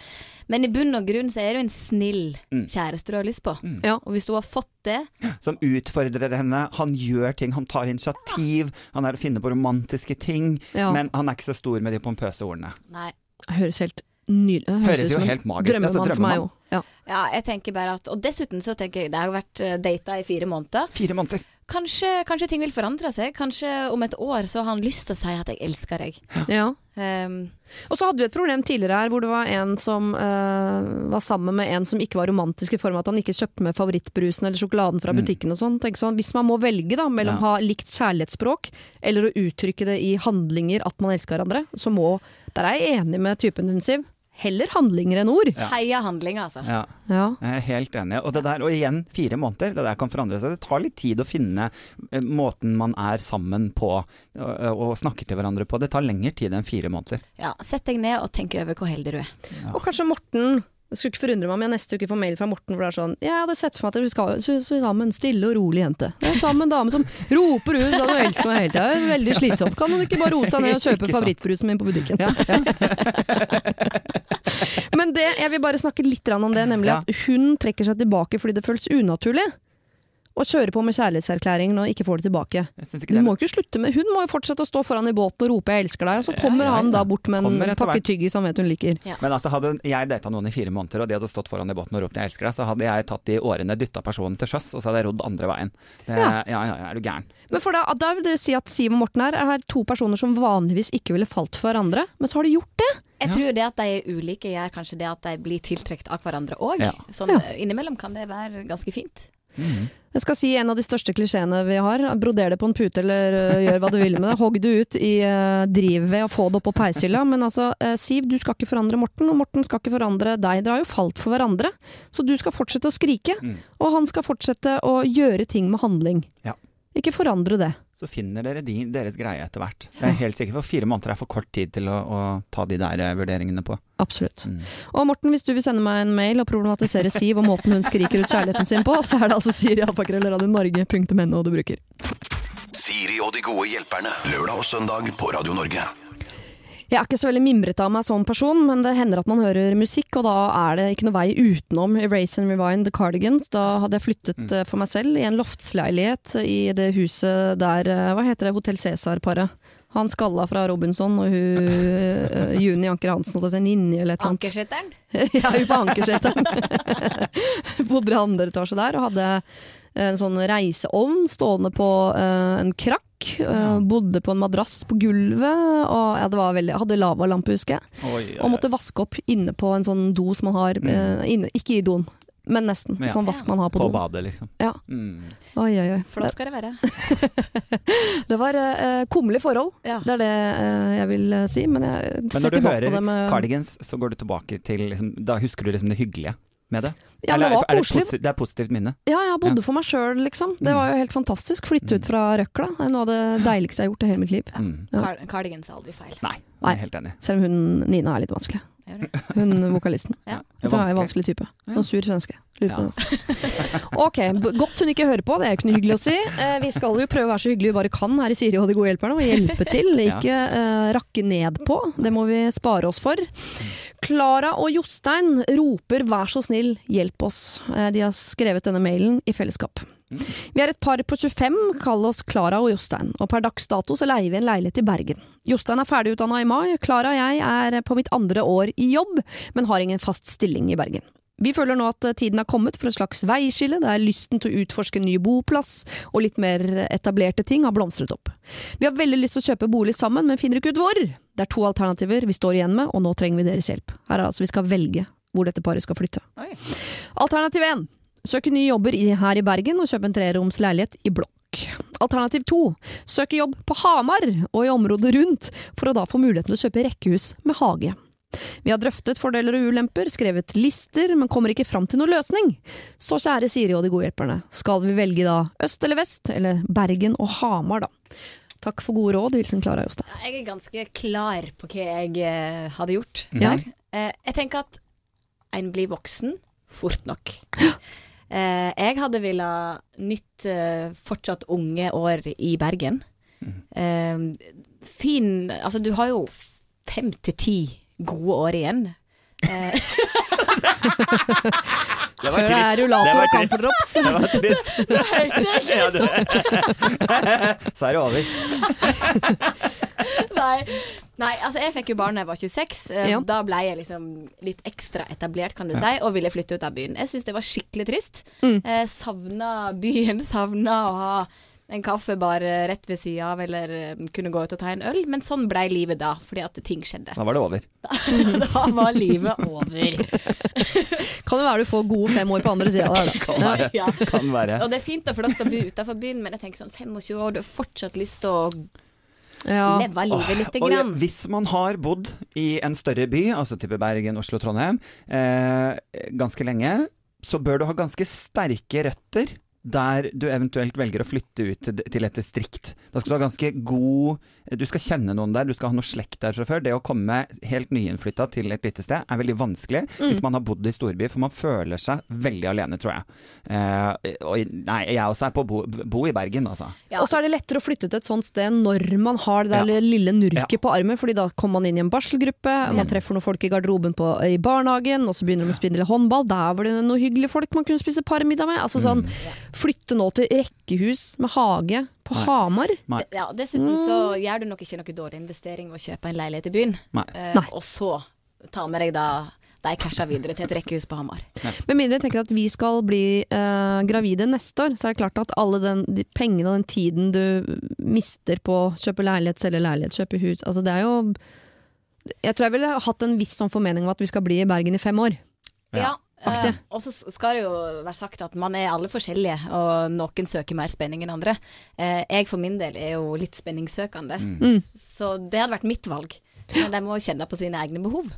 [0.51, 2.64] Men i bunn og grunn så er det jo en snill Mm.
[2.66, 3.53] kjæreste du har lyst på.
[3.87, 3.95] Ja.
[4.03, 4.99] Og hvis du har fått det
[5.45, 6.64] som utfordrer henne.
[6.81, 10.57] Han gjør ting, han tar initiativ, han er å finne på romantiske ting.
[10.74, 10.91] Ja.
[10.97, 12.72] Men han er ikke så stor med de pompøse ordene.
[12.91, 13.12] Nei.
[13.47, 14.83] Det høres helt nydelig ut.
[14.83, 16.49] Høres høres jo helt magisk Drømmemann altså, for meg drømmemann.
[16.51, 16.57] òg.
[16.71, 16.83] Ja.
[17.11, 19.77] Ja, jeg tenker bare at Og dessuten så tenker jeg det har jo vært eh,
[19.83, 20.87] data i fire måneder.
[20.95, 21.43] Fire måneder.
[21.71, 23.31] Kanskje, kanskje ting vil forandre seg.
[23.37, 26.18] Kanskje om et år så har han lyst til å si at 'jeg elsker deg'.
[26.51, 26.75] Ja.
[26.97, 27.51] Um,
[27.89, 30.83] Og så hadde vi et problem tidligere her hvor det var en som uh,
[31.14, 33.62] var sammen med en som ikke var romantisk i form av at han ikke kjøpte
[33.62, 35.79] med favorittbrusen eller sjokoladen fra butikken og sånn.
[35.81, 36.16] Tenk sånn.
[36.18, 37.41] Hvis man må velge da mellom Ja.
[37.41, 38.71] ha likt kjærlighetsspråk
[39.03, 42.21] eller å uttrykke det i handlinger at man elsker hverandre, så må
[42.53, 44.05] Der er jeg enig med typen din, Siv.
[44.41, 45.51] Heller handlinger enn ord.
[45.53, 45.68] Ja.
[45.74, 46.62] Heia handling, altså.
[46.64, 46.80] Ja.
[47.11, 47.26] Ja.
[47.43, 48.20] Jeg er helt enig.
[48.24, 49.74] Og det der, og igjen, fire måneder.
[49.76, 50.57] Det der kan forandre seg.
[50.57, 51.68] Det tar litt tid å finne
[52.11, 54.07] eh, måten man er sammen på og,
[54.41, 55.80] og snakker til hverandre på.
[55.82, 57.22] Det tar lengre tid enn fire måneder.
[57.41, 59.32] Ja, Sett deg ned og tenk over hvor heldig du er.
[59.74, 62.47] Og kanskje Morten Det skulle ikke forundre meg om jeg neste uke får mail fra
[62.51, 64.74] Morten hvor det er sånn Jeg hadde sett for meg at vi skal så, så
[64.82, 66.09] sammen en stille og rolig jente.
[66.18, 68.91] Det er sammen en dame som roper ut at hun elsker meg hele tida.
[69.12, 69.76] Veldig slitsomt.
[69.78, 72.18] Kan hun ikke bare roe seg ned og kjøpe favorittbrusen favorittfrusen min på butikken?
[74.99, 76.99] Men det, jeg vil bare snakke litt om det, nemlig Ja.
[77.05, 79.47] at hun trekker seg tilbake fordi det føles unaturlig.
[80.39, 82.61] Å kjøre på med kjærlighetserklæringen og ikke får det tilbake.
[82.78, 85.12] Ikke Du det må ikke slutte med Hun må jo fortsette å stå foran i
[85.12, 86.76] båten og rope 'jeg elsker deg', og så kommer ja, ja.
[86.78, 88.95] han da bort med en pakke tyggis han vet hun liker.
[89.20, 91.74] Men altså, hadde jeg data noen i fire måneder, og de hadde stått foran i
[91.74, 94.47] båten og ropt 'jeg elsker deg', så hadde jeg tatt de årene, dytta personen til
[94.49, 95.70] sjøs, og så hadde jeg rodd andre veien.
[96.07, 96.31] Det, Ja.
[96.31, 96.43] ja.
[96.47, 97.24] ja, ja, er du gæren.
[97.51, 100.16] Men for da, da vil det si at Siv og Morten her er to personer
[100.16, 102.93] som vanligvis ikke ville falt for hverandre, men så har de gjort det.
[103.20, 103.35] Jeg Ja.
[103.35, 106.57] tror det at de er ulike, gjør kanskje det at de blir tiltrukket av hverandre
[106.57, 106.78] òg.
[106.81, 106.93] Ja.
[107.11, 107.41] Sånn Ja.
[107.59, 109.26] innimellom kan det være ganske fint.
[110.11, 112.03] Jeg skal si en av de største klisjeene vi har.
[112.18, 114.38] Broder det på en pute eller øh, gjør hva du vil med det.
[114.40, 117.22] Hogg det ut i uh, drivet og få det opp på peishylla.
[117.30, 120.64] Men altså, eh, Siv, du skal ikke forandre Morten, og Morten skal ikke forandre deg.
[120.66, 121.70] Dere har jo falt for hverandre,
[122.11, 123.38] så du skal fortsette å skrike.
[123.38, 123.55] Mm.
[123.78, 126.24] Og han skal fortsette å gjøre ting med handling.
[126.46, 126.57] Ja.
[126.98, 127.70] Ikke forandre det.
[128.01, 129.84] Så finner dere de, deres greie etter hvert.
[129.98, 132.64] Det er helt sikkert, for fire måneder er for kort tid til å, å ta
[132.64, 133.76] de der eh, vurderingene på.
[134.01, 134.46] Absolutt.
[134.48, 134.62] Mm.
[134.94, 137.84] Og Morten, hvis du vil sende meg en mail og problematisere Siv og måten hun
[137.84, 141.82] skriker ut kjærligheten sin på, så er det altså siri.radionorge.no du bruker.
[142.72, 144.16] Siri og de gode hjelperne.
[144.32, 146.09] Lørdag og søndag på Radio Norge.
[146.91, 149.38] Jeg er ikke så veldig mimrete av meg som person, men det hender at man
[149.45, 153.47] hører musikk, og da er det ikke noe vei utenom Erase and Rewind The Cardigans.
[153.55, 154.55] Da hadde jeg flyttet mm.
[154.66, 158.80] for meg selv i en loftsleilighet i det huset der eh, Hva heter det, Hotell
[158.82, 159.55] Cæsar-paret?
[159.95, 164.34] Han skalla fra Robinson og hun uh, Juni Anker Hansen, si, Ninni eller et eller
[164.34, 164.45] annet.
[164.47, 164.91] Ankerseteren?
[165.43, 166.51] ja, hun på Ankerseteren.
[167.91, 169.30] Bodde i andre etasje der og hadde
[170.01, 173.07] en sånn reiseovn stående på uh, en krakk.
[173.40, 175.44] eh, bodde på en madrass på gulvet,
[175.92, 177.98] og ja, det var veldig, hadde lavalampe, husker jeg.
[178.09, 181.26] Oi, oi, Og måtte vaske opp inne på en sånn do som man har eh,
[181.28, 182.07] inne, Ikke i doen,
[182.48, 182.96] men nesten.
[182.96, 183.12] Ja.
[183.12, 183.92] Sånn vask man har på, På doen.
[183.98, 184.48] badet, liksom.
[184.59, 184.72] Ja.
[184.88, 185.28] Mm.
[185.61, 186.01] Oi, oi, oi.
[186.14, 186.72] Flott skal det være.
[188.30, 189.74] Det var uh, kummerlig forhold.
[189.84, 190.01] Ja.
[190.05, 193.76] Det er det uh, jeg vil si, men jeg Men når du hører med cardigans,
[193.84, 196.38] så går du tilbake til liksom, Da husker du liksom det hyggelige
[196.71, 196.93] med det?
[197.29, 198.21] Ja, det var er det, koselig.
[198.23, 198.95] det er positivt minne?
[199.07, 199.62] Ja, jeg bodde Ja.
[199.66, 200.57] for meg sjøl, liksom.
[200.59, 200.75] Det Mm.
[200.79, 201.66] var jo helt fantastisk.
[201.66, 202.68] Flytte ut fra røkla.
[202.79, 204.45] Det er noe av det deiligste jeg har gjort i hele mitt liv.
[204.57, 204.89] Mm.
[204.93, 205.14] Ja.
[205.27, 206.16] Cardigans er aldri feil.
[206.23, 207.12] Nei, jeg er helt enig.
[207.21, 208.61] Selv om hun Nina er litt vanskelig.
[209.38, 210.16] Hun vokalisten.
[210.28, 210.41] Ja.
[210.62, 211.47] Hun er en vanskelig type.
[211.70, 212.36] Sånn sur svenske.
[212.61, 212.76] Ja.
[213.97, 214.18] Ok,
[214.59, 216.16] godt hun ikke hører på, det er jo ikke noe hyggelig å si.
[216.45, 218.61] Eh, vi skal jo prøve å være så hyggelige vi bare kan her i Siri
[218.61, 219.88] og de gode hjelperne, og hjelpe til.
[220.11, 221.78] Ikke eh, rakke ned på.
[221.97, 223.20] Det må vi spare oss for.
[224.05, 227.61] Klara og Jostein roper 'vær så snill, hjelp oss'.
[227.72, 229.80] Eh, de har skrevet denne mailen i fellesskap.
[230.11, 233.94] Vi er et par på 25, kall oss Klara og Jostein, og per dags dato
[233.98, 235.22] så leier vi en leilighet i Bergen.
[235.46, 239.22] Jostein er ferdigutdanna i mai, Klara og jeg er på mitt andre år i jobb,
[239.54, 241.06] men har ingen fast stilling i Bergen.
[241.40, 244.64] Vi føler nå at tiden er kommet for et slags veiskille, der lysten til å
[244.64, 248.28] utforske ny boplass og litt mer etablerte ting har blomstret opp.
[248.76, 251.00] Vi har veldig lyst til å kjøpe bolig sammen, men finner ikke ut hvor.
[251.00, 253.96] Det er to alternativer vi står igjen med, og nå trenger vi deres hjelp.
[254.11, 256.20] Her er altså vi skal velge hvor dette paret skal flytte.
[256.42, 256.50] Oi.
[257.24, 257.88] Alternativ 1.
[258.27, 261.62] Søke nye jobber her i Bergen og kjøpe en treroms leilighet i blokk.
[262.01, 262.61] Alternativ 2.
[263.09, 266.62] Søke jobb på Hamar og i området rundt, for å da få muligheten til å
[266.66, 267.97] kjøpe rekkehus med hage.
[268.62, 272.53] Vi har drøftet fordeler og ulemper, skrevet lister, men kommer ikke fram til noen løsning.
[273.01, 276.62] Så kjære Siri og de gode hjelperne, skal vi velge da øst eller vest, eller
[276.71, 278.14] Bergen og Hamar, da?
[278.61, 280.09] Takk for gode råd, hilsen Klara Jostein.
[280.21, 283.25] Jeg er ganske klar på hva jeg eh, hadde gjort.
[283.33, 283.55] Ja.
[283.97, 284.81] Eh, jeg tenker at
[285.57, 286.37] en blir voksen
[286.71, 287.33] fort nok.
[288.31, 289.49] Eh, jeg hadde ville
[289.99, 293.03] nytt eh, fortsatt unge år i Bergen.
[293.74, 294.18] Eh,
[294.87, 296.26] fin Altså, du har jo
[296.91, 297.57] fem til ti
[298.07, 298.83] gode år igjen.
[299.43, 299.74] Eh,
[302.20, 303.33] Det Før det er rullator og trist.
[303.33, 303.93] camperdrops.
[303.97, 304.66] Det var trist.
[305.72, 306.05] Ja, det-
[307.78, 308.20] Så er det over.
[310.37, 310.59] Nei.
[311.21, 312.81] Nei, altså jeg fikk jo barn da jeg var 26.
[312.97, 313.21] Eh, Ja.
[313.27, 314.09] Da ble jeg liksom
[314.47, 316.97] litt ekstra etablert, kan du si, og ville flytte ut av byen.
[316.97, 318.25] Jeg syns det var skikkelig trist.
[318.43, 318.59] Mm.
[318.64, 321.14] Eh, savna byen, savna å ha
[321.71, 324.83] en kaffebar bare rett ved sida av, eller eh, kunne gå ut og ta en
[324.83, 325.05] øl.
[325.07, 327.14] Men sånn ble livet da, fordi at ting skjedde.
[327.14, 327.68] Da var det over.
[328.43, 330.01] da var livet over.
[331.29, 333.23] Kan jo være du får gode fem år på andre sida der, da.
[333.23, 333.71] Kan være.
[333.77, 333.87] Ja.
[334.11, 334.59] Kan være.
[334.64, 337.21] Og det er fint og flott å bo utenfor byen, men jeg tenker sånn 25
[337.21, 338.43] år, du har fortsatt lyst til å
[339.49, 339.78] Ja.
[339.80, 340.95] Leve livet lite Og ja, grann.
[341.01, 345.79] hvis man har bodd i en større by, altså type Bergen, Oslo, Trondheim, eh,
[346.12, 346.75] ganske lenge,
[347.25, 352.04] så bør du ha ganske sterke røtter der du eventuelt velger å flytte ut til,
[352.07, 352.74] et distrikt.
[352.95, 354.18] Da skal du ha ganske god
[354.57, 356.62] Du skal kjenne noen der, du skal ha noe slekt der fra før.
[356.64, 360.42] Det å komme helt nyinnflytta til et lite sted er veldig vanskelig hvis man har
[360.42, 363.04] bodd i storby, for man føler seg veldig alene, tror jeg.
[363.46, 366.66] Eh, og nei, jeg også er på bo, bo i Bergen, altså.
[366.91, 367.03] Ja.
[367.04, 369.53] Og så er det lettere å flytte til et sånt sted når man har det
[369.54, 369.78] der Ja.
[369.84, 370.58] lille nurket Ja.
[370.58, 373.49] på armen, fordi da kommer man inn i en barselgruppe, man treffer noen folk i
[373.53, 376.99] garderoben på, i barnehagen, og så begynner de å spille håndball, der var det noen
[377.00, 378.58] hyggelige folk man kunne spise parmiddag med.
[378.58, 379.07] Altså sånn,
[379.57, 382.25] flytte nå til rekkehus med hage på Nei.
[382.29, 382.72] Hamar.
[382.93, 383.03] Nei.
[383.14, 386.51] Ja, dessuten så gjør du nok ikke noe dårlig investering ved å kjøpe en leilighet
[386.51, 387.07] i byen, Nei.
[387.14, 387.99] Eh, og så
[388.55, 389.11] ta med deg da
[389.61, 391.21] de casha videre til et rekkehus på Hamar.
[391.68, 395.03] Med mindre jeg tenker at vi skal bli uh, gravide neste år, så er det
[395.03, 397.22] klart at alle den, de pengene og den tiden du
[397.77, 400.95] mister på å kjøpe leilighet, selge leilighet, kjøpe hus Altså det er jo
[402.25, 404.49] Jeg tror jeg ville hatt en viss sånn formening om at vi skal bli i
[404.49, 405.18] Bergen i fem år.
[405.77, 405.93] Ja.
[406.21, 407.53] Eh, og så skal det jo
[407.87, 411.37] være sagt at man er alle forskjellige, og noen søker mer spenning enn andre.
[411.79, 414.59] Eh, jeg for min del er jo litt spenningssøkende, Mm.
[414.76, 416.18] så det hadde vært mitt valg.
[416.55, 418.11] Men de må kjenne på sine egne behov.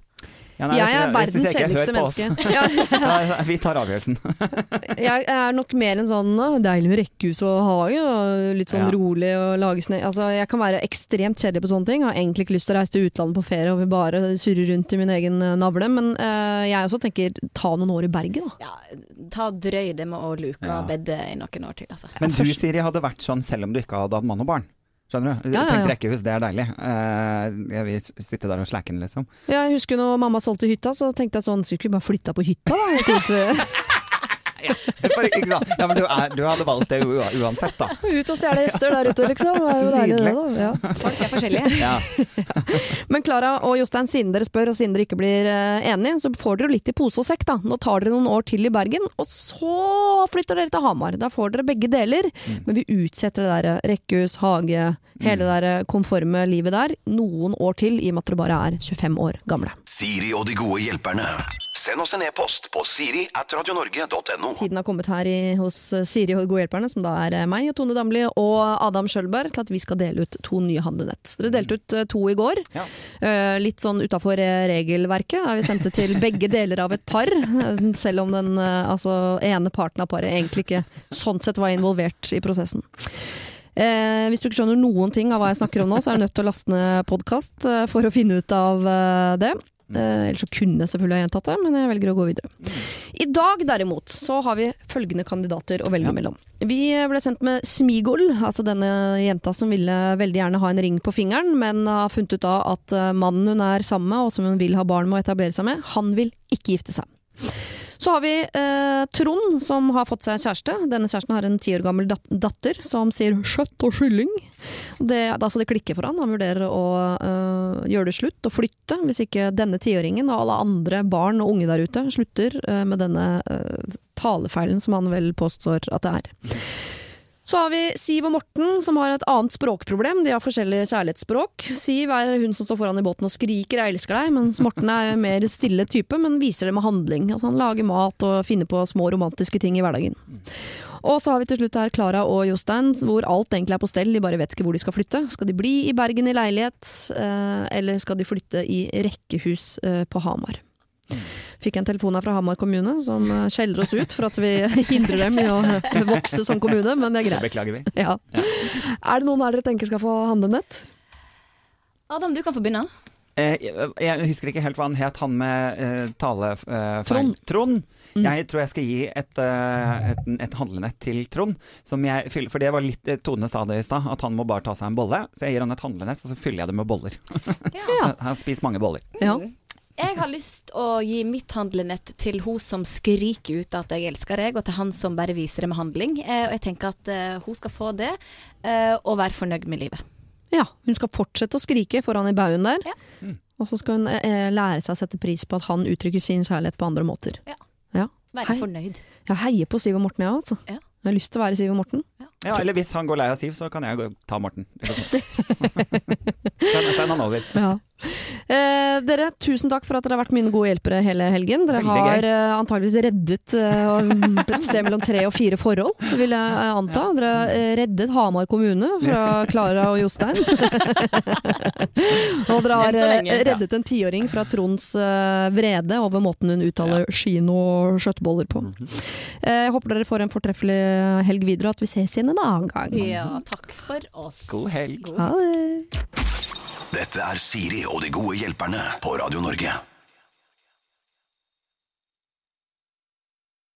[0.62, 2.16] Ja, nei, Jeg altså, er verdens kjedeligste oss.
[2.16, 2.52] menneske.
[3.32, 4.16] Ja, Vi tar avgjørelsen.
[5.08, 6.32] jeg er nok mer en sånn
[6.62, 8.90] deilig med rekkehus og hage, og litt sånn Ja.
[8.94, 12.04] rolig og lage snø Altså, jeg kan være ekstremt kjedelig på sånne ting.
[12.06, 14.66] Har egentlig ikke lyst til å reise til utlandet på ferie og vil bare surre
[14.70, 15.88] rundt i min egen eh, navle.
[15.92, 18.68] Men uh, jeg også tenker ta noen år i Bergen, da.
[18.68, 19.00] Ja,
[19.34, 20.78] ta drøy det med å luke Ja.
[20.80, 22.10] og bedde i noen år til, altså.
[22.22, 24.68] Men du Siri hadde vært sånn selv om du ikke hadde hatt mann og barn.
[25.12, 25.50] Skjønner du?
[25.52, 26.64] Ja, ja, Tenk rekkehus, det er deilig.
[26.72, 29.26] Eh, jeg vil sitte der og slacken, liksom.
[29.52, 32.46] Jeg husker når mamma solgte hytta, så tenkte jeg sånn, skulle vi bare flytta på
[32.48, 32.78] hytta,
[33.28, 33.66] da?
[34.62, 35.72] Tenkte, For, ikke sant?
[35.78, 37.88] Ja, men du, er, du hadde valgt det uansett, da.
[38.18, 39.58] Ut og stjele hester der ute, liksom.
[39.58, 40.44] Det er jo deilig, det, da.
[40.62, 40.94] Ja.
[41.02, 41.72] Folk er forskjellige.
[41.80, 41.92] Ja.
[43.12, 46.32] Men Klara og Jostein, siden dere spør, og siden dere ikke blir eh, enige, så
[46.38, 47.58] får dere litt i pose og sekk, da.
[47.64, 51.18] Nå tar dere noen år til i Bergen, og så flytter dere til Hamar.
[51.20, 52.30] Da får dere begge deler.
[52.66, 57.76] Men vi utsetter det der rekkehus, hage, hele det der konforme livet der noen år
[57.82, 59.74] til, i og med at dere bare er 25 år gamle.
[59.88, 61.26] Siri og de gode hjelperne.
[61.72, 64.50] Send oss en e-post på siri at radionorge.no.
[64.58, 65.76] Tiden har kommet her i, hos
[66.08, 69.64] Siri og Godhjelperne, som da er eh, meg og Tone Damli og Adam Schjølberg, til
[69.64, 71.36] at vi skal dele ut to nye handlenett.
[71.40, 72.60] Dere delte ut eh, to i går.
[72.76, 72.84] Ja.
[73.24, 75.40] Eh, litt sånn utafor regelverket.
[75.46, 77.32] Der vi sendte til begge deler av et par.
[77.96, 82.42] Selv om den altså, ene parten av paret egentlig ikke sånn sett var involvert i
[82.44, 82.84] prosessen.
[83.72, 86.18] Eh, hvis du ikke skjønner noen ting av hva jeg snakker om nå, så er
[86.18, 89.52] du nødt til å laste ned podkast eh, for å finne ut av eh, det.
[89.94, 92.50] Eh, ellers så kunne jeg selvfølgelig ha gjentatt det, men jeg velger å gå videre.
[93.22, 96.36] I dag derimot så har vi følgende kandidater å velge mellom.
[96.62, 98.88] Vi ble sendt med Smigol, altså denne
[99.22, 102.76] jenta som ville veldig gjerne ha en ring på fingeren, men har funnet ut av
[102.76, 105.26] at eh, mannen hun er sammen med, og som hun vil ha barn med og
[105.26, 107.08] etablere seg med, han vil ikke gifte seg.
[108.02, 110.74] Så har vi eh, Trond, som har fått seg kjæreste.
[110.90, 114.30] Denne kjæresten har en ti år gammel dat datter som sier kjøtt og kylling.
[114.98, 116.18] Det, altså det klikker for han.
[116.18, 120.58] Han vurderer å eh, gjøre det slutt og flytte, hvis ikke denne tiåringen og alle
[120.64, 125.30] andre barn og unge der ute slutter eh, med denne eh, talefeilen som han vel
[125.38, 126.58] påstår at det er.
[127.52, 130.22] Så har vi Siv og Morten, som har et annet språkproblem.
[130.24, 131.66] De har forskjellige kjærlighetsspråk.
[131.76, 134.88] Siv er hun som står foran i båten og skriker 'jeg elsker deg', mens Morten
[134.88, 137.28] er mer stille type, men viser det med handling.
[137.28, 140.16] Altså han lager mat og finner på små romantiske ting i hverdagen.
[141.04, 143.92] Og så har vi til slutt her Klara og Jostein, hvor alt egentlig er på
[143.92, 145.28] stell, de bare vet ikke hvor de skal flytte.
[145.28, 150.04] Skal de bli i Bergen i leilighet, eh, eller skal de flytte i rekkehus eh,
[150.08, 150.56] på Hamar?
[151.62, 154.52] Fikk en telefon her fra Hamar kommune som eh, skjeller oss ut for at vi
[154.92, 157.46] hindrer dem i å eh, vokse som kommune, men det er Det greit.
[157.50, 157.84] beklager vi.
[157.98, 158.16] Ja.
[158.34, 160.84] Er det noen her dere tenker skal få handlenett?
[162.12, 162.84] Adam, du kan få begynne.
[163.40, 167.04] Eh, jeg, jeg husker ikke helt hva han het, han med eh, talefeil.
[167.08, 167.38] Trond.
[167.48, 167.78] Trond.
[168.12, 168.26] Mm.
[168.26, 171.54] Jeg tror jeg skal gi et, eh, et, et handlenett til Trond.
[171.88, 174.36] Som jeg fyller, for det var litt eh, Tone sa det i stad, at han
[174.36, 175.22] må bare ta seg en bolle.
[175.38, 177.16] Så jeg gir han et handlenett, og så fyller jeg det med boller.
[177.72, 178.12] Ja.
[178.20, 179.00] Han spiser mange boller.
[179.22, 179.38] Ja.
[179.98, 184.40] Jeg har lyst å gi mitt handlenett til hun som skriker ut at jeg elsker
[184.40, 186.14] deg, og til han som bare viser det med handling.
[186.24, 188.10] Eh, og jeg tenker at eh, hun skal få det,
[188.64, 190.00] eh, og være fornøyd med livet.
[190.52, 190.64] ja.
[190.86, 192.80] Hun skal fortsette å skrike foran i baugen der.
[192.88, 193.34] Ja.
[193.60, 196.42] Og så skal hun eh, lære seg å sette pris på at han uttrykker sin
[196.42, 197.36] kjærlighet på andre måter.
[197.46, 197.54] Ja.
[197.94, 198.08] Ja.
[198.32, 198.58] Være Hei.
[198.64, 198.98] fornøyd.
[199.28, 200.56] Ja, heie på Siv og Morten, ja, altså.
[200.66, 200.78] Ja.
[201.02, 202.02] Jeg har lyst til å være Siv og Morten.
[202.22, 202.28] Ja.
[202.52, 204.66] Ja, eller hvis han går lei av Siv, så kan jeg gå, ta Morten.
[206.62, 207.42] Send, send han over.
[207.58, 207.72] Ja.
[208.50, 211.64] Eh, dere, tusen takk for at dere har vært mine gode hjelpere hele helgen.
[211.68, 212.30] Dere Veldig har gøy.
[212.30, 217.04] eh, antageligvis reddet eh, et sted mellom tre og fire forhold, vil jeg eh, anta.
[217.18, 219.20] Dere har eh, reddet Hamar kommune fra
[219.52, 220.38] Klara og Jostein.
[222.50, 223.38] og dere har lenge, ja.
[223.52, 228.64] reddet en tiåring fra Tronds eh, vrede over måten hun uttaler kino og skjøttboller på.
[229.42, 230.80] Eh, Jeg håper dere får en fortreffelig
[231.28, 232.96] helg videre, og at vi ses igjen en annen gang.
[232.98, 234.44] Ja, takk for oss.
[234.52, 235.12] God helg.
[235.18, 236.02] Ha det.
[236.92, 239.91] Dette er Siri og de gode hjelperne på Radio Norge.